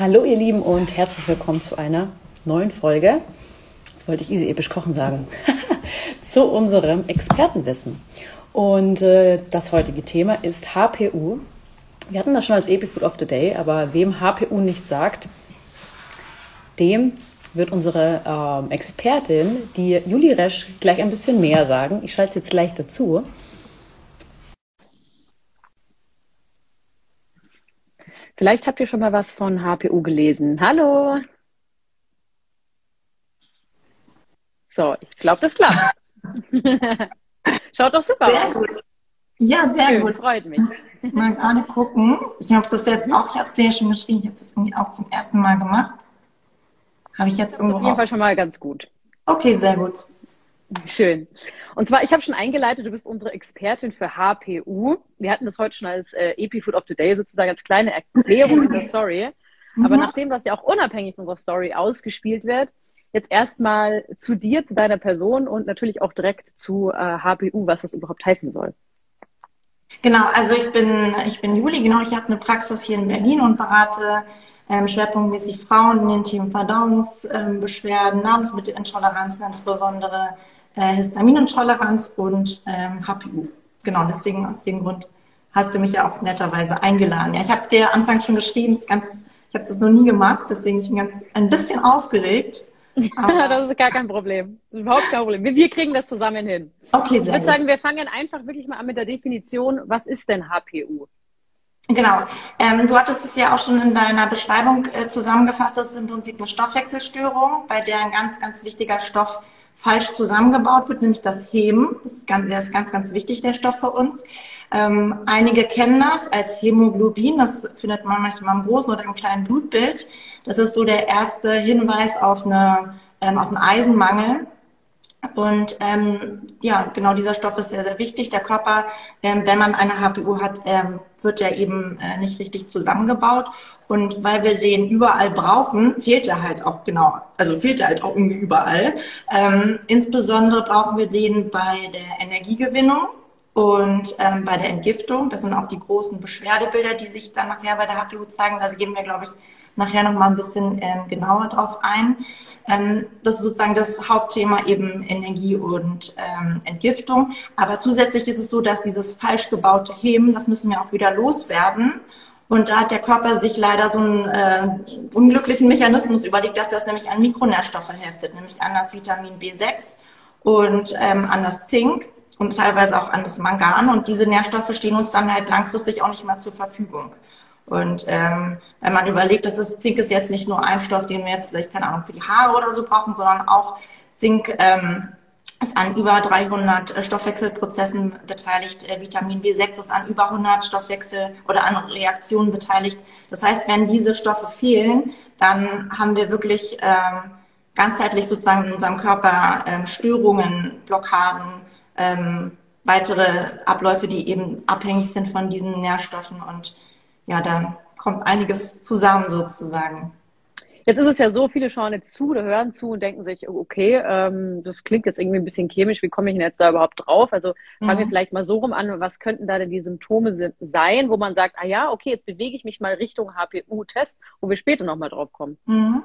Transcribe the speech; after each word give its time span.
Hallo 0.00 0.24
ihr 0.24 0.38
Lieben 0.38 0.62
und 0.62 0.96
herzlich 0.96 1.28
willkommen 1.28 1.60
zu 1.60 1.76
einer 1.76 2.08
neuen 2.46 2.70
Folge. 2.70 3.20
Jetzt 3.92 4.08
wollte 4.08 4.22
ich 4.22 4.30
easy 4.30 4.48
episch 4.48 4.70
kochen 4.70 4.94
sagen. 4.94 5.28
zu 6.22 6.44
unserem 6.44 7.06
Expertenwissen. 7.06 8.00
Und 8.54 9.02
äh, 9.02 9.40
das 9.50 9.72
heutige 9.72 10.02
Thema 10.02 10.38
ist 10.40 10.74
HPU. 10.74 11.40
Wir 12.08 12.18
hatten 12.18 12.32
das 12.32 12.46
schon 12.46 12.56
als 12.56 12.66
Epifood 12.66 13.02
of 13.02 13.16
the 13.18 13.26
Day, 13.26 13.54
aber 13.54 13.92
wem 13.92 14.20
HPU 14.20 14.60
nicht 14.60 14.86
sagt, 14.86 15.28
dem 16.78 17.12
wird 17.52 17.70
unsere 17.70 18.22
ähm, 18.24 18.70
Expertin, 18.70 19.68
die 19.76 20.00
Juli 20.06 20.32
Resch, 20.32 20.68
gleich 20.80 21.02
ein 21.02 21.10
bisschen 21.10 21.42
mehr 21.42 21.66
sagen. 21.66 22.00
Ich 22.04 22.14
schalte 22.14 22.30
es 22.30 22.34
jetzt 22.36 22.50
gleich 22.50 22.72
dazu. 22.72 23.24
Vielleicht 28.36 28.66
habt 28.66 28.80
ihr 28.80 28.86
schon 28.86 29.00
mal 29.00 29.12
was 29.12 29.30
von 29.30 29.62
HPU 29.62 30.02
gelesen. 30.02 30.60
Hallo! 30.60 31.20
So, 34.68 34.96
ich 35.00 35.16
glaube, 35.16 35.40
das 35.40 35.54
klappt. 35.54 35.96
Schaut 37.72 37.94
doch 37.94 38.02
super 38.02 38.26
sehr 38.26 38.48
aus. 38.48 38.54
Gut. 38.54 38.70
Ja, 39.38 39.68
sehr 39.68 39.88
Schön, 39.88 40.02
gut. 40.02 40.18
Freut 40.18 40.44
mich. 40.44 40.60
Mal 41.12 41.34
gerade 41.34 41.62
gucken. 41.62 42.18
Ich 42.38 42.52
habe 42.52 42.68
das 42.68 42.84
jetzt 42.86 43.10
auch, 43.12 43.28
ich 43.30 43.34
habe 43.34 43.48
es 43.48 43.56
ja 43.56 43.72
schon 43.72 43.88
geschrieben, 43.88 44.20
ich 44.20 44.26
habe 44.26 44.38
das 44.38 44.54
auch 44.76 44.92
zum 44.92 45.10
ersten 45.10 45.40
Mal 45.40 45.58
gemacht. 45.58 45.94
Habe 47.18 47.30
ich 47.30 47.38
jetzt 47.38 47.54
irgendwo. 47.58 47.78
Auf 47.78 47.82
jeden 47.82 47.96
Fall 47.96 48.06
schon 48.06 48.18
mal 48.18 48.36
ganz 48.36 48.60
gut. 48.60 48.88
Okay, 49.26 49.56
sehr 49.56 49.76
gut. 49.76 50.06
Schön. 50.86 51.26
Und 51.74 51.88
zwar, 51.88 52.04
ich 52.04 52.12
habe 52.12 52.22
schon 52.22 52.34
eingeleitet, 52.34 52.86
du 52.86 52.90
bist 52.90 53.06
unsere 53.06 53.32
Expertin 53.32 53.92
für 53.92 54.16
HPU. 54.16 54.98
Wir 55.18 55.30
hatten 55.30 55.44
das 55.44 55.58
heute 55.58 55.76
schon 55.76 55.88
als 55.88 56.12
äh, 56.12 56.34
Epifood 56.36 56.74
of 56.74 56.84
the 56.86 56.94
Day 56.94 57.14
sozusagen 57.14 57.50
als 57.50 57.64
kleine 57.64 57.92
Erklärung 57.92 58.64
in 58.64 58.72
der 58.72 58.80
Story. 58.88 59.30
Aber 59.76 59.96
mhm. 59.96 60.00
nachdem 60.00 60.30
das 60.30 60.44
ja 60.44 60.56
auch 60.56 60.62
unabhängig 60.62 61.16
von 61.16 61.22
unserer 61.22 61.36
Story 61.36 61.74
ausgespielt 61.74 62.44
wird, 62.44 62.72
jetzt 63.12 63.32
erstmal 63.32 64.04
zu 64.16 64.36
dir, 64.36 64.64
zu 64.64 64.74
deiner 64.74 64.98
Person 64.98 65.48
und 65.48 65.66
natürlich 65.66 66.02
auch 66.02 66.12
direkt 66.12 66.56
zu 66.58 66.90
äh, 66.90 67.18
HPU, 67.18 67.66
was 67.66 67.82
das 67.82 67.94
überhaupt 67.94 68.24
heißen 68.24 68.52
soll. 68.52 68.74
Genau, 70.02 70.24
also 70.32 70.54
ich 70.54 70.70
bin, 70.70 71.14
ich 71.26 71.40
bin 71.40 71.56
Juli, 71.56 71.82
genau, 71.82 72.00
ich 72.00 72.14
habe 72.14 72.26
eine 72.26 72.36
Praxis 72.36 72.84
hier 72.84 72.98
in 72.98 73.08
Berlin 73.08 73.40
und 73.40 73.56
berate 73.56 74.24
ähm, 74.68 74.86
schwerpunktmäßig 74.86 75.58
Frauen 75.58 76.02
in 76.02 76.08
den 76.08 76.24
Themen 76.24 76.50
Verdauungsbeschwerden, 76.52 78.20
ähm, 78.20 78.24
Nahrungsmittelintoleranzen, 78.24 79.44
insbesondere 79.44 80.36
äh, 80.76 80.94
Histaminintoleranz 80.94 82.12
und 82.16 82.62
ähm, 82.66 83.06
HPU. 83.06 83.48
Genau, 83.82 84.04
deswegen 84.04 84.46
aus 84.46 84.62
dem 84.62 84.80
Grund 84.80 85.08
hast 85.52 85.74
du 85.74 85.78
mich 85.78 85.92
ja 85.92 86.08
auch 86.08 86.22
netterweise 86.22 86.82
eingeladen. 86.82 87.34
Ja, 87.34 87.42
ich 87.42 87.50
habe 87.50 87.68
dir 87.68 87.92
anfangs 87.94 88.26
schon 88.26 88.34
geschrieben, 88.34 88.72
ist 88.72 88.88
ganz, 88.88 89.24
ich 89.48 89.54
habe 89.54 89.66
das 89.66 89.78
noch 89.78 89.90
nie 89.90 90.04
gemacht, 90.04 90.46
deswegen 90.48 90.80
bin 90.80 90.86
ich 90.86 90.96
ganz 90.96 91.24
ein 91.34 91.48
bisschen 91.48 91.80
aufgeregt. 91.80 92.66
das 92.96 93.70
ist 93.70 93.78
gar 93.78 93.90
kein 93.90 94.08
Problem. 94.08 94.60
Das 94.70 94.78
ist 94.78 94.82
überhaupt 94.82 95.10
kein 95.10 95.20
Problem. 95.20 95.44
Wir, 95.44 95.70
kriegen 95.70 95.94
das 95.94 96.06
zusammen 96.06 96.46
hin. 96.46 96.70
Okay, 96.92 97.20
sehr 97.20 97.20
Ich 97.20 97.32
würde 97.32 97.44
sagen, 97.46 97.66
wir 97.66 97.78
fangen 97.78 98.08
einfach 98.08 98.46
wirklich 98.46 98.66
mal 98.68 98.78
an 98.78 98.86
mit 98.86 98.96
der 98.96 99.04
Definition. 99.04 99.80
Was 99.86 100.06
ist 100.06 100.28
denn 100.28 100.48
HPU? 100.50 101.06
Genau. 101.88 102.22
Ähm, 102.58 102.86
du 102.86 102.96
hattest 102.96 103.24
es 103.24 103.36
ja 103.36 103.54
auch 103.54 103.58
schon 103.58 103.80
in 103.80 103.94
deiner 103.94 104.26
Beschreibung 104.26 104.86
äh, 104.92 105.08
zusammengefasst. 105.08 105.76
Das 105.76 105.90
ist 105.90 105.98
im 105.98 106.06
Prinzip 106.06 106.38
eine 106.38 106.46
Stoffwechselstörung, 106.46 107.64
bei 107.68 107.80
der 107.80 108.04
ein 108.04 108.12
ganz, 108.12 108.40
ganz 108.40 108.64
wichtiger 108.64 109.00
Stoff 109.00 109.40
falsch 109.80 110.12
zusammengebaut 110.12 110.90
wird, 110.90 111.00
nämlich 111.00 111.22
das 111.22 111.50
Hem. 111.52 111.96
Das 112.04 112.12
ist 112.12 112.26
ganz, 112.26 112.48
der 112.48 112.58
ist 112.58 112.70
ganz, 112.70 112.92
ganz 112.92 113.12
wichtig, 113.12 113.40
der 113.40 113.54
Stoff 113.54 113.80
für 113.80 113.90
uns. 113.90 114.22
Ähm, 114.70 115.20
einige 115.24 115.64
kennen 115.64 116.00
das 116.00 116.30
als 116.30 116.60
Hämoglobin. 116.60 117.38
Das 117.38 117.66
findet 117.76 118.04
man 118.04 118.20
manchmal 118.20 118.56
im 118.56 118.66
großen 118.66 118.92
oder 118.92 119.04
im 119.04 119.14
kleinen 119.14 119.44
Blutbild. 119.44 120.06
Das 120.44 120.58
ist 120.58 120.74
so 120.74 120.84
der 120.84 121.08
erste 121.08 121.52
Hinweis 121.52 122.18
auf, 122.20 122.44
eine, 122.44 122.94
ähm, 123.22 123.38
auf 123.38 123.48
einen 123.48 123.56
Eisenmangel. 123.56 124.46
Und 125.34 125.76
ähm, 125.80 126.48
ja, 126.60 126.90
genau 126.94 127.14
dieser 127.14 127.34
Stoff 127.34 127.58
ist 127.58 127.70
sehr, 127.70 127.84
sehr 127.84 127.98
wichtig. 127.98 128.30
Der 128.30 128.40
Körper, 128.40 128.86
ähm, 129.22 129.42
wenn 129.44 129.58
man 129.58 129.74
eine 129.74 130.00
HPU 130.00 130.40
hat, 130.40 130.60
ähm, 130.64 131.00
wird 131.22 131.40
er 131.40 131.56
eben 131.56 131.98
äh, 132.00 132.18
nicht 132.18 132.38
richtig 132.38 132.68
zusammengebaut. 132.68 133.46
Und 133.86 134.24
weil 134.24 134.42
wir 134.42 134.58
den 134.58 134.88
überall 134.88 135.30
brauchen, 135.30 136.00
fehlt 136.00 136.26
er 136.26 136.42
halt 136.42 136.64
auch 136.64 136.84
genau, 136.84 137.20
also 137.36 137.58
fehlt 137.60 137.80
er 137.80 137.88
halt 137.88 138.02
auch 138.02 138.14
irgendwie 138.14 138.36
überall. 138.36 138.94
Ähm, 139.30 139.80
insbesondere 139.88 140.62
brauchen 140.62 140.96
wir 140.96 141.06
den 141.06 141.50
bei 141.50 141.90
der 141.92 142.26
Energiegewinnung 142.26 143.08
und 143.52 144.14
ähm, 144.18 144.44
bei 144.44 144.56
der 144.56 144.70
Entgiftung. 144.70 145.30
Das 145.30 145.42
sind 145.42 145.52
auch 145.54 145.66
die 145.66 145.78
großen 145.78 146.20
Beschwerdebilder, 146.20 146.94
die 146.94 147.06
sich 147.06 147.32
dann 147.32 147.48
nachher 147.48 147.76
bei 147.76 147.86
der 147.86 147.96
HPU 147.96 148.24
zeigen. 148.26 148.58
Da 148.60 148.68
gehen 148.68 148.94
wir, 148.94 149.02
glaube 149.02 149.24
ich, 149.24 149.30
nachher 149.76 150.02
noch 150.02 150.12
mal 150.12 150.28
ein 150.28 150.36
bisschen 150.36 150.78
ähm, 150.80 151.08
genauer 151.08 151.48
drauf 151.48 151.78
ein. 151.82 152.18
Ähm, 152.68 153.06
das 153.22 153.34
ist 153.34 153.42
sozusagen 153.42 153.74
das 153.74 154.08
Hauptthema 154.08 154.66
eben 154.66 155.02
Energie 155.02 155.56
und 155.56 156.14
ähm, 156.16 156.60
Entgiftung. 156.64 157.30
Aber 157.56 157.80
zusätzlich 157.80 158.28
ist 158.28 158.38
es 158.38 158.48
so, 158.50 158.60
dass 158.60 158.82
dieses 158.82 159.14
falsch 159.14 159.50
gebaute 159.50 159.94
Hemen, 159.94 160.32
das 160.34 160.46
müssen 160.46 160.70
wir 160.70 160.80
auch 160.80 160.92
wieder 160.92 161.12
loswerden. 161.12 162.00
Und 162.48 162.68
da 162.68 162.80
hat 162.80 162.90
der 162.90 162.98
Körper 162.98 163.40
sich 163.40 163.56
leider 163.56 163.90
so 163.90 164.00
einen 164.00 164.26
äh, 164.26 164.68
unglücklichen 165.14 165.68
Mechanismus 165.68 166.24
überlegt, 166.24 166.56
dass 166.56 166.68
das 166.68 166.84
nämlich 166.84 167.08
an 167.08 167.20
Mikronährstoffe 167.20 167.92
heftet, 167.92 168.34
nämlich 168.34 168.60
an 168.60 168.74
das 168.74 168.92
Vitamin 168.92 169.38
B6 169.38 169.94
und 170.42 170.94
ähm, 171.00 171.26
an 171.30 171.44
das 171.44 171.66
Zink 171.66 172.08
und 172.40 172.56
teilweise 172.56 173.00
auch 173.00 173.10
an 173.10 173.22
das 173.22 173.36
Mangan. 173.36 173.90
Und 173.90 174.08
diese 174.08 174.26
Nährstoffe 174.26 174.74
stehen 174.74 174.96
uns 174.96 175.10
dann 175.10 175.32
halt 175.32 175.50
langfristig 175.50 176.02
auch 176.02 176.08
nicht 176.08 176.24
mehr 176.24 176.40
zur 176.40 176.52
Verfügung. 176.52 177.12
Und 177.66 178.06
ähm, 178.08 178.56
wenn 178.80 178.92
man 178.94 179.06
überlegt, 179.06 179.44
dass 179.44 179.56
das 179.56 179.78
Zink 179.78 179.98
ist 179.98 180.10
jetzt 180.10 180.30
nicht 180.30 180.48
nur 180.48 180.64
ein 180.64 180.80
Stoff, 180.80 181.06
den 181.06 181.24
wir 181.26 181.32
jetzt 181.32 181.50
vielleicht, 181.50 181.70
keine 181.70 181.86
Ahnung, 181.86 182.04
für 182.04 182.14
die 182.14 182.22
Haare 182.22 182.56
oder 182.56 182.74
so 182.74 182.82
brauchen, 182.82 183.14
sondern 183.14 183.46
auch 183.46 183.76
Zink 184.14 184.56
ähm, 184.58 185.10
ist 185.62 185.76
an 185.76 185.94
über 185.96 186.18
300 186.22 186.96
äh, 186.96 187.02
Stoffwechselprozessen 187.02 188.14
beteiligt. 188.26 188.88
Äh, 188.88 189.02
Vitamin 189.02 189.42
B6 189.42 189.78
ist 189.78 189.90
an 189.90 190.06
über 190.06 190.30
100 190.30 190.64
Stoffwechsel 190.64 191.36
oder 191.46 191.66
an 191.66 191.76
Reaktionen 191.90 192.50
beteiligt. 192.52 192.98
Das 193.28 193.42
heißt, 193.42 193.68
wenn 193.68 193.86
diese 193.86 194.14
Stoffe 194.14 194.48
fehlen, 194.48 195.12
dann 195.38 195.90
haben 195.96 196.16
wir 196.16 196.30
wirklich 196.30 196.78
ähm, 196.80 197.32
ganzheitlich 197.74 198.26
sozusagen 198.26 198.64
in 198.64 198.72
unserem 198.72 198.96
Körper 198.96 199.62
ähm, 199.66 199.86
Störungen, 199.86 200.80
Blockaden, 200.86 201.68
ähm, 201.96 202.56
weitere 202.84 203.50
Abläufe, 203.66 204.08
die 204.08 204.28
eben 204.28 204.62
abhängig 204.66 205.12
sind 205.12 205.28
von 205.28 205.50
diesen 205.50 205.80
Nährstoffen 205.80 206.42
und 206.42 206.74
ja, 207.26 207.40
da 207.40 207.76
kommt 207.98 208.26
einiges 208.26 208.80
zusammen 208.80 209.28
sozusagen. 209.28 210.12
Jetzt 210.86 210.98
ist 210.98 211.06
es 211.06 211.18
ja 211.18 211.30
so, 211.30 211.48
viele 211.48 211.70
schauen 211.70 211.92
jetzt 211.92 212.14
zu 212.14 212.30
oder 212.30 212.42
hören 212.42 212.72
zu 212.72 212.90
und 212.90 213.00
denken 213.00 213.22
sich, 213.22 213.48
okay, 213.48 214.02
ähm, 214.04 214.64
das 214.64 214.82
klingt 214.82 215.06
jetzt 215.06 215.18
irgendwie 215.18 215.38
ein 215.38 215.44
bisschen 215.44 215.68
chemisch, 215.68 216.02
wie 216.02 216.08
komme 216.08 216.30
ich 216.30 216.34
denn 216.34 216.40
jetzt 216.40 216.58
da 216.58 216.70
überhaupt 216.70 217.06
drauf? 217.06 217.32
Also 217.32 217.54
fangen 217.78 217.94
mhm. 217.94 217.98
wir 217.98 218.06
vielleicht 218.08 218.32
mal 218.32 218.44
so 218.44 218.58
rum 218.58 218.72
an, 218.72 218.98
was 218.98 219.20
könnten 219.20 219.46
da 219.46 219.58
denn 219.58 219.70
die 219.70 219.82
Symptome 219.82 220.52
sein, 220.58 221.10
wo 221.10 221.16
man 221.16 221.34
sagt, 221.34 221.56
ah 221.58 221.66
ja, 221.66 221.92
okay, 221.92 222.10
jetzt 222.10 222.26
bewege 222.26 222.56
ich 222.56 222.64
mich 222.64 222.80
mal 222.80 222.94
Richtung 222.94 223.32
HPU-Test, 223.36 224.18
wo 224.40 224.48
wir 224.48 224.56
später 224.56 224.84
nochmal 224.84 225.10
drauf 225.10 225.32
kommen. 225.32 225.58
Mhm. 225.66 226.02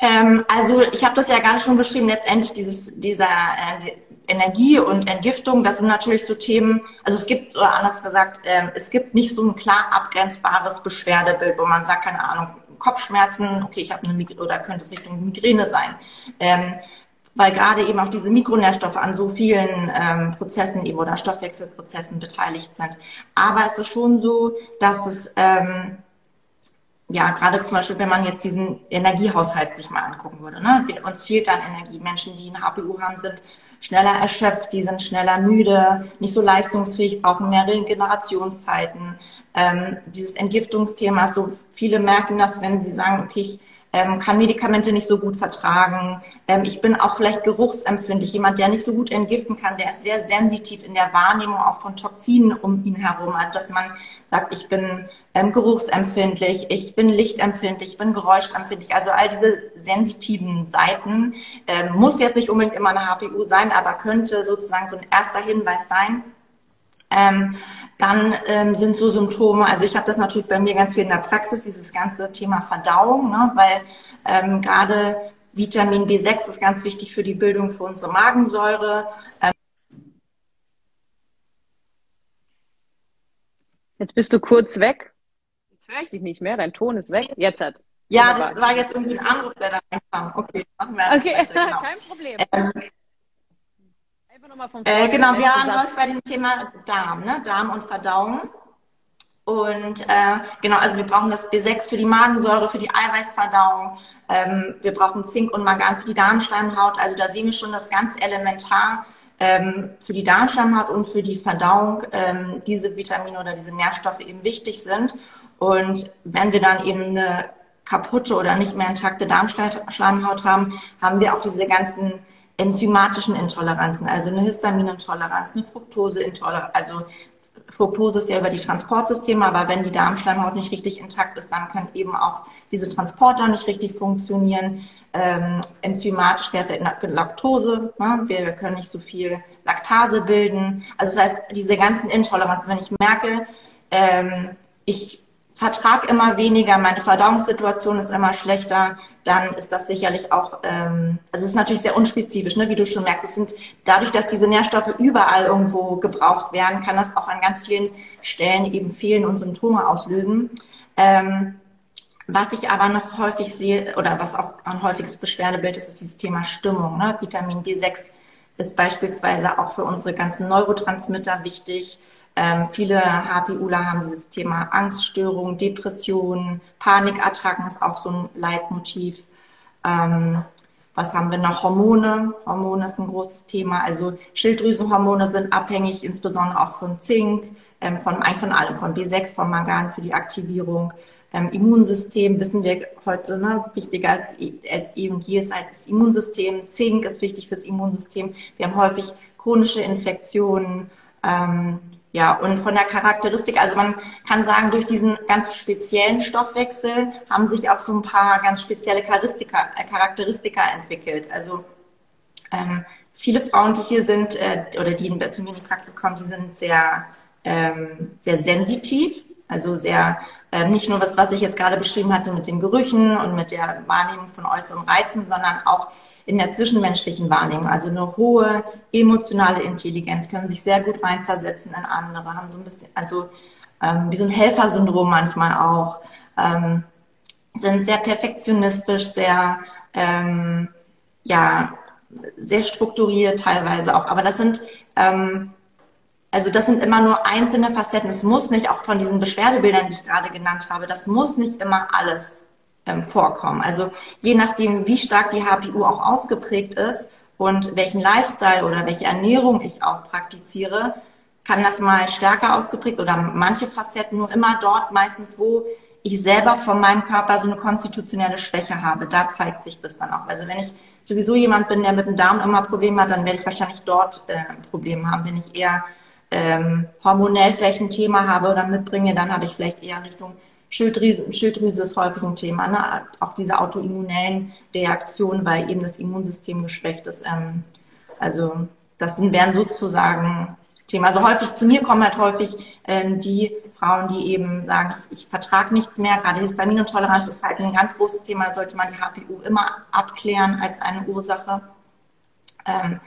Ähm, 0.00 0.44
also 0.48 0.82
ich 0.92 1.04
habe 1.04 1.14
das 1.16 1.28
ja 1.28 1.40
gerade 1.40 1.60
schon 1.60 1.76
beschrieben, 1.76 2.08
letztendlich 2.08 2.52
dieses, 2.52 2.98
dieser 2.98 3.26
äh, 3.26 3.92
Energie 4.30 4.78
und 4.78 5.10
Entgiftung, 5.10 5.64
das 5.64 5.78
sind 5.78 5.88
natürlich 5.88 6.26
so 6.26 6.34
Themen, 6.34 6.82
also 7.04 7.18
es 7.18 7.26
gibt, 7.26 7.56
oder 7.56 7.74
anders 7.74 8.02
gesagt, 8.02 8.40
äh, 8.44 8.68
es 8.74 8.90
gibt 8.90 9.14
nicht 9.14 9.34
so 9.36 9.44
ein 9.44 9.56
klar 9.56 9.86
abgrenzbares 9.90 10.82
Beschwerdebild, 10.82 11.58
wo 11.58 11.66
man 11.66 11.84
sagt, 11.86 12.04
keine 12.04 12.22
Ahnung, 12.22 12.54
Kopfschmerzen, 12.78 13.62
okay, 13.62 13.80
ich 13.80 13.92
habe 13.92 14.04
eine 14.04 14.14
Migräne, 14.14 14.40
oder 14.40 14.58
könnte 14.58 14.84
es 14.84 14.90
Richtung 14.90 15.24
Migräne 15.24 15.68
sein. 15.68 15.94
Ähm, 16.38 16.74
weil 17.34 17.52
gerade 17.52 17.82
eben 17.82 18.00
auch 18.00 18.08
diese 18.08 18.30
Mikronährstoffe 18.30 18.96
an 18.96 19.14
so 19.14 19.28
vielen 19.28 19.92
ähm, 19.94 20.32
Prozessen 20.32 20.84
eben 20.84 20.98
oder 20.98 21.16
Stoffwechselprozessen 21.16 22.18
beteiligt 22.18 22.74
sind. 22.74 22.96
Aber 23.34 23.66
es 23.66 23.78
ist 23.78 23.86
schon 23.86 24.18
so, 24.18 24.56
dass 24.80 25.06
es 25.06 25.32
ähm, 25.36 25.98
ja, 27.12 27.30
gerade 27.30 27.64
zum 27.64 27.76
Beispiel, 27.76 27.98
wenn 27.98 28.08
man 28.08 28.24
jetzt 28.24 28.44
diesen 28.44 28.80
Energiehaushalt 28.88 29.76
sich 29.76 29.90
mal 29.90 30.04
angucken 30.04 30.40
würde. 30.40 30.62
Ne? 30.62 30.86
Uns 31.04 31.24
fehlt 31.24 31.48
dann 31.48 31.60
Energie. 31.60 31.98
Menschen, 31.98 32.36
die 32.36 32.50
ein 32.50 32.62
HPU 32.62 33.00
haben, 33.00 33.18
sind 33.18 33.42
schneller 33.80 34.20
erschöpft, 34.20 34.72
die 34.72 34.82
sind 34.82 35.02
schneller 35.02 35.38
müde, 35.38 36.06
nicht 36.20 36.34
so 36.34 36.42
leistungsfähig, 36.42 37.22
brauchen 37.22 37.48
mehr 37.48 37.66
Regenerationszeiten. 37.66 39.18
Ähm, 39.54 39.96
dieses 40.06 40.32
Entgiftungsthema, 40.32 41.26
so 41.26 41.50
viele 41.72 41.98
merken 41.98 42.38
das, 42.38 42.60
wenn 42.60 42.80
sie 42.80 42.92
sagen, 42.92 43.24
okay, 43.24 43.40
ich 43.40 43.58
ähm, 43.92 44.18
kann 44.18 44.38
Medikamente 44.38 44.92
nicht 44.92 45.08
so 45.08 45.18
gut 45.18 45.36
vertragen. 45.36 46.22
Ähm, 46.46 46.62
ich 46.64 46.80
bin 46.80 46.94
auch 46.96 47.16
vielleicht 47.16 47.42
geruchsempfindlich, 47.42 48.32
jemand, 48.32 48.58
der 48.58 48.68
nicht 48.68 48.84
so 48.84 48.92
gut 48.92 49.10
entgiften 49.10 49.56
kann, 49.56 49.76
der 49.76 49.90
ist 49.90 50.02
sehr 50.02 50.28
sensitiv 50.28 50.84
in 50.84 50.94
der 50.94 51.12
Wahrnehmung 51.12 51.56
auch 51.58 51.80
von 51.80 51.96
Toxinen 51.96 52.52
um 52.52 52.84
ihn 52.84 52.94
herum. 52.94 53.34
Also 53.34 53.52
dass 53.52 53.68
man 53.70 53.90
sagt, 54.26 54.52
ich 54.52 54.68
bin 54.68 55.08
ähm, 55.34 55.52
geruchsempfindlich, 55.52 56.66
ich 56.70 56.94
bin 56.94 57.08
lichtempfindlich, 57.08 57.90
ich 57.90 57.98
bin 57.98 58.14
geräuschempfindlich. 58.14 58.94
Also 58.94 59.10
all 59.10 59.28
diese 59.28 59.70
sensitiven 59.74 60.66
Seiten 60.66 61.34
ähm, 61.66 61.94
muss 61.94 62.20
jetzt 62.20 62.36
nicht 62.36 62.50
unbedingt 62.50 62.76
immer 62.76 62.90
eine 62.90 63.06
HPU 63.06 63.42
sein, 63.44 63.72
aber 63.72 63.94
könnte 63.94 64.44
sozusagen 64.44 64.88
so 64.88 64.96
ein 64.96 65.06
erster 65.10 65.40
Hinweis 65.40 65.88
sein. 65.88 66.22
Ähm, 67.10 67.56
dann 67.98 68.34
ähm, 68.46 68.74
sind 68.76 68.96
so 68.96 69.10
Symptome, 69.10 69.66
also 69.66 69.84
ich 69.84 69.96
habe 69.96 70.06
das 70.06 70.16
natürlich 70.16 70.46
bei 70.48 70.60
mir 70.60 70.74
ganz 70.74 70.94
viel 70.94 71.02
in 71.02 71.08
der 71.08 71.18
Praxis, 71.18 71.64
dieses 71.64 71.92
ganze 71.92 72.30
Thema 72.32 72.62
Verdauung, 72.62 73.30
ne, 73.30 73.52
weil 73.54 73.82
ähm, 74.24 74.60
gerade 74.60 75.32
Vitamin 75.52 76.04
B6 76.06 76.48
ist 76.48 76.60
ganz 76.60 76.84
wichtig 76.84 77.12
für 77.12 77.22
die 77.22 77.34
Bildung 77.34 77.72
für 77.72 77.82
unsere 77.84 78.12
Magensäure. 78.12 79.08
Ähm, 79.42 79.52
Jetzt 83.98 84.14
bist 84.14 84.32
du 84.32 84.40
kurz 84.40 84.78
weg. 84.78 85.12
Jetzt 85.70 85.88
höre 85.88 86.02
ich 86.02 86.10
dich 86.10 86.22
nicht 86.22 86.40
mehr, 86.40 86.56
dein 86.56 86.72
Ton 86.72 86.96
ist 86.96 87.10
weg. 87.10 87.28
Jetzt 87.36 87.60
hat. 87.60 87.82
Ja, 88.08 88.30
Wunderbar. 88.30 88.50
das 88.52 88.60
war 88.60 88.76
jetzt 88.76 88.94
irgendwie 88.94 89.18
ein 89.18 89.26
Anruf, 89.26 89.54
der 89.54 89.70
da 89.70 89.78
reinkam. 89.92 90.32
Okay, 90.36 90.64
machen 90.78 90.96
wir 90.96 91.04
Okay, 91.16 91.34
weiter, 91.34 91.54
genau. 91.66 91.80
kein 91.82 91.98
Problem. 92.00 92.36
Ähm, 92.52 92.72
Einfach 92.72 92.74
nochmal 92.74 92.90
vom 92.90 92.94
äh, 94.84 95.08
Genau, 95.08 95.34
wir 95.34 95.44
waren 95.44 95.86
bei 95.96 96.06
dem 96.06 96.22
Thema 96.22 96.72
Darm, 96.86 97.24
ne? 97.24 97.42
Darm 97.44 97.70
und 97.70 97.84
Verdauung. 97.84 98.50
Und 99.44 100.02
äh, 100.02 100.38
genau, 100.62 100.76
also 100.76 100.96
wir 100.96 101.04
brauchen 101.04 101.30
das 101.30 101.50
B6 101.50 101.88
für 101.88 101.96
die 101.96 102.04
Magensäure, 102.04 102.68
für 102.68 102.78
die 102.78 102.90
Eiweißverdauung. 102.90 103.98
Ähm, 104.28 104.76
wir 104.80 104.94
brauchen 104.94 105.26
Zink 105.26 105.52
und 105.52 105.64
Mangan 105.64 105.98
für 105.98 106.06
die 106.06 106.14
Darmschleimhaut. 106.14 107.00
Also 107.00 107.16
da 107.16 107.32
sehen 107.32 107.46
wir 107.46 107.52
schon 107.52 107.72
das 107.72 107.90
ganz 107.90 108.14
elementar 108.22 109.06
ähm, 109.40 109.90
für 109.98 110.12
die 110.12 110.22
Darmschleimhaut 110.22 110.90
und 110.90 111.08
für 111.08 111.22
die 111.22 111.36
Verdauung 111.36 112.04
ähm, 112.12 112.62
diese 112.66 112.94
Vitamine 112.94 113.40
oder 113.40 113.54
diese 113.54 113.74
Nährstoffe 113.74 114.20
eben 114.20 114.44
wichtig 114.44 114.82
sind. 114.82 115.14
Und 115.58 116.12
wenn 116.24 116.52
wir 116.52 116.60
dann 116.60 116.86
eben 116.86 117.02
eine 117.16 117.50
kaputte 117.84 118.36
oder 118.36 118.54
nicht 118.54 118.76
mehr 118.76 118.88
intakte 118.88 119.26
Darmschleimhaut 119.26 120.44
haben, 120.44 120.80
haben 121.02 121.18
wir 121.18 121.34
auch 121.34 121.40
diese 121.40 121.66
ganzen 121.66 122.20
enzymatischen 122.60 123.34
Intoleranzen, 123.34 124.06
also 124.06 124.28
eine 124.28 124.42
Histaminintoleranz, 124.42 125.52
eine 125.54 125.64
Fructoseintoleranz. 125.64 126.70
Also 126.74 127.02
Fructose 127.70 128.18
ist 128.18 128.28
ja 128.28 128.38
über 128.38 128.50
die 128.50 128.58
Transportsysteme, 128.58 129.44
aber 129.44 129.68
wenn 129.68 129.82
die 129.82 129.90
Darmschleimhaut 129.90 130.54
nicht 130.54 130.70
richtig 130.70 131.00
intakt 131.00 131.38
ist, 131.38 131.50
dann 131.50 131.68
können 131.68 131.88
eben 131.94 132.14
auch 132.14 132.42
diese 132.70 132.88
Transporter 132.94 133.48
nicht 133.48 133.66
richtig 133.66 133.94
funktionieren. 133.94 134.88
Ähm, 135.12 135.60
enzymatisch 135.82 136.52
wäre 136.52 136.78
Laktose, 137.08 137.92
ne? 137.98 138.22
wir 138.26 138.52
können 138.52 138.76
nicht 138.76 138.90
so 138.90 138.98
viel 138.98 139.42
Laktase 139.64 140.20
bilden. 140.20 140.84
Also 140.98 141.16
das 141.16 141.24
heißt, 141.24 141.36
diese 141.52 141.76
ganzen 141.76 142.10
Intoleranzen, 142.10 142.70
wenn 142.70 142.78
ich 142.78 142.92
merke, 143.00 143.46
ähm, 143.90 144.50
ich 144.84 145.22
vertrag 145.60 146.08
immer 146.10 146.38
weniger, 146.38 146.78
meine 146.78 147.02
Verdauungssituation 147.02 147.98
ist 147.98 148.08
immer 148.08 148.32
schlechter, 148.32 148.96
dann 149.24 149.52
ist 149.52 149.70
das 149.70 149.86
sicherlich 149.86 150.32
auch, 150.32 150.60
ähm, 150.62 151.18
also 151.32 151.44
es 151.44 151.50
ist 151.50 151.54
natürlich 151.54 151.82
sehr 151.82 151.98
unspezifisch, 151.98 152.56
ne? 152.56 152.70
wie 152.70 152.74
du 152.74 152.86
schon 152.86 153.02
merkst. 153.02 153.26
Es 153.26 153.34
sind 153.34 153.52
dadurch, 153.84 154.10
dass 154.10 154.26
diese 154.26 154.48
Nährstoffe 154.48 154.94
überall 154.96 155.44
irgendwo 155.44 155.96
gebraucht 155.96 156.54
werden, 156.54 156.82
kann 156.82 156.96
das 156.96 157.14
auch 157.14 157.28
an 157.28 157.42
ganz 157.42 157.66
vielen 157.66 157.90
Stellen 158.22 158.72
eben 158.72 158.90
fehlen 158.90 159.26
und 159.26 159.36
Symptome 159.36 159.86
auslösen. 159.86 160.48
Ähm, 160.96 161.56
was 162.26 162.54
ich 162.54 162.70
aber 162.70 162.88
noch 162.88 163.18
häufig 163.18 163.54
sehe 163.54 163.94
oder 163.98 164.18
was 164.18 164.34
auch 164.34 164.52
ein 164.64 164.82
häufiges 164.82 165.18
Beschwerdebild 165.18 165.76
ist, 165.76 165.88
ist 165.88 166.00
dieses 166.00 166.16
Thema 166.16 166.42
Stimmung. 166.42 166.96
Ne? 166.96 167.18
Vitamin 167.20 167.62
B6 167.62 168.08
ist 168.56 168.76
beispielsweise 168.76 169.58
auch 169.58 169.72
für 169.72 169.84
unsere 169.84 170.14
ganzen 170.14 170.48
Neurotransmitter 170.48 171.44
wichtig. 171.44 171.98
Ähm, 172.42 172.68
viele 172.70 173.02
HPUler 173.02 173.84
haben 173.84 174.00
dieses 174.00 174.30
Thema 174.30 174.62
Angststörungen, 174.70 175.58
Depressionen, 175.58 176.62
Panikattacken 176.78 177.66
ist 177.66 177.82
auch 177.82 177.98
so 177.98 178.08
ein 178.08 178.28
Leitmotiv. 178.34 179.26
Ähm, 179.86 180.42
was 180.94 181.12
haben 181.12 181.30
wir 181.30 181.36
noch? 181.36 181.62
Hormone. 181.62 182.32
Hormone 182.46 182.86
ist 182.86 182.98
ein 182.98 183.08
großes 183.08 183.44
Thema. 183.44 183.84
Also 183.84 184.16
Schilddrüsenhormone 184.32 185.30
sind 185.30 185.52
abhängig, 185.52 186.02
insbesondere 186.02 186.58
auch 186.58 186.78
von 186.78 186.98
Zink, 187.02 187.44
ähm, 187.82 187.98
von, 187.98 188.22
von 188.38 188.52
allem, 188.52 188.78
von 188.78 188.94
B6, 188.94 189.34
von 189.34 189.50
Mangan 189.50 189.90
für 189.90 190.00
die 190.00 190.14
Aktivierung. 190.14 190.94
Ähm, 191.34 191.50
Immunsystem 191.50 192.40
wissen 192.40 192.62
wir 192.62 192.86
heute, 193.04 193.36
ne, 193.36 193.66
wichtiger 193.74 194.12
als, 194.12 194.30
als 194.72 194.96
eh 194.96 195.10
und 195.10 195.26
je 195.28 195.40
ist 195.40 195.54
halt 195.54 195.66
das 195.72 195.88
Immunsystem. 195.88 196.70
Zink 196.70 197.04
ist 197.04 197.20
wichtig 197.20 197.48
fürs 197.48 197.64
Immunsystem. 197.64 198.34
Wir 198.56 198.66
haben 198.66 198.76
häufig 198.76 199.12
chronische 199.36 199.82
Infektionen, 199.82 200.90
ähm, 201.22 201.80
ja, 202.12 202.32
und 202.34 202.58
von 202.58 202.74
der 202.74 202.84
Charakteristik, 202.84 203.60
also 203.60 203.76
man 203.76 203.94
kann 204.28 204.42
sagen, 204.42 204.72
durch 204.72 204.86
diesen 204.86 205.16
ganz 205.28 205.54
speziellen 205.54 206.20
Stoffwechsel 206.20 207.12
haben 207.28 207.48
sich 207.48 207.70
auch 207.70 207.78
so 207.78 207.92
ein 207.92 208.02
paar 208.02 208.40
ganz 208.42 208.62
spezielle 208.62 209.02
Charakteristika, 209.02 209.70
äh, 209.76 209.84
Charakteristika 209.84 210.60
entwickelt. 210.74 211.28
Also 211.30 211.64
ähm, 212.50 212.84
viele 213.14 213.40
Frauen, 213.40 213.74
die 213.74 213.82
hier 213.82 214.02
sind 214.04 214.34
äh, 214.36 214.64
oder 214.80 214.92
die 214.94 215.16
zu 215.30 215.42
mir 215.42 215.50
in 215.50 215.56
die 215.56 215.60
Praxis 215.60 215.94
kommen, 215.94 216.16
die 216.16 216.24
sind 216.24 216.54
sehr, 216.54 217.04
ähm, 217.44 218.12
sehr 218.18 218.38
sensitiv, 218.38 219.24
also 219.46 219.76
sehr 219.76 220.18
äh, 220.52 220.68
nicht 220.68 220.88
nur 220.88 221.00
was, 221.00 221.16
was 221.16 221.32
ich 221.32 221.40
jetzt 221.40 221.56
gerade 221.56 221.76
beschrieben 221.76 222.12
hatte 222.12 222.32
mit 222.32 222.46
den 222.46 222.60
Gerüchen 222.60 223.16
und 223.16 223.34
mit 223.34 223.50
der 223.50 223.82
Wahrnehmung 223.86 224.28
von 224.28 224.46
äußeren 224.46 224.88
Reizen, 224.88 225.26
sondern 225.28 225.60
auch 225.64 225.88
in 226.26 226.38
der 226.38 226.52
zwischenmenschlichen 226.52 227.30
Wahrnehmung, 227.30 227.66
also 227.66 227.88
eine 227.88 228.16
hohe 228.16 228.62
emotionale 228.92 229.62
Intelligenz, 229.62 230.28
können 230.28 230.48
sich 230.48 230.62
sehr 230.62 230.80
gut 230.80 231.02
reinversetzen 231.02 231.72
in 231.74 231.84
andere, 231.84 232.34
haben 232.34 232.50
so 232.50 232.58
ein 232.58 232.64
bisschen, 232.64 232.88
also 232.94 233.28
ähm, 233.82 234.10
wie 234.10 234.16
so 234.16 234.24
ein 234.24 234.30
Helfersyndrom 234.30 235.08
manchmal 235.08 235.56
auch, 235.58 236.00
ähm, 236.38 236.84
sind 237.54 237.84
sehr 237.84 237.98
perfektionistisch, 237.98 239.12
sehr, 239.12 239.58
ähm, 239.92 240.68
ja, 241.22 241.74
sehr 242.36 242.62
strukturiert 242.62 243.40
teilweise 243.40 243.96
auch. 243.96 244.06
Aber 244.06 244.22
das 244.22 244.36
sind, 244.36 244.60
ähm, 244.96 245.52
also 246.30 246.50
das 246.50 246.66
sind 246.66 246.82
immer 246.82 247.00
nur 247.00 247.26
einzelne 247.26 247.72
Facetten. 247.72 248.08
Es 248.08 248.22
muss 248.22 248.50
nicht, 248.50 248.70
auch 248.70 248.84
von 248.84 248.98
diesen 248.98 249.18
Beschwerdebildern, 249.18 249.88
die 249.88 249.94
ich 249.94 250.04
gerade 250.04 250.30
genannt 250.30 250.68
habe, 250.70 250.86
das 250.86 251.06
muss 251.06 251.36
nicht 251.36 251.60
immer 251.60 251.88
alles 251.92 252.42
ähm, 252.86 253.02
vorkommen. 253.02 253.62
Also 253.62 253.90
je 254.20 254.34
nachdem, 254.34 254.86
wie 254.86 254.96
stark 254.96 255.32
die 255.32 255.44
HPU 255.44 255.84
auch 255.84 256.00
ausgeprägt 256.00 256.74
ist 256.74 257.08
und 257.36 257.74
welchen 257.76 258.00
Lifestyle 258.00 258.64
oder 258.64 258.86
welche 258.86 259.06
Ernährung 259.06 259.60
ich 259.60 259.82
auch 259.82 260.04
praktiziere, 260.04 260.94
kann 261.42 261.62
das 261.64 261.80
mal 261.80 262.06
stärker 262.06 262.56
ausgeprägt 262.56 263.00
oder 263.00 263.16
manche 263.16 263.66
Facetten 263.66 264.18
nur 264.18 264.30
immer 264.30 264.58
dort 264.60 264.92
meistens, 264.92 265.38
wo 265.38 265.64
ich 266.02 266.22
selber 266.22 266.56
von 266.56 266.80
meinem 266.80 267.04
Körper 267.04 267.38
so 267.38 267.46
eine 267.46 267.56
konstitutionelle 267.56 268.38
Schwäche 268.38 268.82
habe. 268.82 269.06
Da 269.06 269.28
zeigt 269.28 269.64
sich 269.64 269.80
das 269.80 269.98
dann 269.98 270.12
auch. 270.12 270.28
Also 270.28 270.46
wenn 270.46 270.58
ich 270.58 270.72
sowieso 271.02 271.34
jemand 271.34 271.68
bin, 271.68 271.82
der 271.82 271.92
mit 271.92 272.06
dem 272.06 272.16
Darm 272.16 272.40
immer 272.40 272.62
Probleme 272.62 273.02
hat, 273.02 273.10
dann 273.10 273.24
werde 273.24 273.38
ich 273.38 273.44
wahrscheinlich 273.44 273.82
dort 273.82 274.24
äh, 274.28 274.36
ein 274.36 274.62
Problem 274.70 275.10
haben. 275.10 275.24
Wenn 275.24 275.36
ich 275.36 275.58
eher 275.58 275.84
ähm, 276.30 276.86
hormonell 277.02 277.54
vielleicht 277.54 277.80
ein 277.80 277.90
Thema 277.90 278.26
habe 278.26 278.50
oder 278.50 278.66
mitbringe, 278.66 279.14
dann 279.14 279.32
habe 279.32 279.46
ich 279.46 279.52
vielleicht 279.52 279.82
eher 279.82 280.02
Richtung 280.04 280.34
Schilddrüse, 280.68 281.32
Schilddrüse 281.32 281.82
ist 281.82 281.96
häufig 281.96 282.22
ein 282.22 282.36
Thema, 282.36 282.68
ne? 282.68 283.02
auch 283.18 283.34
diese 283.34 283.58
autoimmunellen 283.58 284.52
Reaktionen, 284.72 285.44
weil 285.44 285.68
eben 285.68 285.82
das 285.82 285.98
Immunsystem 285.98 286.62
geschwächt 286.62 287.08
ist. 287.08 287.24
Ähm, 287.26 287.64
also 288.20 288.68
das 288.96 289.20
wären 289.20 289.52
sozusagen 289.52 290.56
Thema. 290.86 291.08
Also 291.08 291.26
häufig 291.26 291.54
zu 291.54 291.64
mir 291.64 291.82
kommen 291.82 292.04
halt 292.04 292.18
häufig 292.18 292.56
ähm, 292.86 293.20
die 293.20 293.52
Frauen, 293.78 294.08
die 294.08 294.32
eben 294.32 294.62
sagen, 294.62 294.92
ich, 294.96 295.20
ich 295.20 295.26
vertrage 295.26 295.74
nichts 295.74 295.98
mehr. 295.98 296.18
Gerade 296.18 296.40
Histaminintoleranz 296.40 297.28
ist 297.28 297.42
halt 297.42 297.58
ein 297.58 297.72
ganz 297.72 297.96
großes 297.96 298.22
Thema. 298.22 298.46
Da 298.46 298.54
sollte 298.54 298.76
man 298.76 298.88
die 298.92 298.98
HPU 298.98 299.40
immer 299.42 299.78
abklären 299.90 300.60
als 300.60 300.80
eine 300.80 301.02
Ursache. 301.06 301.62
Ähm, 302.66 303.00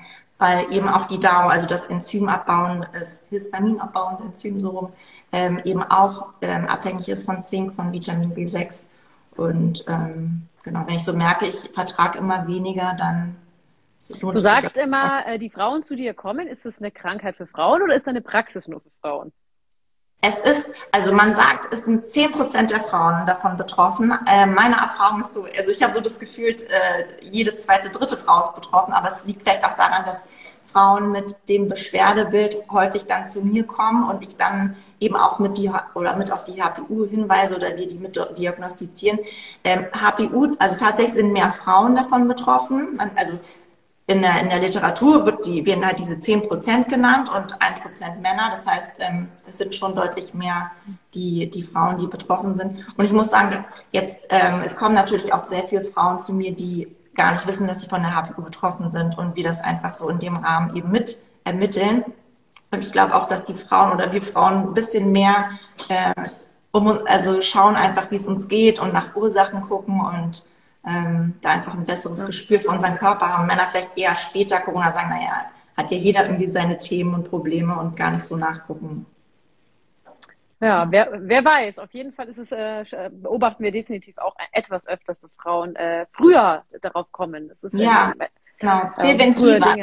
weil 0.43 0.73
eben 0.73 0.89
auch 0.89 1.05
die 1.05 1.21
DAO, 1.21 1.47
also 1.47 1.65
das 1.65 1.87
Enzym 1.87 2.27
abbauen, 2.27 2.85
das 2.91 3.23
Histamin 3.29 3.79
abbauende 3.79 4.25
Enzym 4.25 4.59
so 4.59 4.71
rum, 4.71 4.91
ähm, 5.31 5.61
eben 5.63 5.81
auch 5.83 6.33
ähm, 6.41 6.65
abhängig 6.65 7.07
ist 7.07 7.23
von 7.23 7.41
Zink, 7.43 7.73
von 7.73 7.93
Vitamin 7.93 8.33
B6. 8.33 8.87
Und 9.37 9.85
ähm, 9.87 10.49
genau, 10.63 10.85
wenn 10.85 10.95
ich 10.95 11.05
so 11.05 11.13
merke, 11.13 11.45
ich 11.47 11.55
vertrage 11.73 12.19
immer 12.19 12.45
weniger, 12.45 12.93
dann 12.99 13.37
Du 14.19 14.37
sagst 14.37 14.75
immer, 14.75 15.25
äh, 15.25 15.39
die 15.39 15.49
Frauen 15.49 15.81
zu 15.81 15.95
dir 15.95 16.13
kommen, 16.13 16.45
ist 16.47 16.65
das 16.65 16.79
eine 16.79 16.91
Krankheit 16.91 17.37
für 17.37 17.47
Frauen 17.47 17.81
oder 17.81 17.95
ist 17.95 18.05
das 18.05 18.11
eine 18.11 18.21
Praxis 18.21 18.67
nur 18.67 18.81
für 18.81 18.91
Frauen? 18.99 19.31
Es 20.25 20.35
ist, 20.39 20.65
also 20.93 21.13
man 21.13 21.33
sagt, 21.33 21.73
es 21.73 21.83
sind 21.83 22.07
zehn 22.07 22.31
Prozent 22.31 22.71
der 22.71 22.79
Frauen 22.79 23.27
davon 23.27 23.57
betroffen. 23.57 24.17
Äh, 24.25 24.45
meine 24.45 24.75
Erfahrung 24.75 25.19
ist 25.19 25.33
so, 25.33 25.45
also 25.57 25.69
ich 25.69 25.83
habe 25.83 25.93
so 25.93 25.99
das 25.99 26.17
Gefühl, 26.17 26.55
äh, 26.69 27.03
jede 27.29 27.57
zweite, 27.57 27.89
dritte 27.89 28.15
Frau 28.15 28.39
ist 28.39 28.55
betroffen, 28.55 28.93
aber 28.93 29.09
es 29.09 29.25
liegt 29.25 29.41
vielleicht 29.41 29.65
auch 29.65 29.75
daran, 29.75 30.05
dass 30.05 30.21
Frauen 30.71 31.11
mit 31.11 31.35
dem 31.49 31.67
Beschwerdebild 31.67 32.57
häufig 32.71 33.05
dann 33.05 33.27
zu 33.27 33.41
mir 33.41 33.67
kommen 33.67 34.09
und 34.09 34.23
ich 34.23 34.37
dann 34.37 34.77
eben 35.01 35.17
auch 35.17 35.39
mit 35.39 35.57
die 35.57 35.69
oder 35.93 36.15
mit 36.15 36.31
auf 36.31 36.45
die 36.45 36.63
HPU 36.63 37.05
hinweise 37.05 37.57
oder 37.57 37.75
wir 37.75 37.85
die 37.89 37.97
mit 37.97 38.17
diagnostizieren. 38.37 39.19
Ähm, 39.65 39.87
HPU, 39.91 40.55
also 40.57 40.77
tatsächlich 40.77 41.15
sind 41.15 41.33
mehr 41.33 41.51
Frauen 41.51 41.97
davon 41.97 42.29
betroffen. 42.29 42.97
Also 43.15 43.33
in 44.05 44.21
der, 44.21 44.41
in 44.41 44.49
der 44.49 44.59
Literatur 44.59 45.25
wird 45.25 45.45
die, 45.45 45.65
werden 45.65 45.85
halt 45.85 45.97
diese 45.97 46.19
10 46.19 46.47
Prozent 46.47 46.89
genannt 46.89 47.29
und 47.29 47.61
1 47.61 47.79
Prozent 47.79 48.21
Männer. 48.21 48.49
Das 48.51 48.67
heißt, 48.67 48.91
ähm, 48.99 49.29
es 49.47 49.57
sind 49.57 49.73
schon 49.73 49.95
deutlich 49.95 50.33
mehr 50.33 50.71
die, 51.13 51.49
die 51.49 51.63
Frauen, 51.63 51.97
die 51.97 52.07
betroffen 52.07 52.55
sind. 52.55 52.85
Und 52.97 53.05
ich 53.05 53.13
muss 53.13 53.29
sagen, 53.29 53.63
jetzt, 53.91 54.25
ähm, 54.29 54.61
es 54.65 54.75
kommen 54.75 54.93
natürlich 54.93 55.33
auch 55.33 55.45
sehr 55.45 55.63
viele 55.63 55.85
Frauen 55.85 56.19
zu 56.19 56.33
mir, 56.33 56.53
die 56.53 56.93
gar 57.15 57.31
nicht 57.31 57.47
wissen, 57.47 57.67
dass 57.67 57.79
sie 57.79 57.87
von 57.87 58.01
der 58.01 58.13
HPU 58.13 58.41
betroffen 58.41 58.89
sind 58.89 59.17
und 59.17 59.35
wir 59.35 59.43
das 59.43 59.61
einfach 59.61 59.93
so 59.93 60.09
in 60.09 60.19
dem 60.19 60.35
Rahmen 60.35 60.75
eben 60.75 60.91
mit 60.91 61.19
ermitteln. 61.45 62.03
Und 62.71 62.83
ich 62.83 62.91
glaube 62.91 63.15
auch, 63.15 63.27
dass 63.27 63.45
die 63.45 63.53
Frauen 63.53 63.93
oder 63.93 64.11
wir 64.11 64.21
Frauen 64.21 64.69
ein 64.69 64.73
bisschen 64.73 65.11
mehr 65.11 65.51
äh, 65.89 66.29
um, 66.71 66.87
also 67.05 67.41
schauen 67.41 67.75
einfach, 67.75 68.09
wie 68.09 68.15
es 68.15 68.27
uns 68.27 68.47
geht 68.47 68.79
und 68.79 68.93
nach 68.93 69.15
Ursachen 69.15 69.61
gucken 69.61 70.01
und 70.01 70.45
ähm, 70.85 71.35
da 71.41 71.51
einfach 71.51 71.73
ein 71.73 71.85
besseres 71.85 72.19
ja. 72.19 72.25
Gespür 72.27 72.61
für 72.61 72.69
unseren 72.69 72.97
Körper 72.97 73.27
haben. 73.27 73.47
Männer 73.47 73.67
vielleicht 73.71 73.97
eher 73.97 74.15
später 74.15 74.59
Corona 74.59 74.91
sagen, 74.91 75.09
naja, 75.09 75.45
hat 75.77 75.91
ja 75.91 75.97
jeder 75.97 76.25
irgendwie 76.25 76.47
seine 76.47 76.77
Themen 76.77 77.13
und 77.13 77.29
Probleme 77.29 77.77
und 77.77 77.95
gar 77.95 78.11
nicht 78.11 78.23
so 78.23 78.35
nachgucken. 78.35 79.05
Ja, 80.59 80.89
wer, 80.89 81.09
wer 81.13 81.43
weiß. 81.43 81.79
Auf 81.79 81.93
jeden 81.93 82.13
Fall 82.13 82.27
ist 82.29 82.37
es, 82.37 82.51
äh, 82.53 83.09
beobachten 83.11 83.63
wir 83.63 83.71
definitiv 83.71 84.17
auch 84.17 84.35
etwas 84.53 84.87
öfters, 84.87 85.19
dass 85.19 85.35
Frauen 85.35 85.75
äh, 85.75 86.05
früher 86.13 86.63
darauf 86.81 87.11
kommen. 87.11 87.49
Das 87.49 87.65
ist 87.65 87.73
ja, 87.73 88.13
äh, 88.17 88.27
genau. 88.57 88.91
Präventiver. 88.95 89.75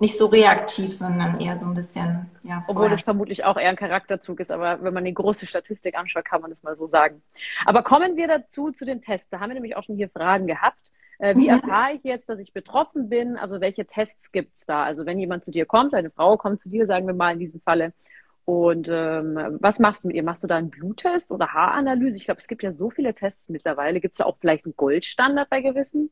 Nicht 0.00 0.18
so 0.18 0.26
reaktiv, 0.26 0.94
sondern 0.94 1.38
eher 1.40 1.56
so 1.58 1.66
ein 1.66 1.74
bisschen, 1.74 2.26
ja. 2.42 2.64
Obwohl 2.66 2.88
das 2.88 3.02
vermutlich 3.02 3.44
auch 3.44 3.56
eher 3.56 3.68
ein 3.68 3.76
Charakterzug 3.76 4.40
ist, 4.40 4.50
aber 4.50 4.82
wenn 4.82 4.94
man 4.94 5.04
die 5.04 5.14
große 5.14 5.46
Statistik 5.46 5.96
anschaut, 5.96 6.24
kann 6.24 6.40
man 6.40 6.50
das 6.50 6.62
mal 6.62 6.74
so 6.74 6.86
sagen. 6.86 7.22
Aber 7.66 7.82
kommen 7.82 8.16
wir 8.16 8.26
dazu, 8.26 8.72
zu 8.72 8.84
den 8.84 9.02
Tests. 9.02 9.28
Da 9.30 9.40
haben 9.40 9.50
wir 9.50 9.54
nämlich 9.54 9.76
auch 9.76 9.84
schon 9.84 9.96
hier 9.96 10.08
Fragen 10.08 10.46
gehabt. 10.46 10.92
Äh, 11.18 11.36
wie 11.36 11.50
mhm. 11.50 11.60
erfahre 11.60 11.92
ich 11.92 12.02
jetzt, 12.02 12.28
dass 12.28 12.38
ich 12.38 12.54
betroffen 12.54 13.10
bin? 13.10 13.36
Also 13.36 13.60
welche 13.60 13.84
Tests 13.84 14.32
gibt 14.32 14.56
es 14.56 14.64
da? 14.64 14.84
Also 14.84 15.04
wenn 15.04 15.20
jemand 15.20 15.44
zu 15.44 15.50
dir 15.50 15.66
kommt, 15.66 15.94
eine 15.94 16.10
Frau 16.10 16.38
kommt 16.38 16.60
zu 16.60 16.70
dir, 16.70 16.86
sagen 16.86 17.06
wir 17.06 17.14
mal 17.14 17.34
in 17.34 17.38
diesem 17.38 17.60
Falle, 17.60 17.92
und 18.46 18.88
ähm, 18.90 19.58
was 19.60 19.78
machst 19.78 20.02
du 20.02 20.08
mit 20.08 20.16
ihr? 20.16 20.24
Machst 20.24 20.42
du 20.42 20.48
da 20.48 20.56
einen 20.56 20.70
Bluttest 20.70 21.30
oder 21.30 21.52
Haaranalyse? 21.52 22.16
Ich 22.16 22.24
glaube, 22.24 22.40
es 22.40 22.48
gibt 22.48 22.64
ja 22.64 22.72
so 22.72 22.90
viele 22.90 23.14
Tests 23.14 23.48
mittlerweile. 23.48 24.00
Gibt 24.00 24.14
es 24.14 24.18
da 24.18 24.24
auch 24.24 24.38
vielleicht 24.40 24.64
einen 24.64 24.74
Goldstandard 24.76 25.48
bei 25.50 25.60
gewissen? 25.60 26.10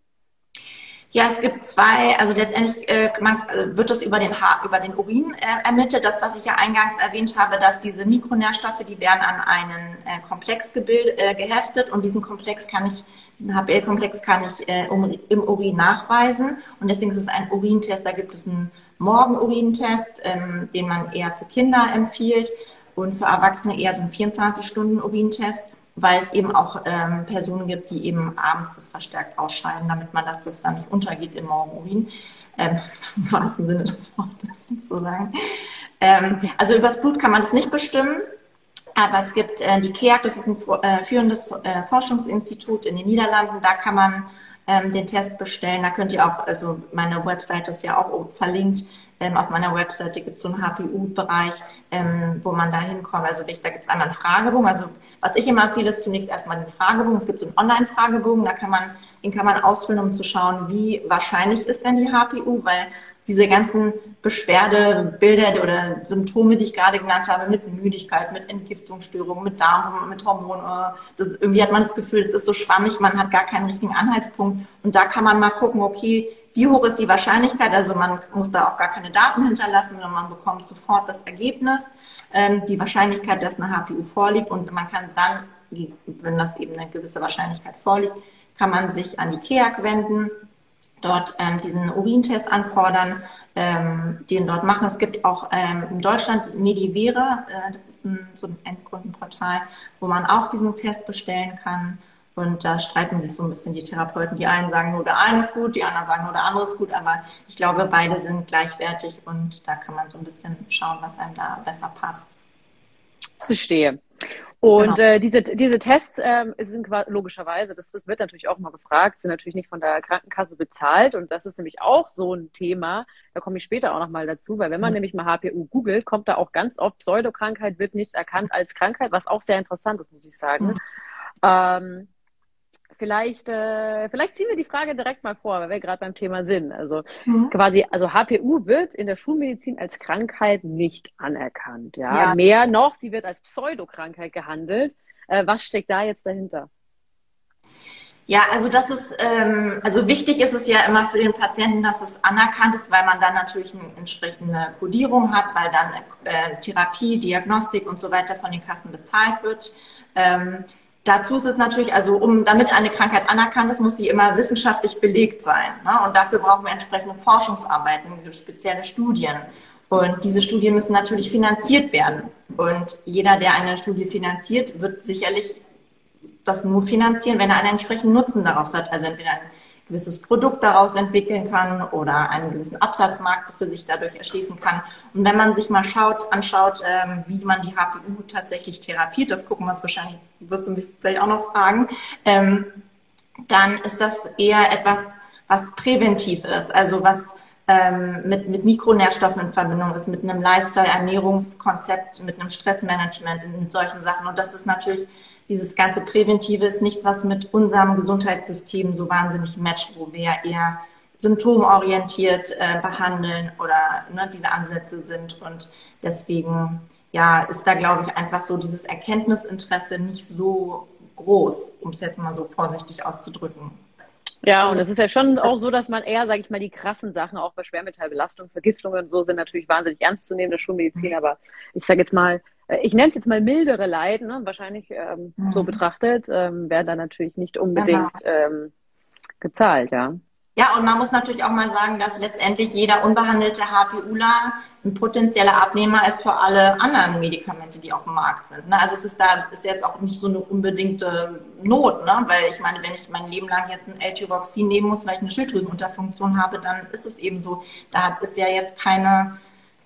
Ja, 1.10 1.28
es 1.30 1.40
gibt 1.40 1.64
zwei, 1.64 2.18
also 2.18 2.34
letztendlich 2.34 2.86
äh, 2.90 3.10
man, 3.20 3.42
äh, 3.48 3.74
wird 3.74 3.88
das 3.88 4.02
über 4.02 4.18
den, 4.18 4.38
Haar, 4.38 4.62
über 4.62 4.78
den 4.78 4.94
Urin 4.94 5.34
äh, 5.40 5.66
ermittelt. 5.66 6.04
Das, 6.04 6.20
was 6.20 6.36
ich 6.36 6.44
ja 6.44 6.56
eingangs 6.56 7.02
erwähnt 7.02 7.34
habe, 7.38 7.58
dass 7.58 7.80
diese 7.80 8.04
Mikronährstoffe, 8.04 8.84
die 8.86 9.00
werden 9.00 9.22
an 9.22 9.40
einen 9.40 9.96
äh, 10.04 10.20
Komplex 10.28 10.70
äh, 10.76 11.34
geheftet 11.34 11.88
und 11.90 12.04
diesen 12.04 12.20
Komplex 12.20 12.66
kann 12.66 12.84
ich, 12.84 13.04
diesen 13.38 13.54
HPL-Komplex 13.56 14.20
kann 14.20 14.44
ich 14.44 14.68
äh, 14.68 14.86
um, 14.88 15.18
im 15.30 15.42
Urin 15.42 15.76
nachweisen 15.76 16.58
und 16.78 16.90
deswegen 16.90 17.10
ist 17.10 17.16
es 17.16 17.28
ein 17.28 17.50
Urintest. 17.50 18.04
Da 18.04 18.12
gibt 18.12 18.34
es 18.34 18.46
einen 18.46 18.70
Morgenurintest, 18.98 20.20
ähm, 20.24 20.68
den 20.74 20.88
man 20.88 21.10
eher 21.12 21.32
für 21.32 21.46
Kinder 21.46 21.86
empfiehlt 21.94 22.50
und 22.96 23.14
für 23.14 23.24
Erwachsene 23.24 23.80
eher 23.80 23.94
so 23.94 24.02
einen 24.02 24.10
24-Stunden-Urintest 24.10 25.62
weil 26.02 26.20
es 26.20 26.32
eben 26.32 26.54
auch 26.54 26.82
ähm, 26.84 27.26
Personen 27.26 27.66
gibt, 27.66 27.90
die 27.90 28.06
eben 28.06 28.36
abends 28.38 28.76
das 28.76 28.88
verstärkt 28.88 29.38
ausscheiden, 29.38 29.88
damit 29.88 30.14
man 30.14 30.24
das, 30.24 30.44
das 30.44 30.62
dann 30.62 30.74
nicht 30.76 30.90
untergeht 30.90 31.34
im 31.34 31.46
Morgenurin. 31.46 32.08
Ähm, 32.56 32.78
Im 33.16 33.32
wahrsten 33.32 33.66
Sinne 33.66 33.84
des 33.84 34.12
Wortes 34.16 34.66
sozusagen. 34.68 35.32
Ähm, 36.00 36.40
also 36.58 36.74
übers 36.74 37.00
Blut 37.00 37.18
kann 37.18 37.30
man 37.30 37.42
es 37.42 37.52
nicht 37.52 37.70
bestimmen, 37.70 38.20
aber 38.94 39.20
es 39.20 39.32
gibt 39.32 39.60
äh, 39.60 39.80
die 39.80 39.92
KEAG, 39.92 40.22
das 40.22 40.36
ist 40.36 40.48
ein 40.48 40.56
äh, 40.82 41.04
führendes 41.04 41.52
äh, 41.62 41.82
Forschungsinstitut 41.88 42.86
in 42.86 42.96
den 42.96 43.06
Niederlanden, 43.06 43.62
da 43.62 43.74
kann 43.74 43.94
man 43.94 44.26
ähm, 44.68 44.92
den 44.92 45.06
Test 45.06 45.38
bestellen. 45.38 45.82
Da 45.82 45.90
könnt 45.90 46.12
ihr 46.12 46.24
auch, 46.24 46.46
also 46.46 46.80
meine 46.92 47.24
Website 47.24 47.66
ist 47.68 47.82
ja 47.82 47.96
auch 47.96 48.28
verlinkt. 48.34 48.84
Ähm, 49.18 49.36
auf 49.36 49.50
meiner 49.50 49.74
Webseite 49.74 50.20
gibt 50.20 50.36
es 50.36 50.42
so 50.44 50.52
einen 50.52 50.62
HPU-Bereich, 50.62 51.54
ähm, 51.90 52.40
wo 52.44 52.52
man 52.52 52.70
da 52.70 52.80
hinkommt. 52.80 53.26
Also 53.26 53.42
da 53.42 53.52
gibt 53.52 53.82
es 53.82 53.88
einmal 53.88 54.06
einen 54.06 54.14
Fragebogen. 54.14 54.68
Also 54.68 54.90
was 55.20 55.34
ich 55.34 55.48
immer 55.48 55.64
empfehle, 55.64 55.88
ist 55.88 56.04
zunächst 56.04 56.28
erstmal 56.28 56.58
den 56.58 56.68
Fragebogen. 56.68 57.16
Es 57.16 57.26
gibt 57.26 57.40
so 57.40 57.46
einen 57.46 57.58
Online-Fragebogen, 57.58 58.44
da 58.44 58.52
kann 58.52 58.70
man, 58.70 58.90
den 59.24 59.32
kann 59.32 59.46
man 59.46 59.60
ausfüllen, 59.60 60.00
um 60.00 60.14
zu 60.14 60.22
schauen, 60.22 60.68
wie 60.68 61.02
wahrscheinlich 61.08 61.66
ist 61.66 61.84
denn 61.84 61.96
die 61.96 62.12
HPU, 62.12 62.62
weil 62.62 62.86
diese 63.28 63.46
ganzen 63.46 63.92
Beschwerdebilder 64.22 65.62
oder 65.62 66.00
Symptome, 66.06 66.56
die 66.56 66.64
ich 66.64 66.72
gerade 66.72 66.98
genannt 66.98 67.28
habe, 67.28 67.48
mit 67.50 67.70
Müdigkeit, 67.70 68.32
mit 68.32 68.48
Entgiftungsstörungen, 68.48 69.44
mit 69.44 69.60
Darm, 69.60 70.08
mit 70.08 70.24
Hormonen, 70.24 70.64
das, 71.18 71.28
irgendwie 71.40 71.62
hat 71.62 71.70
man 71.70 71.82
das 71.82 71.94
Gefühl, 71.94 72.20
es 72.20 72.32
ist 72.32 72.46
so 72.46 72.54
schwammig, 72.54 72.98
man 73.00 73.18
hat 73.18 73.30
gar 73.30 73.44
keinen 73.44 73.66
richtigen 73.66 73.94
Anhaltspunkt. 73.94 74.66
Und 74.82 74.94
da 74.94 75.04
kann 75.04 75.24
man 75.24 75.38
mal 75.38 75.50
gucken, 75.50 75.82
okay, 75.82 76.28
wie 76.54 76.66
hoch 76.66 76.84
ist 76.84 76.96
die 76.96 77.06
Wahrscheinlichkeit? 77.06 77.72
Also 77.72 77.94
man 77.94 78.18
muss 78.34 78.50
da 78.50 78.68
auch 78.68 78.78
gar 78.78 78.88
keine 78.88 79.10
Daten 79.10 79.44
hinterlassen, 79.44 79.92
sondern 79.92 80.12
man 80.12 80.30
bekommt 80.30 80.66
sofort 80.66 81.06
das 81.06 81.20
Ergebnis, 81.20 81.86
ähm, 82.32 82.62
die 82.66 82.80
Wahrscheinlichkeit, 82.80 83.42
dass 83.42 83.60
eine 83.60 83.70
HPU 83.70 84.02
vorliegt 84.02 84.50
und 84.50 84.72
man 84.72 84.90
kann 84.90 85.10
dann, 85.14 85.44
wenn 86.06 86.38
das 86.38 86.56
eben 86.56 86.76
eine 86.78 86.90
gewisse 86.90 87.20
Wahrscheinlichkeit 87.20 87.78
vorliegt, 87.78 88.14
kann 88.58 88.70
man 88.70 88.90
sich 88.90 89.20
an 89.20 89.30
die 89.30 89.38
KEAG 89.38 89.82
wenden 89.82 90.30
dort 91.00 91.34
ähm, 91.38 91.60
diesen 91.60 91.90
Urintest 91.92 92.50
anfordern, 92.50 93.22
ähm, 93.56 94.24
den 94.30 94.46
dort 94.46 94.64
machen. 94.64 94.86
Es 94.86 94.98
gibt 94.98 95.24
auch 95.24 95.48
ähm, 95.52 95.86
in 95.90 96.00
Deutschland 96.00 96.54
Medivere, 96.58 97.44
äh, 97.48 97.72
das 97.72 97.82
ist 97.88 98.04
ein, 98.04 98.28
so 98.34 98.46
ein 98.46 98.58
Endkundenportal, 98.64 99.60
wo 100.00 100.06
man 100.06 100.26
auch 100.26 100.48
diesen 100.48 100.76
Test 100.76 101.06
bestellen 101.06 101.58
kann. 101.62 101.98
Und 102.34 102.64
da 102.64 102.78
streiten 102.78 103.20
sich 103.20 103.34
so 103.34 103.42
ein 103.42 103.48
bisschen 103.48 103.72
die 103.72 103.82
Therapeuten. 103.82 104.36
Die 104.36 104.46
einen 104.46 104.70
sagen 104.70 104.92
nur 104.92 105.02
der 105.02 105.18
eine 105.18 105.40
ist 105.40 105.54
gut, 105.54 105.74
die 105.74 105.82
anderen 105.82 106.06
sagen 106.06 106.22
nur 106.22 106.32
der 106.32 106.44
andere 106.44 106.64
ist 106.64 106.78
gut, 106.78 106.92
aber 106.92 107.24
ich 107.48 107.56
glaube, 107.56 107.84
beide 107.86 108.22
sind 108.22 108.46
gleichwertig 108.46 109.20
und 109.24 109.66
da 109.66 109.74
kann 109.74 109.96
man 109.96 110.08
so 110.08 110.18
ein 110.18 110.24
bisschen 110.24 110.56
schauen, 110.68 110.98
was 111.00 111.18
einem 111.18 111.34
da 111.34 111.60
besser 111.64 111.92
passt. 112.00 112.26
Verstehe. 113.40 113.98
Und 114.60 114.96
genau. 114.96 114.98
äh, 114.98 115.20
diese, 115.20 115.42
diese 115.42 115.78
Tests 115.78 116.18
ähm, 116.20 116.52
sind 116.58 116.88
logischerweise, 117.06 117.76
das, 117.76 117.92
das 117.92 118.08
wird 118.08 118.18
natürlich 118.18 118.48
auch 118.48 118.58
mal 118.58 118.70
gefragt, 118.70 119.20
sind 119.20 119.30
natürlich 119.30 119.54
nicht 119.54 119.68
von 119.68 119.80
der 119.80 120.02
Krankenkasse 120.02 120.56
bezahlt. 120.56 121.14
Und 121.14 121.30
das 121.30 121.46
ist 121.46 121.58
nämlich 121.58 121.80
auch 121.80 122.08
so 122.08 122.34
ein 122.34 122.50
Thema, 122.52 123.06
da 123.34 123.40
komme 123.40 123.58
ich 123.58 123.64
später 123.64 123.94
auch 123.94 124.00
nochmal 124.00 124.26
dazu, 124.26 124.58
weil 124.58 124.72
wenn 124.72 124.80
man 124.80 124.90
mhm. 124.90 124.94
nämlich 124.94 125.14
mal 125.14 125.26
HPU 125.26 125.66
googelt, 125.66 126.04
kommt 126.04 126.26
da 126.26 126.34
auch 126.34 126.50
ganz 126.50 126.76
oft 126.78 126.98
Pseudokrankheit 126.98 127.78
wird 127.78 127.94
nicht 127.94 128.14
erkannt 128.14 128.50
als 128.50 128.74
Krankheit, 128.74 129.12
was 129.12 129.28
auch 129.28 129.42
sehr 129.42 129.58
interessant 129.58 130.00
ist, 130.00 130.12
muss 130.12 130.26
ich 130.26 130.36
sagen. 130.36 130.66
Mhm. 130.66 130.78
Ähm, 131.42 132.08
vielleicht, 132.98 133.48
äh, 133.48 134.08
vielleicht 134.08 134.36
ziehen 134.36 134.48
wir 134.48 134.56
die 134.56 134.64
Frage 134.64 134.94
direkt 134.94 135.24
mal 135.24 135.36
vor, 135.36 135.60
weil 135.60 135.70
wir 135.70 135.80
gerade 135.80 136.00
beim 136.00 136.14
Thema 136.14 136.44
sind. 136.44 136.72
Also 136.72 137.02
mhm. 137.24 137.50
quasi, 137.50 137.86
also 137.90 138.12
HPU 138.12 138.66
wird 138.66 138.94
in 138.94 139.06
der 139.06 139.16
Schulmedizin 139.16 139.78
als 139.78 139.98
Krankheit 139.98 140.64
nicht 140.64 141.12
anerkannt. 141.16 141.96
Ja? 141.96 142.28
ja. 142.28 142.34
Mehr 142.34 142.66
noch, 142.66 142.96
sie 142.96 143.12
wird 143.12 143.24
als 143.24 143.40
Pseudokrankheit 143.40 144.32
gehandelt. 144.32 144.96
Äh, 145.28 145.46
was 145.46 145.62
steckt 145.62 145.90
da 145.90 146.02
jetzt 146.02 146.26
dahinter? 146.26 146.68
Ja, 148.26 148.42
also 148.52 148.68
das 148.68 148.90
ist, 148.90 149.16
ähm, 149.18 149.80
also 149.82 150.06
wichtig 150.06 150.42
ist 150.42 150.52
es 150.52 150.66
ja 150.66 150.80
immer 150.86 151.08
für 151.08 151.16
den 151.16 151.32
Patienten, 151.32 151.82
dass 151.82 152.02
es 152.02 152.22
anerkannt 152.22 152.74
ist, 152.74 152.90
weil 152.90 153.06
man 153.06 153.20
dann 153.22 153.32
natürlich 153.32 153.72
eine 153.72 153.90
entsprechende 153.96 154.74
Kodierung 154.78 155.34
hat, 155.34 155.46
weil 155.54 155.70
dann 155.72 156.02
äh, 156.24 156.60
Therapie, 156.60 157.18
Diagnostik 157.18 157.88
und 157.88 157.98
so 157.98 158.10
weiter 158.10 158.34
von 158.34 158.52
den 158.52 158.60
Kassen 158.60 158.92
bezahlt 158.92 159.42
wird. 159.42 159.72
Ähm, 160.14 160.66
Dazu 161.08 161.36
ist 161.36 161.46
es 161.46 161.56
natürlich, 161.56 161.94
also 161.94 162.16
um, 162.16 162.44
damit 162.44 162.70
eine 162.76 162.90
Krankheit 162.90 163.30
anerkannt 163.30 163.72
ist, 163.72 163.80
muss 163.80 163.96
sie 163.96 164.10
immer 164.10 164.36
wissenschaftlich 164.36 165.00
belegt 165.00 165.40
sein. 165.40 165.70
Ne? 165.82 165.92
Und 166.04 166.14
dafür 166.14 166.38
brauchen 166.38 166.66
wir 166.66 166.70
entsprechende 166.70 167.14
Forschungsarbeiten, 167.14 168.10
spezielle 168.30 168.82
Studien. 168.82 169.36
Und 169.88 170.22
diese 170.22 170.42
Studien 170.42 170.74
müssen 170.74 170.92
natürlich 170.92 171.30
finanziert 171.30 171.94
werden. 171.94 172.24
Und 172.58 172.98
jeder, 173.06 173.38
der 173.38 173.54
eine 173.54 173.78
Studie 173.78 174.04
finanziert, 174.04 174.82
wird 174.82 175.00
sicherlich 175.00 175.58
das 176.44 176.64
nur 176.64 176.82
finanzieren, 176.82 177.38
wenn 177.38 177.50
er 177.50 177.58
einen 177.58 177.70
entsprechenden 177.70 178.12
Nutzen 178.12 178.44
daraus 178.44 178.74
hat. 178.74 178.92
Also 178.92 179.06
entweder 179.06 179.30
ein 179.30 179.50
gewisses 179.88 180.20
Produkt 180.20 180.62
daraus 180.62 180.94
entwickeln 180.94 181.50
kann 181.50 181.82
oder 181.90 182.30
einen 182.30 182.52
gewissen 182.52 182.80
Absatzmarkt 182.80 183.54
für 183.54 183.68
sich 183.68 183.86
dadurch 183.86 184.16
erschließen 184.16 184.60
kann. 184.60 184.82
Und 185.14 185.24
wenn 185.24 185.36
man 185.36 185.56
sich 185.56 185.70
mal 185.70 185.84
schaut, 185.84 186.30
anschaut, 186.32 186.82
ähm, 186.86 187.24
wie 187.26 187.44
man 187.44 187.62
die 187.62 187.74
HPU 187.74 188.22
tatsächlich 188.28 188.80
therapiert, 188.80 189.30
das 189.30 189.46
gucken 189.46 189.66
wir 189.66 189.72
uns 189.72 189.82
wahrscheinlich, 189.82 190.18
wirst 190.40 190.66
du 190.66 190.72
mich 190.72 190.86
vielleicht 191.00 191.22
auch 191.22 191.26
noch 191.26 191.52
fragen, 191.52 191.88
ähm, 192.24 192.66
dann 193.46 193.78
ist 193.78 194.00
das 194.00 194.26
eher 194.36 194.72
etwas, 194.72 195.04
was 195.46 195.70
präventiv 195.72 196.44
ist, 196.44 196.74
also 196.74 197.02
was 197.02 197.34
ähm, 197.68 198.22
mit, 198.24 198.48
mit 198.48 198.64
Mikronährstoffen 198.64 199.40
in 199.42 199.52
Verbindung 199.52 199.94
ist, 199.94 200.08
mit 200.08 200.22
einem 200.22 200.42
Lifestyle-Ernährungskonzept, 200.42 202.22
mit 202.24 202.40
einem 202.40 202.50
Stressmanagement, 202.50 203.60
mit 203.60 203.72
solchen 203.72 204.02
Sachen. 204.02 204.26
Und 204.26 204.38
das 204.38 204.54
ist 204.54 204.66
natürlich 204.66 205.06
dieses 205.48 205.74
ganze 205.74 206.00
Präventive 206.02 206.66
ist 206.66 206.82
nichts, 206.82 207.04
was 207.04 207.24
mit 207.24 207.52
unserem 207.54 207.96
Gesundheitssystem 207.96 208.96
so 208.96 209.08
wahnsinnig 209.08 209.56
matcht, 209.56 209.92
wo 209.96 210.12
wir 210.12 210.34
eher 210.44 210.80
symptomorientiert 211.16 212.52
äh, 212.58 212.80
behandeln 212.80 213.50
oder 213.58 214.04
ne, 214.14 214.30
diese 214.32 214.52
Ansätze 214.52 215.00
sind. 215.00 215.40
Und 215.42 215.68
deswegen 216.02 216.80
ja, 217.12 217.42
ist 217.44 217.66
da, 217.66 217.74
glaube 217.74 218.02
ich, 218.02 218.16
einfach 218.16 218.42
so 218.42 218.56
dieses 218.56 218.84
Erkenntnisinteresse 218.84 219.98
nicht 219.98 220.24
so 220.26 220.86
groß, 221.16 221.72
um 221.80 221.90
es 221.90 222.00
jetzt 222.00 222.18
mal 222.18 222.32
so 222.32 222.44
vorsichtig 222.44 223.04
auszudrücken. 223.04 223.72
Ja, 224.42 224.70
und 224.70 224.78
es 224.78 224.88
ist 224.88 224.98
ja 224.98 225.08
schon 225.08 225.38
auch 225.38 225.58
so, 225.58 225.70
dass 225.70 225.88
man 225.88 226.04
eher, 226.04 226.26
sage 226.28 226.40
ich 226.40 226.50
mal, 226.50 226.60
die 226.60 226.70
krassen 226.70 227.12
Sachen, 227.12 227.38
auch 227.38 227.54
bei 227.54 227.64
Schwermetallbelastung, 227.64 228.48
Vergiftungen 228.50 229.04
und 229.04 229.10
so, 229.10 229.24
sind 229.24 229.36
natürlich 229.36 229.68
wahnsinnig 229.68 230.00
ernst 230.00 230.26
zu 230.26 230.36
nehmen, 230.36 230.52
das 230.52 230.60
Schulmedizin, 230.60 231.14
aber 231.14 231.38
ich 231.74 231.84
sage 231.84 232.00
jetzt 232.00 232.12
mal, 232.12 232.40
ich 232.82 232.94
nenne 232.94 233.08
es 233.08 233.14
jetzt 233.14 233.26
mal 233.26 233.40
mildere 233.40 233.86
Leiden, 233.86 234.28
ne? 234.28 234.40
wahrscheinlich 234.44 234.90
ähm, 234.90 235.34
mhm. 235.36 235.52
so 235.52 235.64
betrachtet, 235.64 236.26
ähm, 236.30 236.68
werden 236.68 236.86
dann 236.86 236.98
natürlich 236.98 237.36
nicht 237.36 237.56
unbedingt 237.56 238.12
genau. 238.22 238.68
gezahlt, 239.40 239.90
ja. 239.90 240.14
Ja, 240.58 240.74
und 240.76 240.84
man 240.84 240.98
muss 240.98 241.12
natürlich 241.12 241.44
auch 241.44 241.50
mal 241.50 241.70
sagen, 241.70 242.00
dass 242.00 242.18
letztendlich 242.18 242.74
jeder 242.74 243.04
unbehandelte 243.04 243.62
HPUler 243.62 244.54
ein 244.84 244.92
potenzieller 244.92 245.62
Abnehmer 245.62 246.08
ist 246.08 246.22
für 246.22 246.32
alle 246.32 246.80
anderen 246.80 247.20
Medikamente, 247.20 247.78
die 247.78 247.92
auf 247.92 248.02
dem 248.02 248.14
Markt 248.14 248.48
sind. 248.48 248.68
Ne? 248.68 248.76
Also 248.80 248.94
es 248.94 249.04
ist 249.04 249.20
da 249.20 249.46
ist 249.52 249.64
jetzt 249.64 249.84
auch 249.84 250.00
nicht 250.00 250.20
so 250.20 250.26
eine 250.26 250.40
unbedingte 250.40 251.40
Not, 251.62 252.04
ne? 252.04 252.24
weil 252.26 252.50
ich 252.50 252.58
meine, 252.58 252.78
wenn 252.82 252.92
ich 252.92 253.08
mein 253.08 253.28
Leben 253.28 253.46
lang 253.46 253.70
jetzt 253.70 253.86
ein 253.86 254.00
L-Tyroxin 254.00 254.66
nehmen 254.66 254.88
muss, 254.88 255.06
weil 255.06 255.14
ich 255.14 255.20
eine 255.20 255.30
Schilddrüsenunterfunktion 255.30 256.42
habe, 256.42 256.58
dann 256.58 256.88
ist 256.90 257.06
es 257.06 257.20
eben 257.20 257.40
so. 257.40 257.62
Da 257.92 258.18
ist 258.20 258.36
ja 258.36 258.48
jetzt 258.48 258.76
keine, 258.76 259.38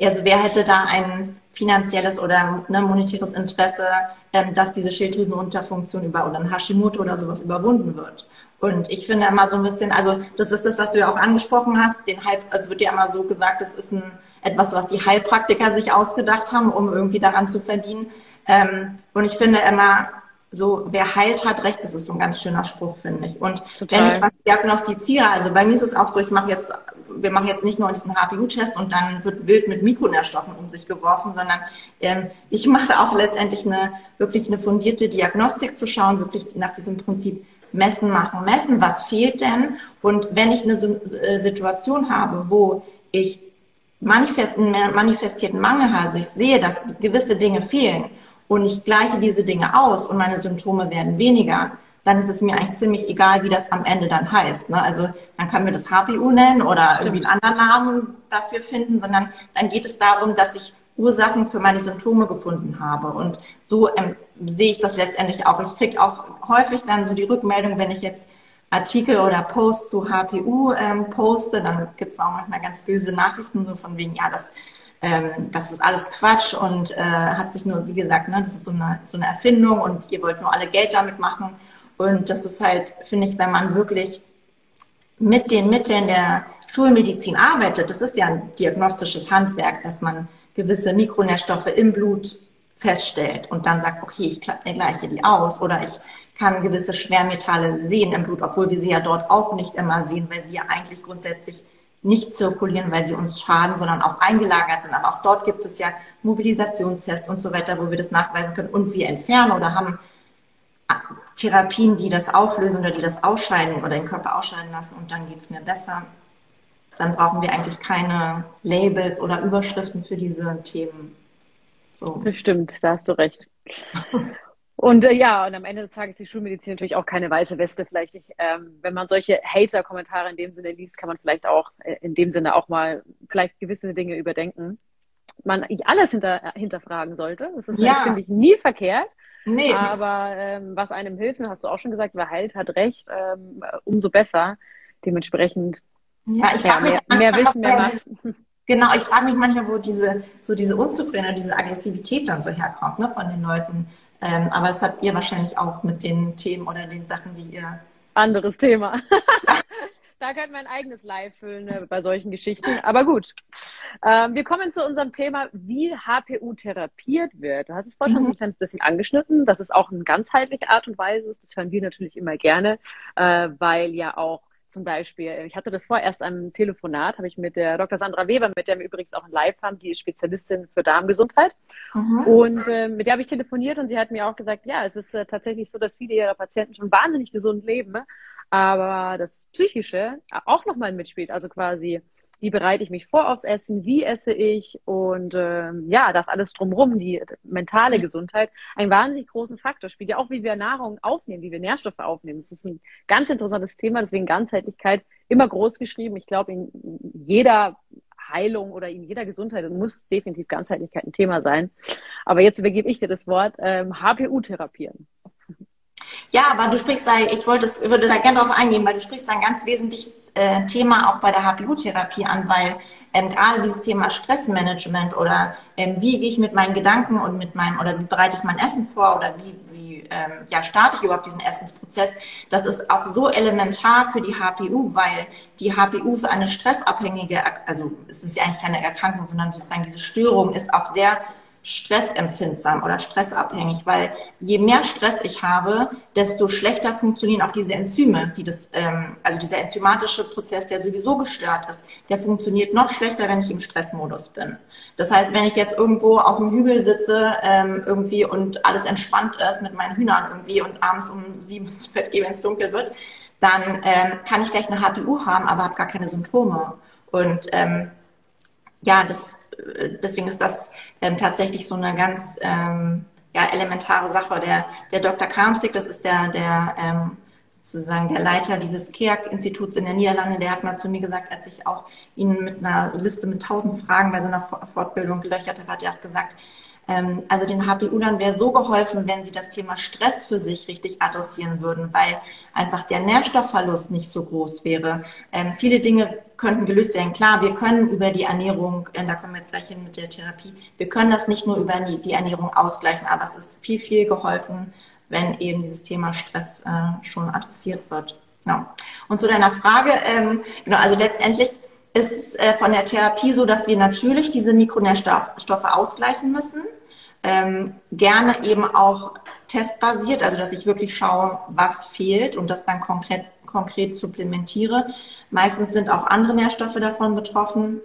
also 0.05 0.23
wer 0.25 0.43
hätte 0.43 0.65
da 0.65 0.85
ein 0.85 1.37
finanzielles 1.53 2.19
oder 2.19 2.65
ne, 2.69 2.81
monetäres 2.81 3.33
Interesse, 3.33 3.87
ähm, 4.33 4.55
dass 4.55 4.73
diese 4.73 4.91
Schilddrüsenunterfunktion 4.91 6.05
über 6.05 6.27
oder 6.27 6.41
ein 6.41 6.51
Hashimoto 6.51 7.01
oder 7.01 7.17
sowas 7.17 7.43
überwunden 7.43 7.95
wird. 7.97 8.27
Und 8.59 8.91
ich 8.91 9.07
finde 9.07 9.27
immer 9.27 9.49
so 9.49 9.57
ein 9.57 9.63
bisschen, 9.63 9.93
also 9.93 10.21
das 10.37 10.53
ist 10.53 10.65
das, 10.65 10.79
was 10.79 10.93
du 10.93 11.01
ja 11.01 11.13
auch 11.13 11.17
angesprochen 11.17 11.83
hast, 11.83 11.99
den 12.07 12.25
Hype, 12.25 12.43
es 12.53 12.71
wird 12.71 12.81
ja 12.81 12.93
immer 12.93 13.11
so 13.11 13.25
gesagt, 13.25 13.61
das 13.61 13.75
ist 13.75 13.93
ein, 13.93 14.05
etwas, 14.43 14.73
was 14.73 14.87
die 14.87 15.05
Heilpraktiker 15.05 15.73
sich 15.75 15.93
ausgedacht 15.93 16.53
haben, 16.53 16.73
um 16.73 16.93
irgendwie 16.93 17.19
daran 17.19 17.47
zu 17.47 17.61
verdienen. 17.61 18.07
Ähm, 18.47 18.99
und 19.15 19.25
ich 19.25 19.37
finde 19.37 19.61
immer, 19.69 20.09
so, 20.53 20.87
wer 20.91 21.17
heilt, 21.17 21.47
hat 21.47 21.65
recht. 21.65 21.83
Das 21.83 21.95
ist 21.95 22.05
so 22.05 22.13
ein 22.13 22.19
ganz 22.19 22.41
schöner 22.41 22.63
Spruch, 22.63 22.97
finde 22.97 23.27
ich. 23.27 23.41
Und 23.41 23.63
Total. 23.79 24.01
wenn 24.01 24.15
ich 24.15 24.23
was 24.23 24.31
diagnostiziere, 24.47 25.29
also 25.29 25.51
bei 25.51 25.65
mir 25.65 25.75
ist 25.75 25.83
es 25.83 25.97
auch 25.97 26.13
so, 26.13 26.21
ich 26.21 26.31
mache 26.31 26.51
jetzt, 26.51 26.71
wir 27.09 27.31
machen 27.31 27.49
jetzt 27.49 27.65
nicht 27.65 27.79
nur 27.79 27.91
diesen 27.91 28.15
HPU-Test 28.15 28.77
und 28.77 28.93
dann 28.93 29.25
wird 29.25 29.47
wild 29.47 29.67
mit 29.67 29.83
Mikronährstoffen 29.83 30.55
um 30.55 30.69
sich 30.69 30.87
geworfen, 30.87 31.33
sondern 31.33 31.61
ähm, 32.01 32.31
ich 32.51 32.67
mache 32.67 33.01
auch 33.01 33.15
letztendlich 33.15 33.65
eine 33.65 33.95
wirklich 34.19 34.47
eine 34.47 34.59
fundierte 34.59 35.09
Diagnostik 35.09 35.79
zu 35.79 35.87
schauen, 35.87 36.19
wirklich 36.19 36.55
nach 36.55 36.75
diesem 36.75 36.99
Prinzip, 36.99 37.45
messen, 37.73 38.11
machen, 38.11 38.45
messen, 38.45 38.83
was 38.83 39.05
fehlt 39.05 39.41
denn? 39.41 39.79
Und 40.03 40.29
wenn 40.33 40.53
ich 40.53 40.63
eine 40.65 40.75
äh, 40.75 41.41
Situation 41.41 42.11
habe, 42.11 42.45
wo 42.51 42.83
ich 43.11 43.41
manifesten, 44.01 44.71
manifestierten 44.71 45.59
Mangel 45.59 45.91
habe, 45.91 46.09
also 46.09 46.19
ich 46.19 46.29
sehe, 46.29 46.61
dass 46.61 46.79
gewisse 47.01 47.37
Dinge 47.37 47.63
fehlen 47.63 48.11
und 48.53 48.67
ich 48.67 48.85
gleiche 48.85 49.19
diese 49.19 49.45
Dinge 49.45 49.79
aus 49.79 50.07
und 50.07 50.17
meine 50.17 50.39
Symptome 50.39 50.91
werden 50.91 51.19
weniger, 51.19 51.73
dann 52.05 52.19
ist 52.19 52.29
es 52.29 52.41
mir 52.41 52.55
eigentlich 52.55 52.79
ziemlich 52.79 53.09
egal, 53.09 53.43
wie 53.45 53.49
das 53.49 53.71
am 53.73 53.85
Ende 53.85 54.09
dann 54.09 54.31
heißt. 54.31 54.69
Ne? 54.69 54.83
Also 54.83 55.09
dann 55.39 55.51
können 55.51 55.65
wir 55.65 55.73
das 55.73 55.91
HPU 55.91 56.31
nennen 56.31 56.63
oder 56.63 56.95
Stimmt. 56.95 57.07
irgendwie 57.07 57.27
einen 57.27 57.41
anderen 57.41 57.57
Namen 57.57 58.15
dafür 58.29 58.61
finden, 58.61 59.01
sondern 59.01 59.33
dann 59.55 59.69
geht 59.69 59.87
es 59.87 59.99
darum, 59.99 60.35
dass 60.35 60.55
ich 60.55 60.75
Ursachen 60.97 61.47
für 61.47 61.61
meine 61.61 61.81
Symptome 61.81 62.27
gefunden 62.27 62.79
habe. 62.79 63.09
Und 63.09 63.39
so 63.63 63.89
ähm, 63.97 64.17
sehe 64.45 64.73
ich 64.73 64.81
das 64.81 64.97
letztendlich 64.97 65.47
auch. 65.47 65.61
Ich 65.61 65.77
kriege 65.77 66.03
auch 66.03 66.25
häufig 66.49 66.83
dann 66.83 67.07
so 67.07 67.15
die 67.15 67.23
Rückmeldung, 67.23 67.79
wenn 67.79 67.91
ich 67.91 68.03
jetzt 68.03 68.27
Artikel 68.69 69.19
oder 69.19 69.43
Posts 69.43 69.91
zu 69.91 70.11
HPU 70.11 70.73
ähm, 70.73 71.09
poste, 71.11 71.63
dann 71.63 71.89
gibt 71.97 72.13
es 72.13 72.21
auch 72.21 72.33
manchmal 72.33 72.61
ganz 72.61 72.83
böse 72.83 73.13
Nachrichten, 73.13 73.65
so 73.65 73.77
von 73.77 73.97
wegen, 73.97 74.15
ja, 74.15 74.31
das, 74.31 74.45
ähm, 75.03 75.51
das 75.51 75.73
ist 75.73 75.83
alles 75.83 76.09
Quatsch 76.11 76.55
und 76.55 76.97
äh, 76.97 77.03
hat 77.03 77.53
sich 77.53 77.67
nur, 77.67 77.87
wie 77.87 77.95
gesagt, 77.95 78.29
ne, 78.29 78.41
das 78.41 78.55
ist 78.55 78.65
so 78.65 78.71
eine, 78.71 79.01
so 79.05 79.19
eine 79.19 79.27
Erfindung 79.27 79.81
und 79.81 80.11
ihr 80.11 80.23
wollt 80.23 80.41
nur 80.41 80.55
alle 80.55 80.69
Geld 80.69 80.95
damit 80.95 81.19
machen. 81.19 81.51
Und 81.99 82.31
das 82.31 82.45
ist 82.45 82.61
halt, 82.61 82.95
finde 83.03 83.27
ich, 83.27 83.37
wenn 83.37 83.51
man 83.51 83.75
wirklich 83.75 84.23
mit 85.19 85.51
den 85.51 85.69
Mitteln 85.69 86.07
der 86.07 86.47
Schulmedizin 86.73 87.37
arbeitet, 87.37 87.91
das 87.91 88.01
ist 88.01 88.17
ja 88.17 88.27
ein 88.27 88.51
diagnostisches 88.59 89.31
Handwerk, 89.31 89.83
dass 89.83 90.01
man 90.01 90.29
gewisse 90.55 90.93
Mikronährstoffe 90.93 91.67
im 91.67 91.93
Blut 91.93 92.39
feststellt 92.77 93.51
und 93.51 93.67
dann 93.67 93.81
sagt, 93.81 94.03
okay, 94.03 94.25
ich 94.25 94.41
gleiche 94.41 95.09
die 95.09 95.23
aus 95.23 95.61
oder 95.61 95.81
ich 95.83 96.01
kann 96.39 96.63
gewisse 96.63 96.93
Schwermetalle 96.93 97.89
sehen 97.89 98.13
im 98.13 98.25
Blut, 98.25 98.43
obwohl 98.43 98.71
wir 98.71 98.79
sie 98.79 98.91
ja 98.91 99.01
dort 99.01 99.31
auch 99.31 99.55
nicht 99.55 99.75
immer 99.75 100.07
sehen, 100.09 100.29
weil 100.31 100.45
sie 100.45 100.55
ja 100.55 100.63
eigentlich 100.69 101.03
grundsätzlich 101.03 101.63
nicht 102.03 102.37
zirkulieren, 102.37 102.91
weil 102.91 103.07
sie 103.07 103.15
uns 103.15 103.41
schaden, 103.41 103.79
sondern 103.79 104.03
auch 104.03 104.21
eingelagert 104.21 104.83
sind. 104.83 104.93
Aber 104.93 105.09
auch 105.09 105.23
dort 105.23 105.45
gibt 105.45 105.65
es 105.65 105.79
ja 105.79 105.89
Mobilisationstests 106.23 107.29
und 107.29 107.41
so 107.41 107.53
weiter, 107.53 107.79
wo 107.79 107.91
wir 107.91 107.97
das 107.97 108.11
nachweisen 108.11 108.55
können 108.55 108.71
und 108.71 108.93
wir 108.93 109.09
entfernen 109.09 109.53
oder 109.53 109.75
haben 109.75 109.99
Therapien, 111.37 111.97
die 111.97 112.11
das 112.11 112.33
auflösen 112.35 112.81
oder 112.81 112.91
die 112.91 113.01
das 113.01 113.23
ausscheiden 113.23 113.77
oder 113.77 113.91
den 113.91 114.05
Körper 114.05 114.37
ausscheiden 114.37 114.71
lassen 114.73 114.97
und 114.97 115.11
dann 115.11 115.27
geht 115.29 115.39
es 115.39 115.51
mir 115.51 115.61
besser 115.61 116.05
dann 116.99 117.17
brauchen 117.17 117.43
wir 117.43 117.53
eigentlich 117.53 117.79
keine 117.81 118.45
Labels 118.63 119.21
oder 119.21 119.43
Überschriften 119.43 120.03
für 120.03 120.17
diese 120.17 120.61
Themen. 120.63 121.17
So. 121.91 122.21
Das 122.25 122.37
stimmt, 122.37 122.75
da 122.83 122.93
hast 122.93 123.09
du 123.09 123.13
recht. 123.13 123.49
Und 124.77 125.05
äh, 125.05 125.13
ja, 125.13 125.47
und 125.47 125.55
am 125.55 125.65
Ende 125.65 125.83
des 125.83 125.93
Tages 125.93 126.15
ist 126.15 126.21
die 126.21 126.27
Schulmedizin 126.27 126.73
natürlich 126.73 126.97
auch 126.97 127.07
keine 127.07 127.31
weiße 127.31 127.59
Weste. 127.59 127.85
Vielleicht, 127.85 128.15
ich, 128.15 128.31
ähm, 128.39 128.79
wenn 128.81 128.95
man 128.95 129.09
solche 129.09 129.41
Hater-Kommentare 129.45 130.31
in 130.31 130.37
dem 130.37 130.53
Sinne 130.53 130.73
liest, 130.73 130.99
kann 130.99 131.09
man 131.09 131.19
vielleicht 131.19 131.47
auch 131.47 131.71
äh, 131.81 131.97
in 132.01 132.15
dem 132.15 132.31
Sinne 132.31 132.55
auch 132.55 132.69
mal 132.69 133.03
vielleicht 133.29 133.61
gewisse 133.61 133.95
Dinge 133.95 134.17
überdenken. 134.17 134.79
Man 135.45 135.65
alles 135.85 136.11
hinter, 136.11 136.53
hinterfragen 136.55 137.15
sollte. 137.15 137.51
Das 137.55 137.69
ist, 137.69 137.79
ja. 137.79 138.03
finde 138.05 138.21
ich, 138.21 138.29
nie 138.29 138.57
verkehrt. 138.57 139.17
Nee. 139.45 139.73
Aber 139.73 140.35
ähm, 140.37 140.77
was 140.77 140.93
einem 140.93 141.17
hilft, 141.19 141.41
hast 141.41 141.65
du 141.65 141.69
auch 141.69 141.79
schon 141.79 141.91
gesagt, 141.91 142.15
wer 142.15 142.31
heilt, 142.31 142.55
hat 142.55 142.75
recht, 142.77 143.09
ähm, 143.11 143.63
umso 143.85 144.11
besser. 144.11 144.57
Dementsprechend 145.05 145.83
ja, 146.27 146.51
ich 146.55 146.63
mich 146.63 146.81
mehr, 146.81 147.01
mehr 147.19 147.35
Wissen, 147.35 147.61
mehr 147.61 147.77
Macht. 147.77 148.05
Genau, 148.67 148.87
ich 148.95 149.03
frage 149.03 149.25
mich 149.25 149.35
manchmal, 149.35 149.67
wo 149.67 149.79
diese, 149.79 150.23
so 150.41 150.55
diese 150.55 150.77
Unzufriedenheit, 150.77 151.37
diese 151.37 151.57
Aggressivität 151.57 152.29
dann 152.29 152.43
so 152.43 152.51
herkommt, 152.51 153.01
ne, 153.01 153.11
von 153.13 153.29
den 153.29 153.43
Leuten. 153.43 153.89
Ähm, 154.23 154.49
aber 154.53 154.69
das 154.69 154.83
habt 154.83 155.05
ihr 155.05 155.13
wahrscheinlich 155.15 155.59
auch 155.59 155.83
mit 155.83 156.03
den 156.03 156.37
Themen 156.37 156.67
oder 156.67 156.87
den 156.87 157.07
Sachen, 157.07 157.35
die 157.35 157.57
ihr. 157.57 157.81
Anderes 158.15 158.57
Thema. 158.57 159.01
da 160.21 160.33
könnte 160.33 160.53
man 160.53 160.67
ein 160.67 160.73
eigenes 160.73 161.03
Live 161.03 161.35
füllen 161.39 161.65
ne, 161.65 161.87
bei 161.89 162.01
solchen 162.01 162.31
Geschichten. 162.31 162.79
Aber 162.85 163.05
gut. 163.05 163.35
Ähm, 164.07 164.35
wir 164.35 164.45
kommen 164.45 164.73
zu 164.73 164.85
unserem 164.87 165.11
Thema, 165.11 165.49
wie 165.53 165.95
HPU 165.95 166.55
therapiert 166.55 167.33
wird. 167.35 167.69
Du 167.69 167.75
hast 167.75 167.89
es 167.89 167.97
vorhin 167.97 168.15
mhm. 168.15 168.19
schon 168.19 168.25
so 168.25 168.31
ein 168.31 168.37
kleines 168.37 168.57
bisschen 168.57 168.81
angeschnitten, 168.81 169.45
dass 169.45 169.59
es 169.59 169.73
auch 169.73 169.91
eine 169.91 170.05
ganzheitliche 170.05 170.71
Art 170.71 170.87
und 170.87 170.97
Weise 170.97 171.29
ist. 171.29 171.43
Das 171.43 171.57
hören 171.57 171.73
wir 171.73 171.83
natürlich 171.83 172.17
immer 172.17 172.37
gerne, 172.37 172.79
äh, 173.17 173.49
weil 173.59 173.95
ja 173.95 174.17
auch 174.17 174.43
zum 174.73 174.85
Beispiel, 174.85 175.45
ich 175.47 175.55
hatte 175.55 175.71
das 175.71 175.87
vorerst 175.87 176.23
am 176.23 176.53
Telefonat, 176.53 177.19
habe 177.19 177.29
ich 177.29 177.37
mit 177.39 177.57
der 177.57 177.79
Dr. 177.79 177.99
Sandra 177.99 178.27
Weber, 178.27 178.51
mit 178.57 178.67
der 178.67 178.79
wir 178.79 178.87
übrigens 178.87 179.13
auch 179.13 179.25
ein 179.25 179.31
Live 179.31 179.61
haben, 179.63 179.79
die 179.79 179.91
ist 179.91 180.01
Spezialistin 180.01 180.67
für 180.75 180.83
Darmgesundheit. 180.83 181.55
Mhm. 181.95 182.27
Und 182.27 182.69
äh, 182.69 182.89
mit 182.89 183.07
der 183.07 183.13
habe 183.13 183.23
ich 183.23 183.29
telefoniert 183.29 183.79
und 183.79 183.89
sie 183.89 183.99
hat 183.99 184.11
mir 184.11 184.27
auch 184.27 184.35
gesagt, 184.35 184.67
ja, 184.67 184.85
es 184.85 184.97
ist 184.97 185.15
äh, 185.15 185.27
tatsächlich 185.27 185.71
so, 185.71 185.79
dass 185.79 185.97
viele 185.97 186.15
ihrer 186.15 186.35
Patienten 186.35 186.75
schon 186.75 186.91
wahnsinnig 186.91 187.33
gesund 187.33 187.65
leben, 187.65 187.95
aber 188.51 189.19
das 189.19 189.47
Psychische 189.53 190.19
auch 190.47 190.67
nochmal 190.67 190.93
mitspielt. 190.93 191.31
Also 191.31 191.49
quasi 191.49 192.01
wie 192.43 192.51
bereite 192.51 192.83
ich 192.83 192.91
mich 192.91 193.07
vor 193.07 193.31
aufs 193.31 193.45
Essen, 193.45 193.85
wie 193.85 194.03
esse 194.03 194.33
ich 194.33 194.81
und 194.85 195.33
ähm, 195.37 195.87
ja, 195.89 196.13
das 196.13 196.27
alles 196.27 196.53
drumherum, 196.53 196.99
die 196.99 197.23
mentale 197.45 197.99
Gesundheit, 197.99 198.51
einen 198.75 198.91
wahnsinnig 198.91 199.29
großen 199.29 199.59
Faktor 199.59 199.89
spielt. 199.89 200.11
Ja 200.11 200.19
auch, 200.19 200.29
wie 200.29 200.43
wir 200.43 200.57
Nahrung 200.57 200.99
aufnehmen, 201.03 201.41
wie 201.41 201.53
wir 201.53 201.61
Nährstoffe 201.61 202.01
aufnehmen. 202.01 202.41
Das 202.41 202.51
ist 202.51 202.65
ein 202.67 202.81
ganz 203.07 203.31
interessantes 203.31 203.77
Thema, 203.77 204.01
deswegen 204.01 204.27
Ganzheitlichkeit 204.27 205.05
immer 205.29 205.49
groß 205.49 205.79
geschrieben. 205.79 206.17
Ich 206.17 206.27
glaube, 206.27 206.51
in 206.51 206.73
jeder 207.15 207.77
Heilung 208.29 208.73
oder 208.73 208.89
in 208.89 209.05
jeder 209.05 209.25
Gesundheit 209.25 209.71
muss 209.71 210.09
definitiv 210.09 210.49
Ganzheitlichkeit 210.49 211.05
ein 211.05 211.13
Thema 211.13 211.43
sein. 211.43 211.71
Aber 212.25 212.41
jetzt 212.41 212.59
übergebe 212.59 212.89
ich 212.89 212.99
dir 212.99 213.09
das 213.09 213.29
Wort, 213.29 213.55
ähm, 213.61 214.03
HPU 214.03 214.41
therapieren. 214.41 215.07
Ja, 216.33 216.45
aber 216.51 216.69
du 216.69 216.79
sprichst 216.79 217.07
da, 217.07 217.19
ich 217.31 217.47
wollte, 217.47 217.69
würde 217.91 218.09
da 218.09 218.17
gerne 218.17 218.39
darauf 218.39 218.57
eingehen, 218.57 218.87
weil 218.87 218.95
du 218.95 219.01
sprichst 219.01 219.29
da 219.29 219.35
ein 219.35 219.43
ganz 219.43 219.67
wesentliches 219.67 220.33
äh, 220.35 220.65
Thema 220.65 221.11
auch 221.11 221.21
bei 221.21 221.31
der 221.31 221.45
HPU-Therapie 221.45 222.25
an, 222.25 222.49
weil 222.49 222.77
ähm, 223.13 223.29
gerade 223.29 223.61
dieses 223.61 223.83
Thema 223.83 224.09
Stressmanagement 224.09 225.15
oder 225.15 225.55
ähm, 225.77 225.97
wie 225.99 226.19
gehe 226.19 226.31
ich 226.31 226.39
mit 226.39 226.55
meinen 226.55 226.73
Gedanken 226.73 227.21
und 227.21 227.37
mit 227.37 227.55
meinem, 227.55 227.79
oder 227.79 227.99
wie 228.01 228.05
bereite 228.05 228.39
ich 228.39 228.45
mein 228.45 228.59
Essen 228.59 228.87
vor 228.87 229.17
oder 229.17 229.35
wie, 229.37 229.55
wie 229.73 230.09
ähm, 230.11 230.47
ja, 230.49 230.63
starte 230.63 230.97
ich 230.97 231.03
überhaupt 231.03 231.27
diesen 231.27 231.41
Essensprozess, 231.41 232.09
das 232.49 232.65
ist 232.65 232.91
auch 232.91 233.15
so 233.15 233.29
elementar 233.29 234.11
für 234.11 234.23
die 234.23 234.35
HPU, 234.35 234.95
weil 234.95 235.27
die 235.61 235.77
HPU 235.77 236.15
ist 236.15 236.25
eine 236.25 236.49
stressabhängige, 236.49 237.43
also 237.67 237.93
es 238.09 238.25
ist 238.25 238.39
ja 238.39 238.45
eigentlich 238.45 238.63
keine 238.63 238.83
Erkrankung, 238.83 239.29
sondern 239.29 239.53
sozusagen 239.53 239.85
diese 239.85 239.99
Störung 239.99 240.55
ist 240.55 240.73
auch 240.73 240.87
sehr 240.95 241.19
stressempfindsam 241.63 242.83
oder 242.83 242.99
stressabhängig, 242.99 243.87
weil 243.87 244.13
je 244.41 244.59
mehr 244.59 244.83
Stress 244.83 245.15
ich 245.23 245.43
habe, 245.43 245.91
desto 246.17 246.49
schlechter 246.49 246.95
funktionieren 246.97 247.43
auch 247.43 247.53
diese 247.53 247.73
Enzyme, 247.75 248.33
die 248.37 248.43
das, 248.43 248.69
ähm, 248.73 249.17
also 249.23 249.39
dieser 249.39 249.59
enzymatische 249.59 250.29
Prozess, 250.29 250.67
der 250.67 250.83
sowieso 250.83 251.17
gestört 251.17 251.69
ist, 251.71 251.85
der 252.09 252.19
funktioniert 252.19 252.75
noch 252.75 252.91
schlechter, 252.91 253.29
wenn 253.29 253.39
ich 253.39 253.51
im 253.51 253.61
Stressmodus 253.61 254.31
bin. 254.31 254.57
Das 254.97 255.13
heißt, 255.13 255.33
wenn 255.33 255.45
ich 255.45 255.55
jetzt 255.55 255.79
irgendwo 255.79 256.19
auf 256.19 256.39
dem 256.39 256.51
Hügel 256.51 256.83
sitze 256.83 257.37
ähm, 257.43 257.85
irgendwie 257.87 258.25
und 258.25 258.67
alles 258.67 258.85
entspannt 258.85 259.37
ist 259.37 259.63
mit 259.63 259.75
meinen 259.75 259.95
Hühnern 259.95 260.31
irgendwie 260.31 260.63
und 260.63 260.83
abends 260.83 261.11
um 261.11 261.25
sieben 261.43 261.67
ins 261.69 261.89
Bett 261.89 262.11
gehe, 262.11 262.25
wenn 262.25 262.33
es 262.33 262.43
dunkel 262.43 262.73
wird, 262.73 262.93
dann 263.39 263.81
ähm, 263.85 264.19
kann 264.29 264.43
ich 264.43 264.49
vielleicht 264.49 264.71
eine 264.71 264.81
HPU 264.81 265.25
haben, 265.25 265.47
aber 265.47 265.65
habe 265.65 265.75
gar 265.75 265.89
keine 265.89 266.09
Symptome. 266.09 266.75
Und 267.13 267.47
ähm, 267.53 267.91
ja, 268.83 269.05
das 269.05 269.25
deswegen 270.03 270.29
ist 270.29 270.41
das 270.41 270.71
ähm, 271.01 271.17
tatsächlich 271.17 271.67
so 271.67 271.75
eine 271.75 271.95
ganz 271.95 272.39
ähm, 272.41 273.05
ja, 273.35 273.49
elementare 273.53 274.09
Sache. 274.09 274.41
Der, 274.41 274.67
der 274.91 275.01
Dr. 275.01 275.29
Kamsig, 275.29 275.73
das 275.73 275.87
ist 275.87 276.05
der, 276.05 276.29
der 276.29 276.75
ähm, 276.79 277.17
sozusagen 277.63 278.13
der 278.13 278.23
Leiter 278.23 278.57
dieses 278.59 278.91
KEAC-Instituts 278.91 279.77
in 279.77 279.87
den 279.87 279.97
Niederlanden, 279.97 280.41
der 280.41 280.51
hat 280.51 280.65
mal 280.65 280.77
zu 280.77 280.89
mir 280.89 281.01
gesagt, 281.01 281.31
als 281.31 281.47
ich 281.47 281.67
auch 281.67 281.85
ihn 282.17 282.45
mit 282.45 282.59
einer 282.59 282.93
Liste 282.97 283.27
mit 283.27 283.43
tausend 283.43 283.81
Fragen 283.81 284.11
bei 284.11 284.21
so 284.21 284.27
einer 284.27 284.41
Fortbildung 284.41 285.21
gelöchert 285.21 285.61
habe, 285.61 285.73
hat 285.73 285.83
er 285.83 285.93
auch 285.93 286.01
gesagt, 286.01 286.35
also 286.87 287.47
den 287.47 287.67
HPU-Lern 287.67 288.19
wäre 288.19 288.33
so 288.33 288.51
geholfen, 288.51 289.07
wenn 289.07 289.23
sie 289.23 289.31
das 289.31 289.51
Thema 289.51 289.77
Stress 289.77 290.27
für 290.27 290.39
sich 290.39 290.67
richtig 290.69 291.01
adressieren 291.01 291.63
würden, 291.63 291.91
weil 291.93 292.21
einfach 292.55 292.83
der 292.85 293.01
Nährstoffverlust 293.01 293.91
nicht 293.91 294.11
so 294.11 294.25
groß 294.25 294.65
wäre. 294.65 295.05
Ähm, 295.31 295.55
viele 295.57 295.81
Dinge 295.81 296.19
könnten 296.37 296.67
gelöst 296.67 296.95
werden. 296.95 297.13
Klar, 297.13 297.41
wir 297.41 297.55
können 297.55 297.89
über 297.89 298.11
die 298.11 298.25
Ernährung, 298.25 298.89
äh, 298.95 299.07
da 299.07 299.15
kommen 299.15 299.35
wir 299.35 299.39
jetzt 299.39 299.53
gleich 299.53 299.69
hin 299.69 299.85
mit 299.85 299.97
der 299.97 300.09
Therapie, 300.09 300.55
wir 300.77 300.89
können 300.89 301.11
das 301.11 301.29
nicht 301.29 301.47
nur 301.47 301.57
über 301.57 301.81
die, 301.81 302.03
die 302.03 302.13
Ernährung 302.13 302.53
ausgleichen, 302.53 303.07
aber 303.07 303.25
es 303.25 303.37
ist 303.37 303.59
viel, 303.61 303.79
viel 303.79 304.07
geholfen, 304.07 304.73
wenn 305.09 305.39
eben 305.39 305.63
dieses 305.63 305.85
Thema 305.85 306.13
Stress 306.13 306.63
äh, 306.67 307.05
schon 307.05 307.29
adressiert 307.31 307.89
wird. 307.91 308.19
Genau. 308.45 308.67
Und 309.09 309.21
zu 309.21 309.29
deiner 309.29 309.53
Frage, 309.53 309.93
ähm, 310.17 310.43
genau, 310.65 310.79
also 310.79 310.97
letztendlich 310.97 311.51
ist 311.95 312.39
äh, 312.39 312.55
von 312.55 312.73
der 312.73 312.85
Therapie 312.85 313.33
so, 313.33 313.45
dass 313.45 313.67
wir 313.67 313.77
natürlich 313.77 314.31
diese 314.31 314.55
Mikronährstoffe 314.55 315.65
ausgleichen 315.65 316.33
müssen. 316.33 316.63
Ähm, 317.25 317.75
gerne 317.93 318.45
eben 318.45 318.65
auch 318.65 319.15
testbasiert, 319.47 320.23
also 320.23 320.37
dass 320.37 320.53
ich 320.53 320.67
wirklich 320.67 320.97
schaue, 320.97 321.39
was 321.49 321.87
fehlt 321.87 322.37
und 322.37 322.49
das 322.49 322.65
dann 322.65 322.81
konkret, 322.81 323.27
konkret 323.47 323.95
supplementiere. 323.95 324.87
Meistens 325.31 325.73
sind 325.73 325.89
auch 325.89 326.07
andere 326.07 326.35
Nährstoffe 326.35 326.75
davon 326.75 327.15
betroffen, 327.15 327.81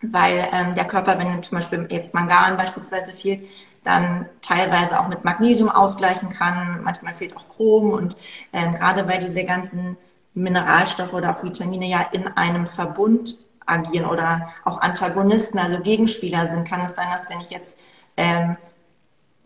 weil 0.00 0.48
ähm, 0.52 0.74
der 0.74 0.86
Körper, 0.86 1.18
wenn 1.18 1.42
zum 1.42 1.58
Beispiel 1.58 1.86
jetzt 1.90 2.14
Mangan 2.14 2.56
beispielsweise 2.56 3.12
fehlt, 3.12 3.42
dann 3.84 4.26
teilweise 4.40 4.98
auch 4.98 5.08
mit 5.08 5.24
Magnesium 5.24 5.68
ausgleichen 5.68 6.30
kann. 6.30 6.82
Manchmal 6.82 7.14
fehlt 7.14 7.36
auch 7.36 7.48
Chrom 7.56 7.90
und 7.92 8.16
ähm, 8.52 8.74
gerade 8.74 9.06
weil 9.08 9.18
diese 9.18 9.44
ganzen 9.44 9.96
Mineralstoffe 10.34 11.12
oder 11.12 11.36
auch 11.36 11.42
Vitamine 11.42 11.86
ja 11.86 12.06
in 12.12 12.26
einem 12.28 12.66
Verbund 12.66 13.38
agieren 13.66 14.06
oder 14.06 14.50
auch 14.64 14.80
Antagonisten, 14.80 15.58
also 15.58 15.80
Gegenspieler 15.80 16.46
sind, 16.46 16.68
kann 16.68 16.80
es 16.80 16.94
sein, 16.94 17.08
dass 17.10 17.28
wenn 17.30 17.40
ich 17.40 17.50
jetzt 17.50 17.78
ähm, 18.16 18.56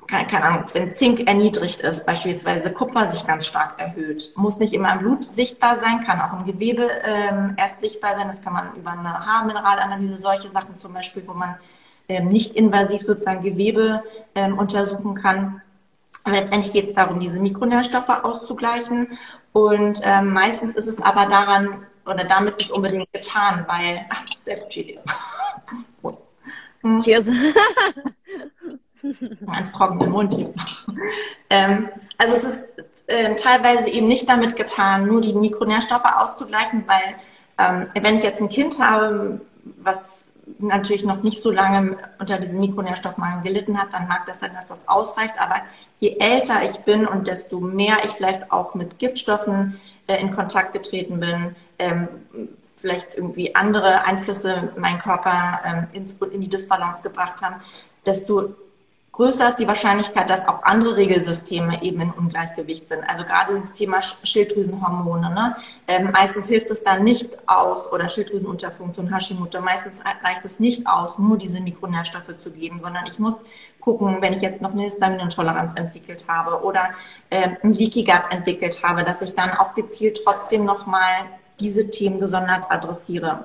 keine, 0.06 0.26
keine 0.26 0.44
Ahnung, 0.44 0.64
wenn 0.72 0.92
Zink 0.92 1.26
erniedrigt 1.26 1.80
ist, 1.80 2.04
beispielsweise 2.04 2.72
Kupfer 2.72 3.10
sich 3.10 3.26
ganz 3.26 3.46
stark 3.46 3.80
erhöht. 3.80 4.32
Muss 4.36 4.58
nicht 4.58 4.72
immer 4.72 4.92
im 4.92 4.98
Blut 4.98 5.24
sichtbar 5.24 5.76
sein, 5.76 6.04
kann 6.04 6.20
auch 6.20 6.38
im 6.38 6.46
Gewebe 6.46 6.88
ähm, 7.04 7.54
erst 7.56 7.80
sichtbar 7.80 8.16
sein. 8.16 8.26
Das 8.26 8.42
kann 8.42 8.52
man 8.52 8.74
über 8.76 8.92
eine 8.92 9.26
Haarmineralanalyse, 9.26 10.18
solche 10.18 10.50
Sachen 10.50 10.76
zum 10.76 10.92
Beispiel, 10.92 11.24
wo 11.26 11.32
man 11.32 11.56
ähm, 12.08 12.28
nicht 12.28 12.54
invasiv 12.54 13.02
sozusagen 13.02 13.42
Gewebe 13.42 14.02
ähm, 14.34 14.58
untersuchen 14.58 15.14
kann. 15.14 15.62
Aber 16.24 16.36
letztendlich 16.36 16.72
geht 16.72 16.84
es 16.84 16.94
darum, 16.94 17.20
diese 17.20 17.40
Mikronährstoffe 17.40 18.08
auszugleichen. 18.08 19.18
Und 19.54 20.00
ähm, 20.02 20.32
meistens 20.32 20.74
ist 20.74 20.88
es 20.88 21.00
aber 21.00 21.26
daran 21.26 21.86
oder 22.04 22.24
damit 22.24 22.58
nicht 22.58 22.72
unbedingt 22.72 23.10
getan, 23.12 23.64
weil, 23.68 24.04
ach, 24.10 24.24
Selbstcheating. 24.36 24.98
Prost. 26.02 26.20
Cheers. 27.02 27.26
Ganz 29.46 29.70
trocken 29.72 30.00
im 30.00 30.10
Mund. 30.10 30.36
ähm, 31.50 31.88
also 32.18 32.34
es 32.34 32.44
ist 32.44 32.64
äh, 33.06 33.36
teilweise 33.36 33.90
eben 33.90 34.08
nicht 34.08 34.28
damit 34.28 34.56
getan, 34.56 35.06
nur 35.06 35.20
die 35.20 35.34
Mikronährstoffe 35.34 36.04
auszugleichen, 36.04 36.84
weil 36.86 37.14
ähm, 37.58 37.86
wenn 38.00 38.16
ich 38.16 38.24
jetzt 38.24 38.40
ein 38.40 38.48
Kind 38.48 38.80
habe, 38.80 39.40
was 39.78 40.28
natürlich 40.58 41.04
noch 41.04 41.22
nicht 41.22 41.42
so 41.42 41.50
lange 41.50 41.96
unter 42.18 42.38
diesem 42.38 42.60
Mikronährstoffmangel 42.60 43.42
gelitten 43.42 43.78
hat, 43.78 43.92
dann 43.92 44.08
mag 44.08 44.26
das 44.26 44.40
sein, 44.40 44.52
dass 44.54 44.66
das 44.66 44.88
ausreicht. 44.88 45.34
Aber 45.38 45.56
je 45.98 46.16
älter 46.18 46.62
ich 46.64 46.78
bin 46.80 47.06
und 47.06 47.26
desto 47.26 47.60
mehr 47.60 47.96
ich 48.04 48.12
vielleicht 48.12 48.50
auch 48.52 48.74
mit 48.74 48.98
Giftstoffen 48.98 49.80
äh, 50.06 50.20
in 50.20 50.34
Kontakt 50.34 50.72
getreten 50.72 51.20
bin, 51.20 51.56
ähm, 51.78 52.08
vielleicht 52.76 53.14
irgendwie 53.14 53.54
andere 53.54 54.04
Einflüsse 54.04 54.72
meinen 54.76 54.98
Körper 54.98 55.60
ähm, 55.64 55.86
ins, 55.92 56.12
in 56.12 56.40
die 56.40 56.48
Disbalance 56.48 57.02
gebracht 57.02 57.40
haben, 57.40 57.62
desto 58.04 58.54
größer 59.16 59.48
ist 59.48 59.58
die 59.58 59.68
Wahrscheinlichkeit, 59.68 60.28
dass 60.28 60.46
auch 60.48 60.62
andere 60.64 60.96
Regelsysteme 60.96 61.82
eben 61.82 62.00
in 62.00 62.10
Ungleichgewicht 62.10 62.88
sind. 62.88 63.02
Also 63.08 63.24
gerade 63.24 63.54
dieses 63.54 63.72
Thema 63.72 64.00
Schilddrüsenhormone. 64.02 65.30
Ne? 65.30 65.56
Ähm, 65.86 66.10
meistens 66.12 66.48
hilft 66.48 66.70
es 66.70 66.82
dann 66.82 67.04
nicht 67.04 67.36
aus, 67.48 67.90
oder 67.92 68.08
Schilddrüsenunterfunktion, 68.08 69.12
Hashimoto, 69.12 69.60
meistens 69.60 70.00
reicht 70.00 70.44
es 70.44 70.58
nicht 70.58 70.86
aus, 70.86 71.18
nur 71.18 71.38
diese 71.38 71.60
Mikronährstoffe 71.60 72.38
zu 72.38 72.50
geben, 72.50 72.80
sondern 72.82 73.04
ich 73.06 73.18
muss 73.18 73.44
gucken, 73.80 74.18
wenn 74.20 74.32
ich 74.32 74.42
jetzt 74.42 74.60
noch 74.60 74.72
eine 74.72 74.82
Histaminintoleranz 74.82 75.74
entwickelt 75.76 76.24
habe 76.26 76.64
oder 76.64 76.90
äh, 77.30 77.50
ein 77.62 77.72
Leaky 77.72 78.04
Gut 78.04 78.22
entwickelt 78.30 78.82
habe, 78.82 79.04
dass 79.04 79.22
ich 79.22 79.34
dann 79.34 79.50
auch 79.50 79.74
gezielt 79.74 80.20
trotzdem 80.24 80.64
nochmal 80.64 81.26
diese 81.60 81.88
Themen 81.90 82.18
gesondert 82.18 82.70
adressiere. 82.70 83.44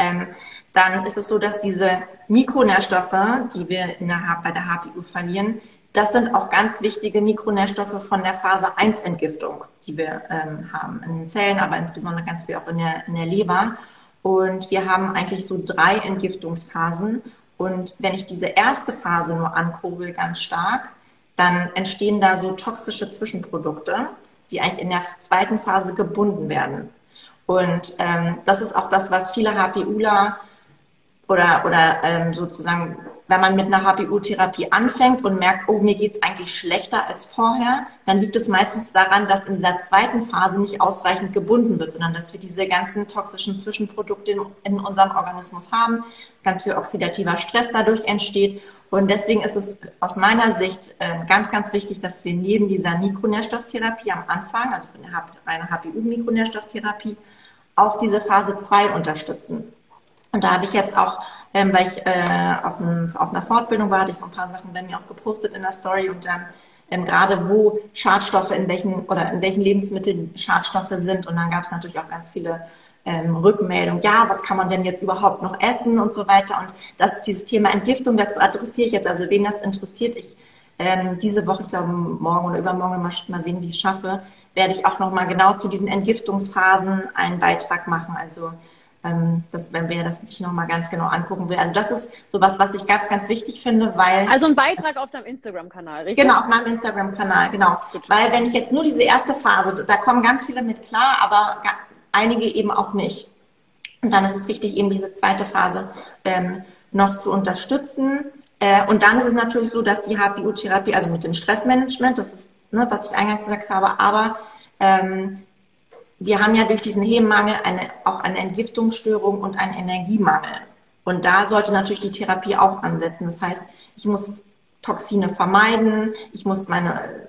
Ähm, 0.00 0.26
dann 0.72 1.04
ist 1.04 1.16
es 1.16 1.28
so, 1.28 1.38
dass 1.38 1.60
diese 1.60 2.02
Mikronährstoffe, 2.28 3.14
die 3.54 3.68
wir 3.68 4.00
in 4.00 4.08
der, 4.08 4.40
bei 4.42 4.50
der 4.50 4.64
HPU 4.64 5.02
verlieren, 5.02 5.60
das 5.92 6.12
sind 6.12 6.34
auch 6.34 6.48
ganz 6.48 6.80
wichtige 6.80 7.20
Mikronährstoffe 7.20 8.02
von 8.06 8.22
der 8.22 8.34
Phase 8.34 8.78
1 8.78 9.00
Entgiftung, 9.00 9.64
die 9.86 9.96
wir 9.96 10.22
ähm, 10.30 10.72
haben 10.72 11.02
in 11.04 11.18
den 11.18 11.28
Zellen, 11.28 11.58
aber 11.58 11.76
insbesondere 11.76 12.24
ganz 12.24 12.44
viel 12.44 12.54
auch 12.56 12.68
in 12.68 12.78
der, 12.78 13.06
in 13.08 13.16
der 13.16 13.26
Leber. 13.26 13.76
Und 14.22 14.70
wir 14.70 14.88
haben 14.88 15.14
eigentlich 15.14 15.46
so 15.46 15.60
drei 15.64 15.96
Entgiftungsphasen. 15.98 17.22
Und 17.58 17.96
wenn 17.98 18.14
ich 18.14 18.26
diese 18.26 18.46
erste 18.46 18.92
Phase 18.92 19.34
nur 19.34 19.54
ankurbel 19.54 20.12
ganz 20.12 20.40
stark, 20.40 20.90
dann 21.36 21.70
entstehen 21.74 22.20
da 22.20 22.36
so 22.36 22.52
toxische 22.52 23.10
Zwischenprodukte, 23.10 24.06
die 24.50 24.60
eigentlich 24.60 24.80
in 24.80 24.90
der 24.90 25.02
zweiten 25.18 25.58
Phase 25.58 25.94
gebunden 25.94 26.48
werden. 26.48 26.90
Und 27.50 27.96
ähm, 27.98 28.38
das 28.44 28.60
ist 28.60 28.76
auch 28.76 28.88
das, 28.88 29.10
was 29.10 29.32
viele 29.32 29.50
HPUler 29.56 30.36
oder, 31.26 31.64
oder 31.66 31.98
ähm, 32.04 32.32
sozusagen, 32.32 32.96
wenn 33.26 33.40
man 33.40 33.56
mit 33.56 33.66
einer 33.66 33.82
HPU-Therapie 33.82 34.70
anfängt 34.70 35.24
und 35.24 35.40
merkt, 35.40 35.68
oh, 35.68 35.80
mir 35.80 35.96
geht's 35.96 36.22
eigentlich 36.22 36.56
schlechter 36.56 37.08
als 37.08 37.24
vorher, 37.24 37.88
dann 38.06 38.18
liegt 38.18 38.36
es 38.36 38.46
meistens 38.46 38.92
daran, 38.92 39.26
dass 39.26 39.46
in 39.46 39.54
dieser 39.54 39.78
zweiten 39.78 40.22
Phase 40.22 40.60
nicht 40.60 40.80
ausreichend 40.80 41.32
gebunden 41.32 41.80
wird, 41.80 41.92
sondern 41.92 42.14
dass 42.14 42.32
wir 42.32 42.38
diese 42.38 42.68
ganzen 42.68 43.08
toxischen 43.08 43.58
Zwischenprodukte 43.58 44.30
in, 44.30 44.42
in 44.62 44.78
unserem 44.78 45.16
Organismus 45.16 45.72
haben, 45.72 46.04
ganz 46.44 46.62
viel 46.62 46.74
oxidativer 46.74 47.36
Stress 47.36 47.68
dadurch 47.72 48.04
entsteht. 48.04 48.62
Und 48.90 49.10
deswegen 49.10 49.42
ist 49.42 49.56
es 49.56 49.76
aus 49.98 50.14
meiner 50.14 50.54
Sicht 50.54 50.94
äh, 51.00 51.26
ganz, 51.28 51.50
ganz 51.50 51.72
wichtig, 51.72 52.00
dass 52.00 52.24
wir 52.24 52.32
neben 52.32 52.68
dieser 52.68 52.96
Mikronährstofftherapie 52.98 54.12
am 54.12 54.22
Anfang, 54.28 54.72
also 54.72 54.86
von 54.86 55.02
der 55.02 55.24
reinen 55.46 55.68
HPU-Mikronährstofftherapie, 55.68 57.16
auch 57.80 57.96
diese 57.98 58.20
Phase 58.20 58.58
2 58.58 58.90
unterstützen. 58.90 59.72
Und 60.32 60.44
da 60.44 60.52
habe 60.52 60.64
ich 60.64 60.72
jetzt 60.72 60.96
auch, 60.96 61.20
ähm, 61.54 61.72
weil 61.72 61.88
ich 61.88 62.06
äh, 62.06 62.54
auf, 62.62 62.78
ein, 62.80 63.12
auf 63.16 63.30
einer 63.30 63.42
Fortbildung 63.42 63.90
war, 63.90 64.00
hatte 64.00 64.12
ich 64.12 64.16
so 64.16 64.26
ein 64.26 64.30
paar 64.30 64.50
Sachen 64.50 64.72
bei 64.72 64.82
mir 64.82 64.96
auch 64.96 65.08
gepostet 65.08 65.54
in 65.54 65.62
der 65.62 65.72
Story 65.72 66.08
und 66.08 66.24
dann 66.24 66.46
ähm, 66.90 67.04
gerade 67.04 67.48
wo 67.48 67.80
Schadstoffe 67.92 68.50
in 68.52 68.68
welchen 68.68 69.06
oder 69.06 69.32
in 69.32 69.42
welchen 69.42 69.62
Lebensmitteln 69.62 70.32
Schadstoffe 70.36 70.94
sind. 70.98 71.26
Und 71.26 71.36
dann 71.36 71.50
gab 71.50 71.64
es 71.64 71.70
natürlich 71.70 71.98
auch 71.98 72.08
ganz 72.08 72.30
viele 72.30 72.66
ähm, 73.04 73.36
Rückmeldungen. 73.36 74.02
Ja, 74.02 74.26
was 74.28 74.42
kann 74.42 74.56
man 74.56 74.68
denn 74.68 74.84
jetzt 74.84 75.02
überhaupt 75.02 75.42
noch 75.42 75.60
essen 75.60 75.98
und 75.98 76.14
so 76.14 76.28
weiter. 76.28 76.58
Und 76.60 76.72
das 76.98 77.14
ist 77.14 77.22
dieses 77.22 77.44
Thema 77.44 77.72
Entgiftung, 77.72 78.16
das 78.16 78.36
adressiere 78.36 78.86
ich 78.86 78.92
jetzt. 78.92 79.06
Also 79.06 79.28
wen 79.30 79.44
das 79.44 79.60
interessiert, 79.60 80.16
ich 80.16 80.36
ähm, 80.78 81.18
diese 81.18 81.46
Woche, 81.46 81.62
ich 81.62 81.68
glaube 81.68 81.88
morgen 81.88 82.46
oder 82.46 82.58
übermorgen 82.58 83.02
mal, 83.02 83.12
mal 83.28 83.44
sehen, 83.44 83.60
wie 83.60 83.66
ich 83.66 83.74
es 83.74 83.80
schaffe, 83.80 84.22
werde 84.54 84.72
ich 84.72 84.86
auch 84.86 84.98
nochmal 84.98 85.26
genau 85.26 85.54
zu 85.54 85.68
diesen 85.68 85.88
Entgiftungsphasen 85.88 87.08
einen 87.14 87.38
Beitrag 87.38 87.86
machen. 87.86 88.16
Also 88.18 88.52
ähm, 89.04 89.44
das, 89.50 89.72
wenn 89.72 89.88
wer 89.88 90.04
das 90.04 90.20
sich 90.20 90.40
nochmal 90.40 90.66
ganz 90.66 90.90
genau 90.90 91.06
angucken 91.06 91.48
will. 91.48 91.56
Also 91.56 91.72
das 91.72 91.90
ist 91.90 92.10
sowas, 92.30 92.58
was 92.58 92.74
ich 92.74 92.86
ganz, 92.86 93.08
ganz 93.08 93.28
wichtig 93.28 93.62
finde, 93.62 93.94
weil... 93.96 94.28
Also 94.28 94.46
ein 94.46 94.54
Beitrag 94.54 94.96
auf 94.96 95.10
deinem 95.10 95.26
Instagram-Kanal, 95.26 96.04
richtig? 96.04 96.22
Genau, 96.22 96.40
auf 96.40 96.46
meinem 96.48 96.66
Instagram-Kanal, 96.66 97.50
genau. 97.50 97.78
Gut. 97.92 98.02
Weil 98.08 98.32
wenn 98.32 98.46
ich 98.46 98.52
jetzt 98.52 98.72
nur 98.72 98.82
diese 98.82 99.02
erste 99.02 99.34
Phase, 99.34 99.84
da 99.86 99.96
kommen 99.96 100.22
ganz 100.22 100.46
viele 100.46 100.62
mit 100.62 100.86
klar, 100.86 101.18
aber 101.20 101.62
einige 102.12 102.44
eben 102.44 102.70
auch 102.70 102.92
nicht. 102.92 103.30
Und 104.02 104.10
dann 104.12 104.24
ist 104.24 104.36
es 104.36 104.48
wichtig, 104.48 104.76
eben 104.76 104.90
diese 104.90 105.14
zweite 105.14 105.44
Phase 105.44 105.88
ähm, 106.24 106.62
noch 106.90 107.18
zu 107.18 107.32
unterstützen. 107.32 108.24
Äh, 108.58 108.86
und 108.86 109.02
dann 109.02 109.18
ist 109.18 109.26
es 109.26 109.32
natürlich 109.32 109.70
so, 109.70 109.82
dass 109.82 110.02
die 110.02 110.18
HPU-Therapie, 110.18 110.94
also 110.94 111.08
mit 111.08 111.24
dem 111.24 111.32
Stressmanagement, 111.32 112.18
das 112.18 112.34
ist 112.34 112.52
ne, 112.70 112.86
was 112.90 113.10
ich 113.10 113.16
eingangs 113.16 113.46
gesagt 113.46 113.70
habe. 113.70 114.00
Aber 114.00 114.36
ähm, 114.78 115.42
wir 116.18 116.44
haben 116.44 116.54
ja 116.54 116.64
durch 116.64 116.82
diesen 116.82 117.02
Hebenmangel 117.02 117.54
eine, 117.64 117.90
auch 118.04 118.20
eine 118.20 118.38
Entgiftungsstörung 118.38 119.40
und 119.40 119.56
einen 119.58 119.74
Energiemangel. 119.74 120.52
Und 121.04 121.24
da 121.24 121.48
sollte 121.48 121.72
natürlich 121.72 122.00
die 122.00 122.10
Therapie 122.10 122.56
auch 122.56 122.82
ansetzen. 122.82 123.24
Das 123.24 123.40
heißt, 123.40 123.62
ich 123.96 124.04
muss 124.04 124.32
Toxine 124.82 125.28
vermeiden, 125.28 126.14
ich 126.32 126.44
muss 126.44 126.68
meine, 126.68 127.26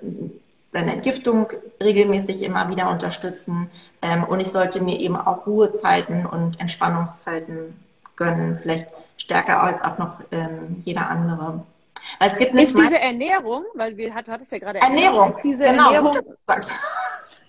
meine 0.72 0.92
Entgiftung 0.92 1.48
regelmäßig 1.82 2.42
immer 2.42 2.70
wieder 2.70 2.90
unterstützen 2.90 3.70
ähm, 4.00 4.24
und 4.24 4.40
ich 4.40 4.48
sollte 4.48 4.82
mir 4.82 4.98
eben 5.00 5.16
auch 5.16 5.46
Ruhezeiten 5.46 6.24
und 6.24 6.60
Entspannungszeiten 6.60 7.76
gönnen, 8.16 8.58
vielleicht 8.58 8.88
stärker 9.16 9.62
als 9.62 9.82
auch 9.82 9.98
noch 9.98 10.14
ähm, 10.30 10.82
jeder 10.84 11.08
andere. 11.10 11.62
Es 12.20 12.36
gibt 12.36 12.54
ist 12.54 12.76
diese 12.76 12.98
Ernährung, 12.98 13.64
weil 13.74 13.96
wir, 13.96 14.10
du 14.10 14.32
hattest 14.32 14.52
ja 14.52 14.58
gerade 14.58 14.80
Ernährung, 14.80 15.30
ist 15.30 15.40
diese 15.42 15.64
genau, 15.64 15.92
Ernährung, 15.92 16.34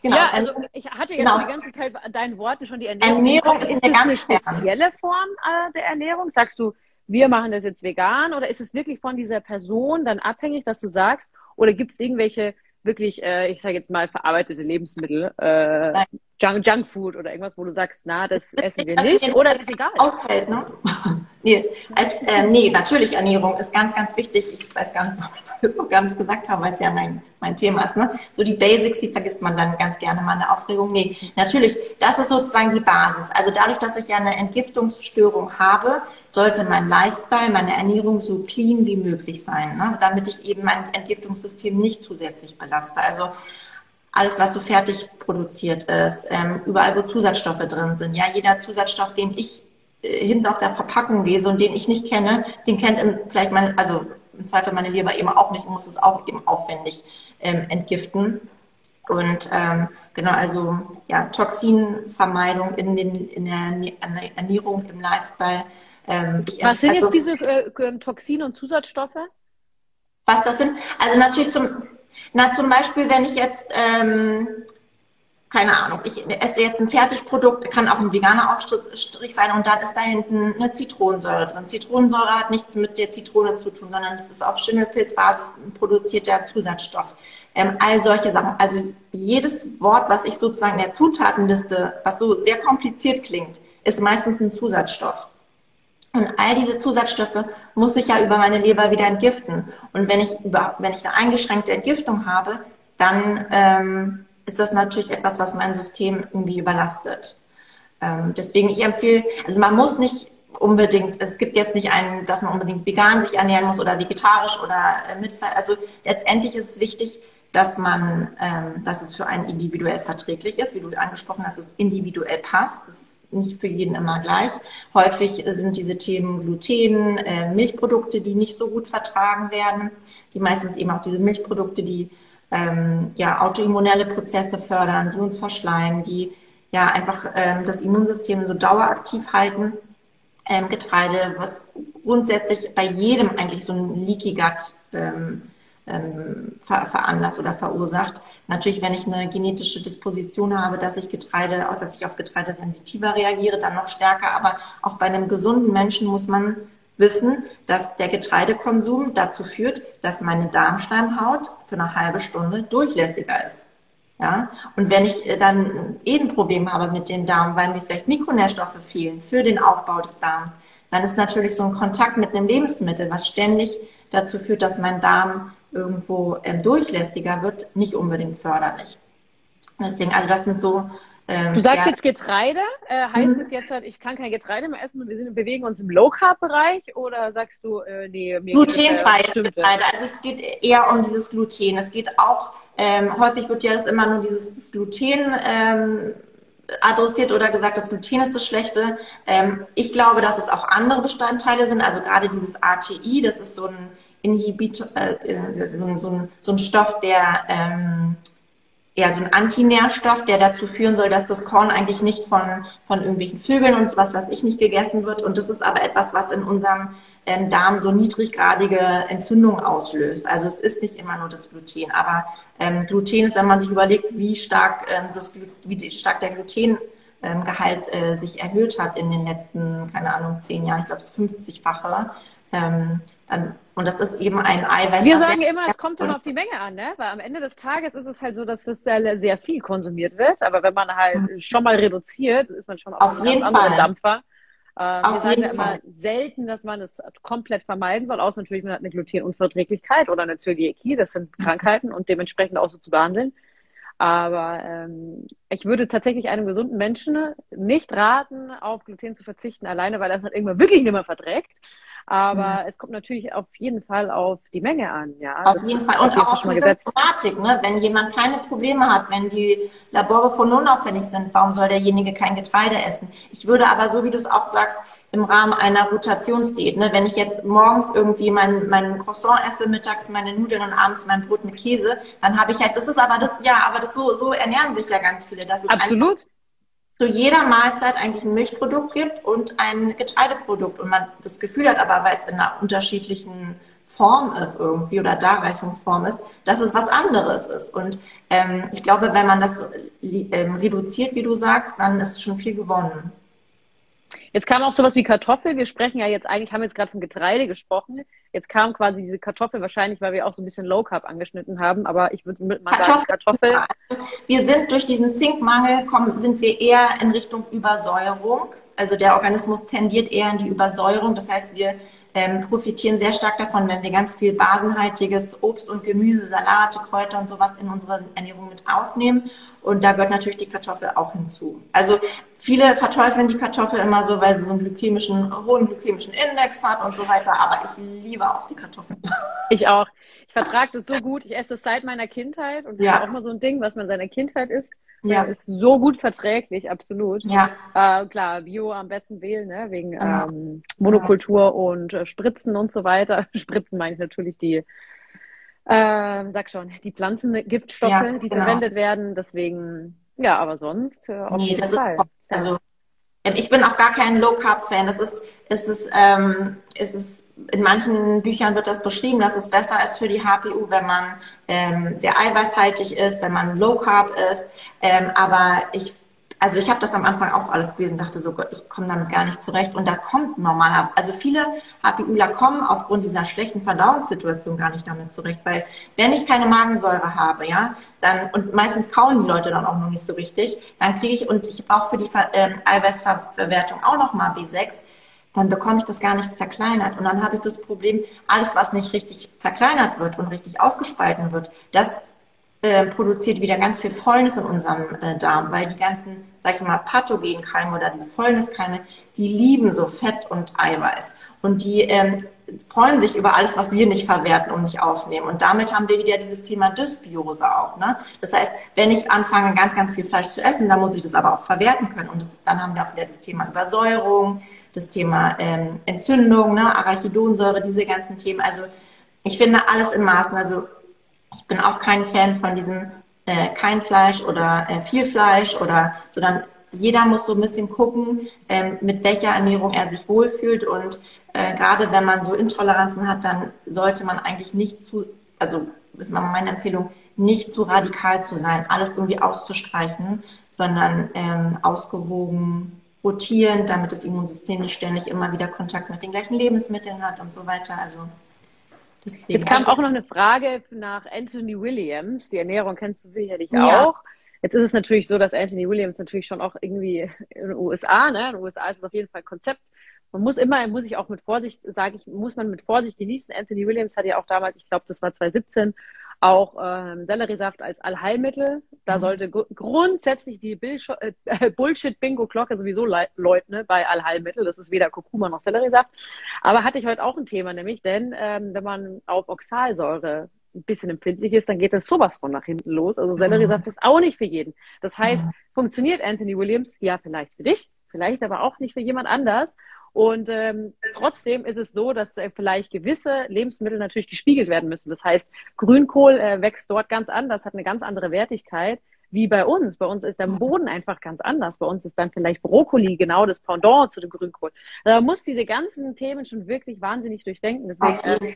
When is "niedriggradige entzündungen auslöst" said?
217.91-220.27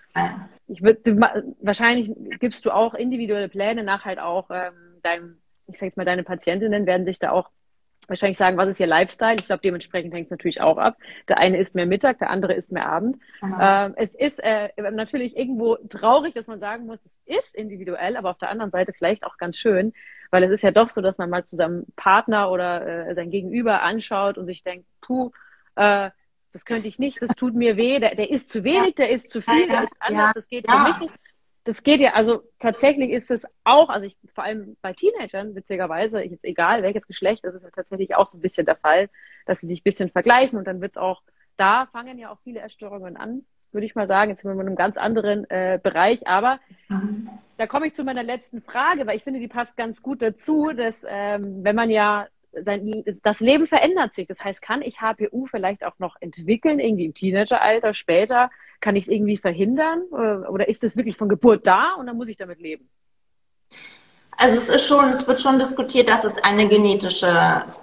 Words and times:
ich 0.67 0.84
würde 0.84 1.20
wahrscheinlich 1.62 2.12
gibst 2.39 2.63
du 2.65 2.70
auch 2.70 2.93
individuelle 2.93 3.50
Pläne 3.50 3.84
nach 3.84 4.06
halt 4.06 4.20
auch 4.20 4.52
ähm, 4.52 4.74
deinem, 5.02 5.39
ich 5.65 5.80
sag 5.80 5.88
jetzt 5.88 5.98
mal, 5.98 6.06
deine 6.06 6.24
Patientinnen 6.24 6.86
werden 6.86 7.08
sich 7.08 7.17
da 7.17 7.32
auch 7.32 7.50
wahrscheinlich 8.08 8.38
sagen, 8.38 8.58
was 8.58 8.70
ist 8.70 8.80
ihr 8.80 8.88
Lifestyle? 8.88 9.38
Ich 9.39 9.46
glaube, 9.46 9.62
dementsprechend 9.63 10.13
hängt 10.13 10.26
es 10.26 10.32
natürlich 10.32 10.62
auch 10.62 10.78
ab. 10.78 10.98
Der 11.28 11.38
eine 11.38 11.58
isst 11.58 11.76
mehr 11.76 11.86
Mittag, 11.86 12.20
der 12.20 12.30
andere 12.30 12.54
isst 12.54 12.72
mehr 12.72 12.88
Abend. 12.88 13.17
Ähm, 13.60 13.93
es 13.98 14.15
ist 14.15 14.39
äh, 14.43 14.70
natürlich 14.91 15.38
irgendwo 15.38 15.76
traurig, 15.89 16.34
dass 16.34 16.48
man 16.48 16.60
sagen 16.60 16.86
muss, 16.86 17.06
es 17.06 17.17
ist 17.26 17.56
individuell, 17.56 18.17
aber 18.17 18.30
auf 18.32 18.38
der 18.38 18.50
anderen 18.50 18.72
Seite 18.72 18.93
vielleicht 18.93 19.24
auch 19.24 19.38
ganz 19.38 19.58
schön, 19.58 19.93
weil 20.32 20.43
es 20.43 20.52
ist 20.52 20.63
ja 20.63 20.72
doch 20.72 20.89
so, 20.89 21.02
dass 21.02 21.17
man 21.17 21.30
mal 21.30 21.43
zu 21.43 21.56
seinem 21.56 21.86
Partner 21.96 22.52
oder 22.52 23.08
äh, 23.10 23.15
sein 23.15 23.30
Gegenüber 23.30 23.82
anschaut 23.82 24.38
und 24.38 24.46
sich 24.46 24.63
denkt, 24.63 24.88
puh, 25.02 25.32
äh, 25.76 26.10
das 26.54 26.65
könnte 26.65 26.88
ich 26.88 26.98
nicht, 26.98 27.22
das 27.22 27.36
tut 27.36 27.54
mir 27.54 27.78
weh, 27.78 28.00
der, 28.00 28.15
der 28.15 28.32
isst 28.32 28.50
zu 28.50 28.63
wenig, 28.63 28.96
der 28.96 29.10
isst 29.10 29.30
zu 29.30 29.41
viel, 29.41 29.67
der 29.67 29.84
ist 29.84 29.96
anders, 30.00 30.32
das 30.34 30.48
geht 30.48 30.70
für 30.70 30.80
mich 30.80 31.00
nicht 31.00 31.13
das 31.68 31.84
geht 31.84 32.00
ja, 32.00 32.14
also 32.14 32.44
tatsächlich 32.60 33.10
ist 33.10 33.30
es 33.30 33.46
auch, 33.66 33.90
also 33.90 34.08
ich, 34.08 34.16
vor 34.34 34.46
allem 34.46 34.78
bei 34.82 34.94
Teenagern, 34.94 35.54
witzigerweise, 35.54 36.22
jetzt 36.22 36.46
egal 36.46 36.82
welches 36.82 37.08
Geschlecht, 37.08 37.44
das 37.44 37.56
ist 37.56 37.64
ja 37.64 37.70
tatsächlich 37.72 38.16
auch 38.16 38.26
so 38.26 38.38
ein 38.38 38.42
bisschen 38.42 38.66
der 38.66 38.78
Fall, 38.78 39.10
dass 39.46 39.60
sie 39.60 39.68
sich 39.68 39.82
ein 39.82 39.84
bisschen 39.84 40.10
vergleichen 40.10 40.58
und 40.58 40.66
dann 40.66 40.80
wird 40.80 40.94
es 40.94 40.98
auch, 40.98 41.22
da 41.58 41.88
fangen 41.88 42.18
ja 42.18 42.32
auch 42.32 42.40
viele 42.42 42.62
Essstörungen 42.62 43.18
an, 43.18 43.44
würde 43.74 43.86
ich 43.86 43.96
mal 43.96 44.08
sagen. 44.08 44.30
Jetzt 44.30 44.44
sind 44.44 44.50
wir 44.50 44.54
in 44.54 44.66
einem 44.66 44.78
ganz 44.78 44.96
anderen 44.96 45.50
äh, 45.50 45.78
Bereich, 45.84 46.26
aber 46.26 46.60
mhm. 46.88 47.30
da 47.58 47.68
komme 47.68 47.88
ich 47.88 47.94
zu 47.94 48.06
meiner 48.06 48.24
letzten 48.24 48.62
Frage, 48.62 49.06
weil 49.06 49.18
ich 49.18 49.26
finde, 49.26 49.42
die 49.42 49.50
passt 49.50 49.76
ganz 49.76 50.02
gut 50.02 50.22
dazu, 50.22 50.72
dass 50.72 51.06
ähm, 51.06 51.65
wenn 51.65 51.76
man 51.76 51.90
ja 51.90 52.28
sein, 52.52 53.04
das 53.23 53.39
Leben 53.39 53.67
verändert 53.67 54.13
sich. 54.13 54.27
Das 54.27 54.43
heißt, 54.43 54.62
kann 54.62 54.81
ich 54.81 55.02
HPU 55.02 55.45
vielleicht 55.45 55.83
auch 55.83 56.00
noch 56.00 56.15
entwickeln, 56.19 56.79
irgendwie 56.79 57.06
im 57.06 57.13
Teenageralter, 57.13 57.93
später? 57.93 58.50
Kann 58.79 58.95
ich 58.95 59.06
es 59.06 59.10
irgendwie 59.10 59.37
verhindern? 59.37 60.04
Oder 60.04 60.67
ist 60.67 60.83
es 60.83 60.98
wirklich 60.98 61.17
von 61.17 61.29
Geburt 61.29 61.67
da 61.67 61.93
und 61.93 62.08
dann 62.08 62.17
muss 62.17 62.29
ich 62.29 62.37
damit 62.37 62.60
leben? 62.60 62.89
Also 64.40 64.56
es 64.56 64.69
ist 64.69 64.88
schon, 64.88 65.10
es 65.10 65.27
wird 65.27 65.42
schon 65.42 65.58
diskutiert, 65.58 66.10
dass 66.10 66.23
es 66.23 66.38
eine 66.44 66.67
genetische, 66.67 67.27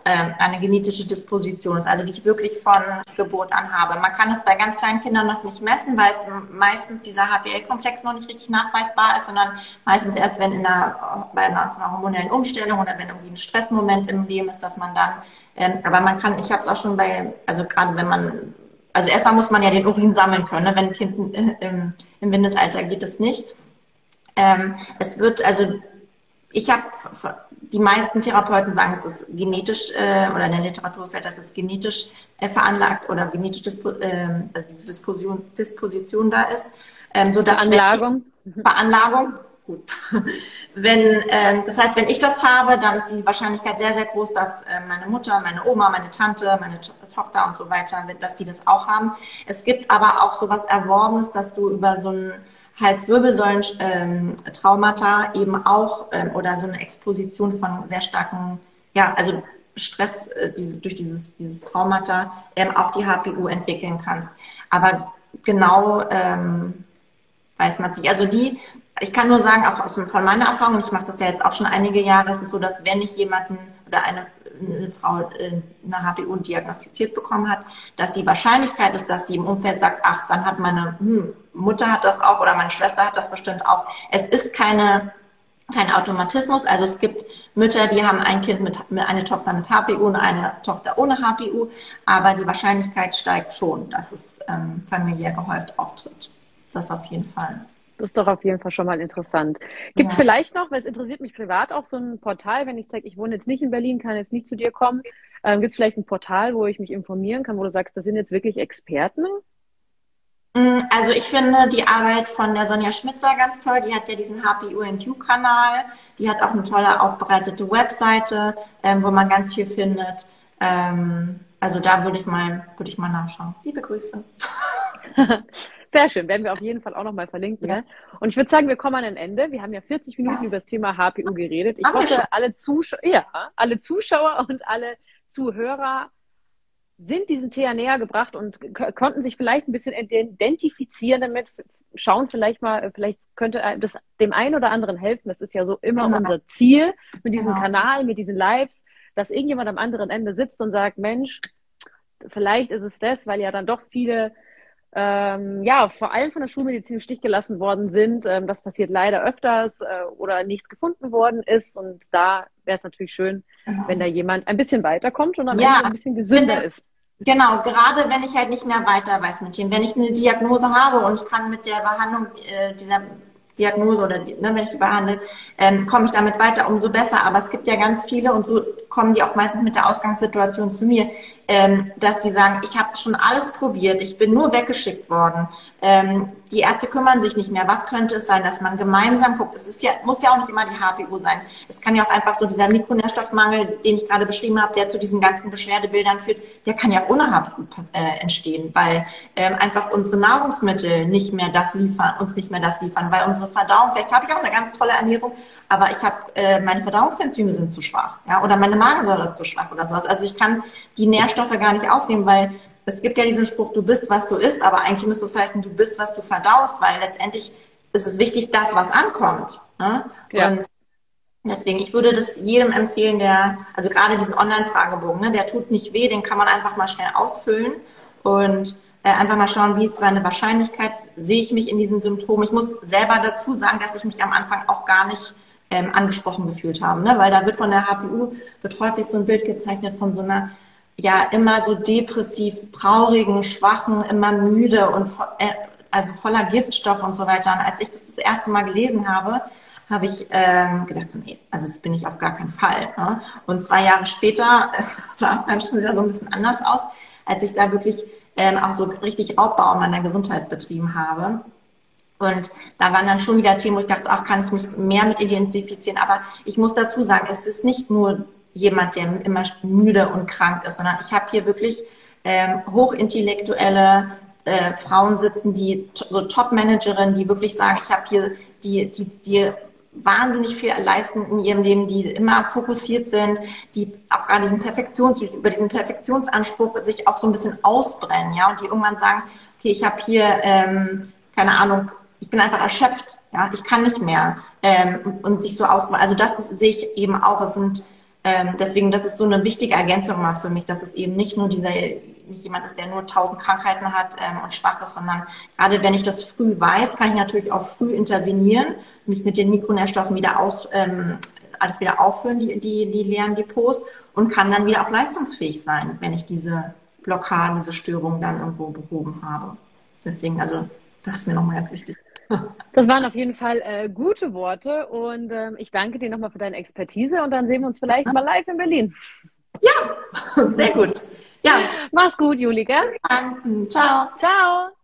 äh, 0.04 0.26
eine 0.38 0.60
genetische 0.60 1.04
Disposition 1.04 1.78
ist, 1.78 1.86
also 1.88 2.04
die 2.04 2.12
ich 2.12 2.24
wirklich 2.24 2.56
von 2.58 2.80
Geburt 3.16 3.52
an 3.52 3.72
habe. 3.72 3.98
Man 3.98 4.12
kann 4.12 4.30
es 4.30 4.44
bei 4.44 4.54
ganz 4.54 4.76
kleinen 4.76 5.02
Kindern 5.02 5.26
noch 5.26 5.42
nicht 5.42 5.60
messen, 5.62 5.96
weil 5.96 6.12
es 6.12 6.24
meistens 6.52 7.00
dieser 7.00 7.22
HPL-Komplex 7.22 8.04
noch 8.04 8.12
nicht 8.12 8.28
richtig 8.28 8.50
nachweisbar 8.50 9.16
ist, 9.18 9.26
sondern 9.26 9.58
meistens 9.84 10.14
erst, 10.14 10.38
wenn 10.38 10.52
in 10.52 10.64
einer, 10.64 11.28
bei 11.34 11.42
einer, 11.42 11.74
einer 11.74 11.90
hormonellen 11.90 12.30
Umstellung 12.30 12.78
oder 12.78 12.94
wenn 12.98 13.08
irgendwie 13.08 13.30
ein 13.30 13.36
Stressmoment 13.36 14.08
im 14.08 14.28
Leben 14.28 14.48
ist, 14.48 14.60
dass 14.60 14.76
man 14.76 14.94
dann, 14.94 15.10
ähm, 15.56 15.80
aber 15.82 16.02
man 16.02 16.20
kann, 16.20 16.38
ich 16.38 16.52
habe 16.52 16.62
es 16.62 16.68
auch 16.68 16.80
schon 16.80 16.96
bei, 16.96 17.34
also 17.46 17.64
gerade 17.64 17.96
wenn 17.96 18.06
man, 18.06 18.54
also 18.92 19.08
erstmal 19.08 19.34
muss 19.34 19.50
man 19.50 19.64
ja 19.64 19.70
den 19.70 19.88
Urin 19.88 20.12
sammeln 20.12 20.46
können, 20.46 20.66
ne? 20.66 20.76
wenn 20.76 20.86
ein 20.86 20.92
Kind 20.92 21.34
äh, 21.34 21.56
im, 21.66 21.94
im 22.20 22.30
Windesalter 22.30 22.84
geht 22.84 23.02
es 23.02 23.18
nicht. 23.18 23.56
Ähm, 24.36 24.76
es 25.00 25.18
wird, 25.18 25.44
also 25.44 25.80
ich 26.54 26.70
habe, 26.70 26.84
die 27.60 27.80
meisten 27.80 28.20
Therapeuten 28.20 28.74
sagen, 28.74 28.94
es 28.96 29.04
ist 29.04 29.26
genetisch, 29.28 29.90
äh, 29.90 30.30
oder 30.32 30.46
in 30.46 30.52
der 30.52 30.60
Literatur 30.60 31.02
ist 31.02 31.12
ja, 31.12 31.20
dass 31.20 31.36
es 31.36 31.52
genetisch 31.52 32.06
äh, 32.38 32.48
veranlagt 32.48 33.10
oder 33.10 33.26
genetisch 33.26 33.62
Dispo, 33.62 33.90
äh, 33.90 34.28
also 34.54 34.68
diese 34.68 34.86
Disposition, 34.86 35.44
Disposition 35.58 36.30
da 36.30 36.42
ist. 36.42 36.66
Ähm, 37.12 37.32
so 37.32 37.42
dass 37.42 37.56
Veranlagung. 37.56 38.24
Ich, 38.44 38.52
Veranlagung, 38.62 39.34
gut. 39.66 39.90
Wenn, 40.76 41.00
äh, 41.00 41.64
das 41.66 41.76
heißt, 41.76 41.96
wenn 41.96 42.08
ich 42.08 42.20
das 42.20 42.40
habe, 42.40 42.78
dann 42.78 42.96
ist 42.96 43.08
die 43.08 43.26
Wahrscheinlichkeit 43.26 43.80
sehr, 43.80 43.94
sehr 43.94 44.06
groß, 44.06 44.32
dass 44.32 44.62
äh, 44.62 44.80
meine 44.86 45.06
Mutter, 45.08 45.40
meine 45.40 45.64
Oma, 45.66 45.90
meine 45.90 46.10
Tante, 46.10 46.56
meine 46.60 46.78
Tochter 47.12 47.48
und 47.48 47.56
so 47.58 47.68
weiter, 47.68 48.06
dass 48.20 48.36
die 48.36 48.44
das 48.44 48.64
auch 48.68 48.86
haben. 48.86 49.12
Es 49.46 49.64
gibt 49.64 49.90
aber 49.90 50.22
auch 50.22 50.38
sowas 50.38 50.64
Erworbenes, 50.66 51.32
dass 51.32 51.52
du 51.52 51.68
über 51.68 51.96
so 51.96 52.10
ein 52.10 52.32
Halswirbelsäulen-Traumata 52.80 55.32
ähm, 55.34 55.42
eben 55.42 55.66
auch 55.66 56.06
ähm, 56.12 56.30
oder 56.34 56.56
so 56.58 56.66
eine 56.66 56.80
Exposition 56.80 57.58
von 57.58 57.88
sehr 57.88 58.00
starken, 58.00 58.58
ja, 58.94 59.12
also 59.16 59.42
Stress 59.76 60.28
äh, 60.28 60.52
durch 60.80 60.94
dieses, 60.94 61.36
dieses 61.36 61.60
Traumata 61.62 62.32
ähm, 62.56 62.76
auch 62.76 62.92
die 62.92 63.06
HPU 63.06 63.48
entwickeln 63.48 64.00
kannst. 64.04 64.28
Aber 64.70 65.12
genau 65.44 66.02
ähm, 66.10 66.84
weiß 67.58 67.78
man 67.78 67.94
sich. 67.94 68.08
Also 68.08 68.26
die, 68.26 68.58
ich 69.00 69.12
kann 69.12 69.28
nur 69.28 69.40
sagen, 69.40 69.66
auch 69.66 69.80
aus, 69.80 69.94
von 69.94 70.24
meiner 70.24 70.46
Erfahrung, 70.46 70.80
ich 70.80 70.92
mache 70.92 71.06
das 71.06 71.20
ja 71.20 71.26
jetzt 71.26 71.44
auch 71.44 71.52
schon 71.52 71.66
einige 71.66 72.00
Jahre, 72.00 72.32
ist 72.32 72.42
es 72.42 72.50
so, 72.50 72.58
dass 72.58 72.84
wenn 72.84 73.02
ich 73.02 73.16
jemanden 73.16 73.58
oder 73.86 74.04
eine 74.04 74.26
eine 74.60 74.92
Frau 74.92 75.28
äh, 75.38 75.60
eine 75.84 76.02
HPU 76.02 76.36
diagnostiziert 76.36 77.14
bekommen 77.14 77.50
hat, 77.50 77.64
dass 77.96 78.12
die 78.12 78.24
Wahrscheinlichkeit 78.24 78.94
ist, 78.94 79.10
dass 79.10 79.26
sie 79.26 79.36
im 79.36 79.46
Umfeld 79.46 79.80
sagt, 79.80 80.00
ach, 80.04 80.28
dann 80.28 80.44
hat 80.44 80.58
meine 80.58 80.98
hm, 81.00 81.34
Mutter 81.54 81.90
hat 81.90 82.04
das 82.04 82.20
auch 82.20 82.40
oder 82.40 82.54
meine 82.54 82.70
Schwester 82.70 83.06
hat 83.06 83.16
das 83.16 83.30
bestimmt 83.30 83.64
auch. 83.66 83.86
Es 84.10 84.28
ist 84.28 84.52
keine 84.52 85.12
kein 85.72 85.90
Automatismus. 85.90 86.66
Also 86.66 86.84
es 86.84 86.98
gibt 86.98 87.24
Mütter, 87.54 87.86
die 87.88 88.04
haben 88.04 88.20
ein 88.20 88.42
Kind 88.42 88.60
mit, 88.60 88.78
eine 88.90 89.24
Tochter 89.24 89.52
mit 89.52 89.68
HPU 89.70 90.06
und 90.06 90.16
eine 90.16 90.52
Tochter 90.62 90.98
ohne 90.98 91.16
HPU, 91.16 91.68
aber 92.04 92.34
die 92.34 92.46
Wahrscheinlichkeit 92.46 93.16
steigt 93.16 93.54
schon, 93.54 93.88
dass 93.90 94.12
es 94.12 94.40
ähm, 94.48 94.82
familiär 94.88 95.32
gehäuft 95.32 95.78
auftritt. 95.78 96.30
Das 96.72 96.90
auf 96.90 97.06
jeden 97.06 97.24
Fall. 97.24 97.64
Das 97.96 98.06
ist 98.06 98.18
doch 98.18 98.26
auf 98.26 98.44
jeden 98.44 98.58
Fall 98.58 98.72
schon 98.72 98.86
mal 98.86 99.00
interessant. 99.00 99.60
Gibt 99.94 100.10
es 100.10 100.16
ja. 100.16 100.22
vielleicht 100.22 100.54
noch, 100.54 100.70
weil 100.70 100.80
es 100.80 100.84
interessiert 100.84 101.20
mich 101.20 101.34
privat 101.34 101.72
auch, 101.72 101.84
so 101.84 101.96
ein 101.96 102.18
Portal, 102.18 102.66
wenn 102.66 102.76
ich 102.76 102.88
sage, 102.88 103.06
ich 103.06 103.16
wohne 103.16 103.34
jetzt 103.34 103.46
nicht 103.46 103.62
in 103.62 103.70
Berlin, 103.70 104.00
kann 104.00 104.16
jetzt 104.16 104.32
nicht 104.32 104.46
zu 104.46 104.56
dir 104.56 104.72
kommen. 104.72 105.02
Ähm, 105.44 105.60
Gibt 105.60 105.70
es 105.70 105.76
vielleicht 105.76 105.96
ein 105.96 106.04
Portal, 106.04 106.54
wo 106.54 106.66
ich 106.66 106.80
mich 106.80 106.90
informieren 106.90 107.44
kann, 107.44 107.56
wo 107.56 107.62
du 107.62 107.70
sagst, 107.70 107.96
das 107.96 108.04
sind 108.04 108.16
jetzt 108.16 108.32
wirklich 108.32 108.56
Experten? 108.58 109.24
Also 110.96 111.10
ich 111.10 111.24
finde 111.24 111.68
die 111.72 111.88
Arbeit 111.88 112.28
von 112.28 112.54
der 112.54 112.68
Sonja 112.68 112.92
Schmitzer 112.92 113.34
ganz 113.36 113.58
toll. 113.58 113.80
Die 113.84 113.92
hat 113.92 114.08
ja 114.08 114.14
diesen 114.14 114.44
HPUNQ-Kanal. 114.44 115.86
Die 116.18 116.30
hat 116.30 116.40
auch 116.40 116.52
eine 116.52 116.62
tolle 116.62 117.00
aufbereitete 117.00 117.68
Webseite, 117.68 118.54
ähm, 118.84 119.02
wo 119.02 119.10
man 119.10 119.28
ganz 119.28 119.54
viel 119.54 119.66
findet. 119.66 120.28
Ähm, 120.60 121.40
also 121.58 121.80
da 121.80 122.04
würde 122.04 122.18
ich 122.18 122.26
mal, 122.26 122.68
würde 122.76 122.90
ich 122.90 122.96
mal 122.96 123.08
nachschauen. 123.08 123.56
Liebe 123.64 123.80
Grüße. 123.80 124.22
Sehr 125.92 126.08
schön, 126.10 126.28
werden 126.28 126.44
wir 126.44 126.52
auf 126.52 126.60
jeden 126.60 126.80
Fall 126.80 126.94
auch 126.94 127.04
nochmal 127.04 127.26
verlinken. 127.26 127.68
Ja. 127.68 127.76
Ne? 127.76 127.84
Und 128.20 128.28
ich 128.28 128.36
würde 128.36 128.50
sagen, 128.50 128.68
wir 128.68 128.76
kommen 128.76 128.96
an 128.96 129.04
ein 129.04 129.16
Ende. 129.16 129.50
Wir 129.50 129.62
haben 129.62 129.72
ja 129.72 129.80
40 129.80 130.16
Minuten 130.18 130.42
ja. 130.42 130.46
über 130.46 130.56
das 130.58 130.64
Thema 130.64 130.96
HPU 130.96 131.34
geredet. 131.34 131.78
Ich 131.80 131.92
hoffe, 131.92 132.24
alle, 132.30 132.54
Zuschauer, 132.54 133.00
ja, 133.02 133.26
alle 133.56 133.78
Zuschauer 133.78 134.46
und 134.48 134.66
alle 134.68 134.96
Zuhörer 135.28 136.10
sind 136.96 137.28
diesem 137.28 137.50
Thema 137.50 137.74
näher 137.74 137.98
gebracht 137.98 138.36
und 138.36 138.58
konnten 138.94 139.20
sich 139.20 139.36
vielleicht 139.36 139.66
ein 139.66 139.72
bisschen 139.72 139.94
identifizieren 139.94 141.20
damit, 141.20 141.52
schauen 141.94 142.28
vielleicht 142.30 142.62
mal, 142.62 142.92
vielleicht 142.94 143.20
könnte 143.34 143.62
das 143.80 143.98
dem 144.20 144.32
einen 144.32 144.54
oder 144.54 144.70
anderen 144.70 144.96
helfen. 144.96 145.28
Das 145.28 145.40
ist 145.40 145.54
ja 145.54 145.64
so 145.64 145.78
immer 145.82 146.04
genau. 146.04 146.18
unser 146.18 146.44
Ziel 146.46 146.94
mit 147.24 147.34
diesem 147.34 147.48
genau. 147.48 147.60
Kanal, 147.60 148.04
mit 148.04 148.16
diesen 148.16 148.36
Lives, 148.36 148.84
dass 149.14 149.30
irgendjemand 149.30 149.68
am 149.68 149.78
anderen 149.78 150.10
Ende 150.10 150.34
sitzt 150.34 150.60
und 150.60 150.70
sagt, 150.70 150.98
Mensch, 150.98 151.40
vielleicht 152.28 152.70
ist 152.70 152.82
es 152.82 152.98
das, 152.98 153.26
weil 153.26 153.40
ja 153.40 153.50
dann 153.50 153.66
doch 153.66 153.82
viele 153.90 154.32
ähm, 154.94 155.64
ja, 155.64 155.88
vor 155.88 156.12
allem 156.12 156.30
von 156.30 156.42
der 156.42 156.48
Schulmedizin 156.48 156.96
im 156.96 157.00
Stich 157.00 157.20
gelassen 157.20 157.58
worden 157.58 157.88
sind. 157.88 158.26
Ähm, 158.26 158.46
das 158.46 158.62
passiert 158.62 158.90
leider 158.90 159.24
öfters 159.24 159.80
äh, 159.80 160.04
oder 160.16 160.44
nichts 160.44 160.68
gefunden 160.68 161.10
worden 161.10 161.42
ist. 161.42 161.76
Und 161.76 162.04
da 162.12 162.46
wäre 162.64 162.78
es 162.78 162.84
natürlich 162.84 163.12
schön, 163.12 163.42
genau. 163.64 163.84
wenn 163.88 163.98
da 163.98 164.06
jemand 164.06 164.46
ein 164.46 164.56
bisschen 164.56 164.82
weiterkommt 164.82 165.38
und 165.38 165.48
am 165.48 165.58
ja, 165.58 165.76
Ende 165.76 165.86
ein 165.86 165.92
bisschen 165.92 166.14
gesünder 166.14 166.62
ist. 166.62 166.84
Genau, 167.20 167.62
gerade 167.62 168.08
wenn 168.08 168.22
ich 168.22 168.36
halt 168.36 168.50
nicht 168.50 168.66
mehr 168.66 168.84
weiter 168.86 169.20
weiß 169.20 169.40
mit 169.40 169.56
dem. 169.56 169.70
Wenn 169.70 169.82
ich 169.82 169.96
eine 169.96 170.12
Diagnose 170.12 170.68
habe 170.68 171.04
und 171.04 171.20
ich 171.20 171.26
kann 171.26 171.50
mit 171.50 171.66
der 171.66 171.80
Behandlung 171.80 172.26
äh, 172.48 172.74
dieser 172.74 173.02
Diagnose 173.58 174.04
oder 174.04 174.18
ne, 174.18 174.36
wenn 174.40 174.56
ich 174.58 174.70
die 174.70 174.76
behandle, 174.76 175.20
ähm, 175.58 175.86
komme 175.86 176.06
ich 176.06 176.10
damit 176.10 176.38
weiter, 176.38 176.68
umso 176.68 176.90
besser. 176.90 177.24
Aber 177.24 177.38
es 177.38 177.50
gibt 177.50 177.66
ja 177.66 177.76
ganz 177.76 178.04
viele 178.04 178.32
und 178.32 178.46
so 178.46 178.64
kommen 178.88 179.14
die 179.14 179.22
auch 179.22 179.34
meistens 179.34 179.62
mit 179.62 179.74
der 179.74 179.88
Ausgangssituation 179.88 180.72
zu 180.72 180.86
mir, 180.86 181.08
ähm, 181.48 181.92
dass 181.96 182.20
die 182.20 182.30
sagen, 182.30 182.60
ich 182.64 182.78
habe 182.78 182.96
schon 182.96 183.14
alles 183.14 183.52
probiert, 183.52 184.00
ich 184.00 184.18
bin 184.18 184.32
nur 184.32 184.52
weggeschickt 184.52 185.10
worden. 185.10 185.48
Ähm, 185.82 186.32
die 186.50 186.60
Ärzte 186.60 186.86
kümmern 186.86 187.20
sich 187.20 187.36
nicht 187.36 187.50
mehr. 187.50 187.64
Was 187.66 187.86
könnte 187.86 188.16
es 188.16 188.26
sein, 188.26 188.44
dass 188.44 188.60
man 188.60 188.78
gemeinsam 188.78 189.38
guckt? 189.38 189.56
Es 189.56 189.66
ist 189.66 189.82
ja, 189.82 189.90
muss 190.04 190.22
ja 190.22 190.30
auch 190.30 190.38
nicht 190.38 190.48
immer 190.48 190.64
die 190.64 190.78
HPU 190.78 191.18
sein. 191.18 191.40
Es 191.68 191.80
kann 191.80 191.96
ja 191.96 192.04
auch 192.04 192.10
einfach 192.10 192.36
so 192.36 192.46
dieser 192.46 192.68
Mikronährstoffmangel, 192.68 193.78
den 193.84 193.96
ich 193.96 194.08
gerade 194.08 194.24
beschrieben 194.24 194.62
habe, 194.62 194.74
der 194.74 194.88
zu 194.88 194.98
diesen 194.98 195.20
ganzen 195.20 195.50
Beschwerdebildern 195.50 196.20
führt, 196.20 196.38
der 196.64 196.74
kann 196.74 196.92
ja 196.92 197.02
ohne 197.08 197.30
HPU 197.30 197.64
äh, 197.92 198.20
entstehen, 198.20 198.70
weil 198.72 199.06
ähm, 199.36 199.56
einfach 199.58 199.90
unsere 199.90 200.16
Nahrungsmittel 200.16 201.06
nicht 201.06 201.32
mehr 201.32 201.48
das 201.48 201.74
liefern, 201.74 202.14
uns 202.20 202.34
nicht 202.34 202.50
mehr 202.50 202.60
das 202.60 202.80
liefern, 202.80 203.10
weil 203.10 203.26
unsere 203.26 203.48
Verdauung, 203.48 203.90
vielleicht 203.92 204.12
habe 204.12 204.26
ich 204.26 204.32
auch 204.32 204.42
eine 204.42 204.50
ganz 204.50 204.78
tolle 204.78 204.92
Ernährung, 204.92 205.32
aber 205.68 205.90
ich 205.90 206.02
habe 206.02 206.16
äh, 206.34 206.60
meine 206.60 206.82
Verdauungsenzyme 206.82 207.52
sind 207.52 207.72
zu 207.72 207.80
schwach, 207.80 208.18
ja, 208.28 208.42
oder 208.42 208.56
meine 208.56 208.76
Magensäure 208.76 209.24
ist 209.24 209.36
zu 209.36 209.44
schwach 209.44 209.72
oder 209.72 209.88
sowas. 209.88 210.06
Also 210.06 210.22
ich 210.22 210.36
kann 210.36 210.62
die 210.96 211.06
Nährstoffe 211.06 211.33
gar 211.34 211.72
nicht 211.72 211.90
aufnehmen, 211.90 212.26
weil 212.26 212.52
es 212.86 213.02
gibt 213.02 213.16
ja 213.18 213.24
diesen 213.24 213.46
Spruch, 213.46 213.72
du 213.72 213.82
bist, 213.82 214.10
was 214.10 214.28
du 214.28 214.36
isst, 214.36 214.62
aber 214.62 214.80
eigentlich 214.80 215.06
müsste 215.06 215.24
es 215.24 215.36
heißen, 215.36 215.62
du 215.62 215.70
bist, 215.70 215.98
was 215.98 216.14
du 216.14 216.22
verdaust, 216.22 216.80
weil 216.80 217.00
letztendlich 217.00 217.52
ist 217.92 218.06
es 218.06 218.18
wichtig, 218.18 218.50
das, 218.50 218.74
was 218.74 218.90
ankommt. 218.90 219.60
Ne? 219.78 220.04
Ja. 220.32 220.48
Und 220.48 220.66
deswegen, 221.44 221.78
ich 221.78 221.92
würde 221.92 222.12
das 222.12 222.36
jedem 222.36 222.72
empfehlen, 222.72 223.18
der, 223.18 223.58
also 223.74 223.88
gerade 223.88 224.18
diesen 224.18 224.34
Online-Fragebogen, 224.34 225.20
ne, 225.20 225.32
der 225.32 225.46
tut 225.46 225.70
nicht 225.70 225.92
weh, 225.92 226.08
den 226.08 226.22
kann 226.22 226.38
man 226.38 226.48
einfach 226.48 226.76
mal 226.76 226.88
schnell 226.88 227.08
ausfüllen 227.14 227.72
und 228.22 228.78
äh, 229.02 229.10
einfach 229.10 229.36
mal 229.36 229.48
schauen, 229.48 229.78
wie 229.78 229.84
ist 229.84 230.00
meine 230.00 230.24
Wahrscheinlichkeit, 230.24 230.92
sehe 231.16 231.40
ich 231.40 231.52
mich 231.52 231.68
in 231.68 231.78
diesen 231.78 232.00
Symptomen. 232.00 232.42
Ich 232.44 232.52
muss 232.52 232.72
selber 232.82 233.20
dazu 233.22 233.54
sagen, 233.54 233.78
dass 233.78 233.94
ich 233.94 234.04
mich 234.04 234.22
am 234.22 234.32
Anfang 234.32 234.62
auch 234.66 234.86
gar 234.86 235.06
nicht 235.06 235.34
ähm, 235.70 235.90
angesprochen 235.92 236.46
gefühlt 236.46 236.82
habe, 236.82 237.02
ne? 237.02 237.14
weil 237.18 237.30
da 237.30 237.46
wird 237.46 237.56
von 237.56 237.70
der 237.70 237.88
HPU, 237.88 238.34
wird 238.60 238.80
häufig 238.80 239.06
so 239.06 239.18
ein 239.18 239.26
Bild 239.26 239.44
gezeichnet 239.44 239.94
von 239.94 240.14
so 240.14 240.22
einer 240.22 240.50
ja 240.96 241.24
immer 241.32 241.64
so 241.64 241.74
depressiv, 241.74 242.56
traurigen, 242.72 243.42
schwachen, 243.42 244.02
immer 244.04 244.32
müde 244.32 244.90
und 244.90 245.10
äh, 245.38 245.50
also 245.90 246.12
voller 246.14 246.44
Giftstoff 246.44 247.02
und 247.02 247.14
so 247.14 247.26
weiter. 247.26 247.52
Und 247.52 247.60
als 247.60 247.80
ich 247.80 247.90
das 247.90 248.06
das 248.06 248.18
erste 248.18 248.50
Mal 248.50 248.62
gelesen 248.62 249.08
habe, 249.08 249.42
habe 249.90 250.06
ich 250.06 250.26
ähm, 250.30 250.86
gedacht, 250.86 251.12
so, 251.12 251.18
nee, 251.18 251.38
also 251.50 251.66
das 251.66 251.78
bin 251.78 251.94
ich 251.94 252.06
auf 252.06 252.18
gar 252.18 252.36
keinen 252.36 252.48
Fall. 252.48 252.92
Ne? 252.96 253.20
Und 253.46 253.62
zwei 253.62 253.84
Jahre 253.84 254.06
später 254.06 254.72
sah 255.16 255.34
es 255.34 255.44
dann 255.44 255.60
schon 255.60 255.78
wieder 255.78 255.94
so 255.94 256.00
ein 256.00 256.08
bisschen 256.08 256.32
anders 256.32 256.58
aus, 256.64 256.80
als 257.26 257.42
ich 257.42 257.54
da 257.54 257.70
wirklich 257.70 258.02
ähm, 258.36 258.58
auch 258.58 258.72
so 258.72 258.84
richtig 258.84 259.38
Raubbau 259.38 259.76
meiner 259.76 260.00
Gesundheit 260.00 260.48
betrieben 260.48 260.94
habe. 260.94 261.40
Und 262.18 262.50
da 262.78 262.92
waren 262.92 263.06
dann 263.06 263.20
schon 263.20 263.36
wieder 263.36 263.58
Themen, 263.58 263.76
wo 263.76 263.80
ich 263.80 263.86
dachte, 263.86 264.08
ach, 264.08 264.24
kann 264.24 264.44
ich 264.44 264.52
mich 264.52 264.68
mehr 264.76 265.04
mit 265.04 265.20
identifizieren. 265.20 265.98
Aber 265.98 266.20
ich 266.44 266.56
muss 266.56 266.74
dazu 266.74 267.02
sagen, 267.02 267.26
es 267.30 267.46
ist 267.46 267.64
nicht 267.64 267.90
nur 267.90 268.24
jemand, 268.54 268.96
der 268.96 269.24
immer 269.24 269.42
müde 269.62 270.08
und 270.08 270.26
krank 270.26 270.64
ist, 270.66 270.78
sondern 270.78 270.96
ich 271.04 271.12
habe 271.12 271.26
hier 271.30 271.44
wirklich 271.44 271.82
ähm, 272.24 272.62
hochintellektuelle 272.72 274.12
äh, 274.44 274.74
Frauen 274.74 275.18
sitzen, 275.18 275.54
die 275.54 275.88
so 275.94 276.22
Top-Managerinnen, 276.22 277.14
die 277.14 277.28
wirklich 277.28 277.54
sagen, 277.54 277.80
ich 277.82 277.90
habe 277.90 278.04
hier 278.08 278.32
die, 278.62 278.90
die, 278.90 279.04
die 279.04 279.52
wahnsinnig 279.92 280.56
viel 280.56 280.72
leisten 280.82 281.24
in 281.30 281.38
ihrem 281.40 281.62
Leben, 281.62 281.86
die 281.86 282.10
immer 282.10 282.44
fokussiert 282.44 283.08
sind, 283.08 283.38
die 283.74 283.92
auch 284.10 284.26
gerade 284.26 284.42
diesen 284.42 284.58
Perfektions, 284.58 285.22
über 285.22 285.50
diesen 285.50 285.68
Perfektionsanspruch 285.68 286.78
sich 286.78 287.06
auch 287.06 287.18
so 287.18 287.28
ein 287.28 287.32
bisschen 287.32 287.58
ausbrennen, 287.62 288.34
ja, 288.34 288.50
und 288.50 288.60
die 288.60 288.64
irgendwann 288.64 288.98
sagen, 288.98 289.22
okay, 289.58 289.70
ich 289.70 289.84
habe 289.84 290.02
hier, 290.04 290.40
ähm, 290.42 291.12
keine 291.36 291.52
Ahnung, 291.52 291.90
ich 292.20 292.30
bin 292.30 292.40
einfach 292.40 292.60
erschöpft, 292.60 293.18
Ja, 293.32 293.50
ich 293.52 293.62
kann 293.64 293.82
nicht 293.82 294.00
mehr 294.00 294.38
ähm, 294.62 295.18
und 295.22 295.42
sich 295.42 295.56
so 295.56 295.64
aus. 295.64 295.92
Also 295.92 296.14
das 296.14 296.48
sehe 296.48 296.70
ich 296.70 296.96
eben 296.96 297.22
auch. 297.22 297.40
Es 297.42 297.54
sind 297.54 297.84
ähm, 298.24 298.54
deswegen, 298.58 298.90
das 298.90 299.04
ist 299.04 299.18
so 299.18 299.24
eine 299.24 299.44
wichtige 299.44 299.74
Ergänzung 299.74 300.20
mal 300.22 300.34
für 300.34 300.48
mich, 300.48 300.64
dass 300.64 300.82
es 300.82 300.94
eben 300.94 301.14
nicht 301.14 301.36
nur 301.36 301.48
dieser, 301.48 301.68
nicht 301.70 302.42
jemand 302.42 302.64
ist, 302.64 302.78
der 302.78 302.86
nur 302.86 303.06
tausend 303.06 303.38
Krankheiten 303.38 303.92
hat 303.92 304.16
ähm, 304.18 304.42
und 304.42 304.54
schwach 304.54 304.80
ist, 304.82 304.94
sondern 304.94 305.24
gerade 305.58 305.82
wenn 305.82 305.92
ich 305.92 306.02
das 306.02 306.24
früh 306.24 306.58
weiß, 306.58 306.96
kann 306.96 307.10
ich 307.10 307.16
natürlich 307.16 307.52
auch 307.52 307.66
früh 307.66 307.92
intervenieren, 307.92 308.76
mich 309.04 309.26
mit 309.26 309.36
den 309.36 309.50
Mikronährstoffen 309.50 310.16
wieder 310.16 310.40
aus, 310.40 310.66
ähm, 310.72 311.18
alles 311.58 311.80
wieder 311.80 312.00
auffüllen, 312.00 312.38
die, 312.38 312.58
die, 312.58 312.90
die 312.90 313.02
leeren 313.02 313.34
Depots 313.34 313.84
und 314.14 314.30
kann 314.30 314.50
dann 314.50 314.64
wieder 314.64 314.86
auch 314.86 314.90
leistungsfähig 314.90 315.62
sein, 315.62 315.98
wenn 316.00 316.14
ich 316.14 316.24
diese 316.24 316.74
Blockaden, 317.02 317.58
diese 317.58 317.74
Störungen 317.74 318.22
dann 318.22 318.40
irgendwo 318.40 318.68
behoben 318.68 319.20
habe. 319.22 319.58
Deswegen, 320.02 320.40
also, 320.40 320.68
das 321.02 321.16
ist 321.16 321.26
mir 321.26 321.34
nochmal 321.34 321.56
ganz 321.56 321.72
wichtig. 321.72 321.96
Das 322.72 322.88
waren 322.88 323.04
auf 323.04 323.14
jeden 323.14 323.34
Fall 323.34 323.62
äh, 323.64 323.88
gute 323.88 324.32
Worte 324.34 324.86
und 324.86 325.30
ähm, 325.30 325.56
ich 325.58 325.70
danke 325.70 325.98
dir 325.98 326.10
nochmal 326.10 326.30
für 326.30 326.38
deine 326.38 326.56
Expertise 326.56 327.22
und 327.22 327.30
dann 327.30 327.46
sehen 327.46 327.60
wir 327.60 327.68
uns 327.68 327.78
vielleicht 327.78 328.12
mal 328.12 328.24
live 328.24 328.48
in 328.48 328.56
Berlin. 328.56 328.94
Ja, 329.60 330.44
sehr 330.54 330.72
gut. 330.72 330.94
Ja. 331.44 331.60
Mach's 331.92 332.16
gut, 332.16 332.38
Juli, 332.38 332.64
gell? 332.64 332.80
Bis 332.80 333.00
dann. 333.08 333.68
Ciao. 333.68 334.08
Ciao. 334.18 334.83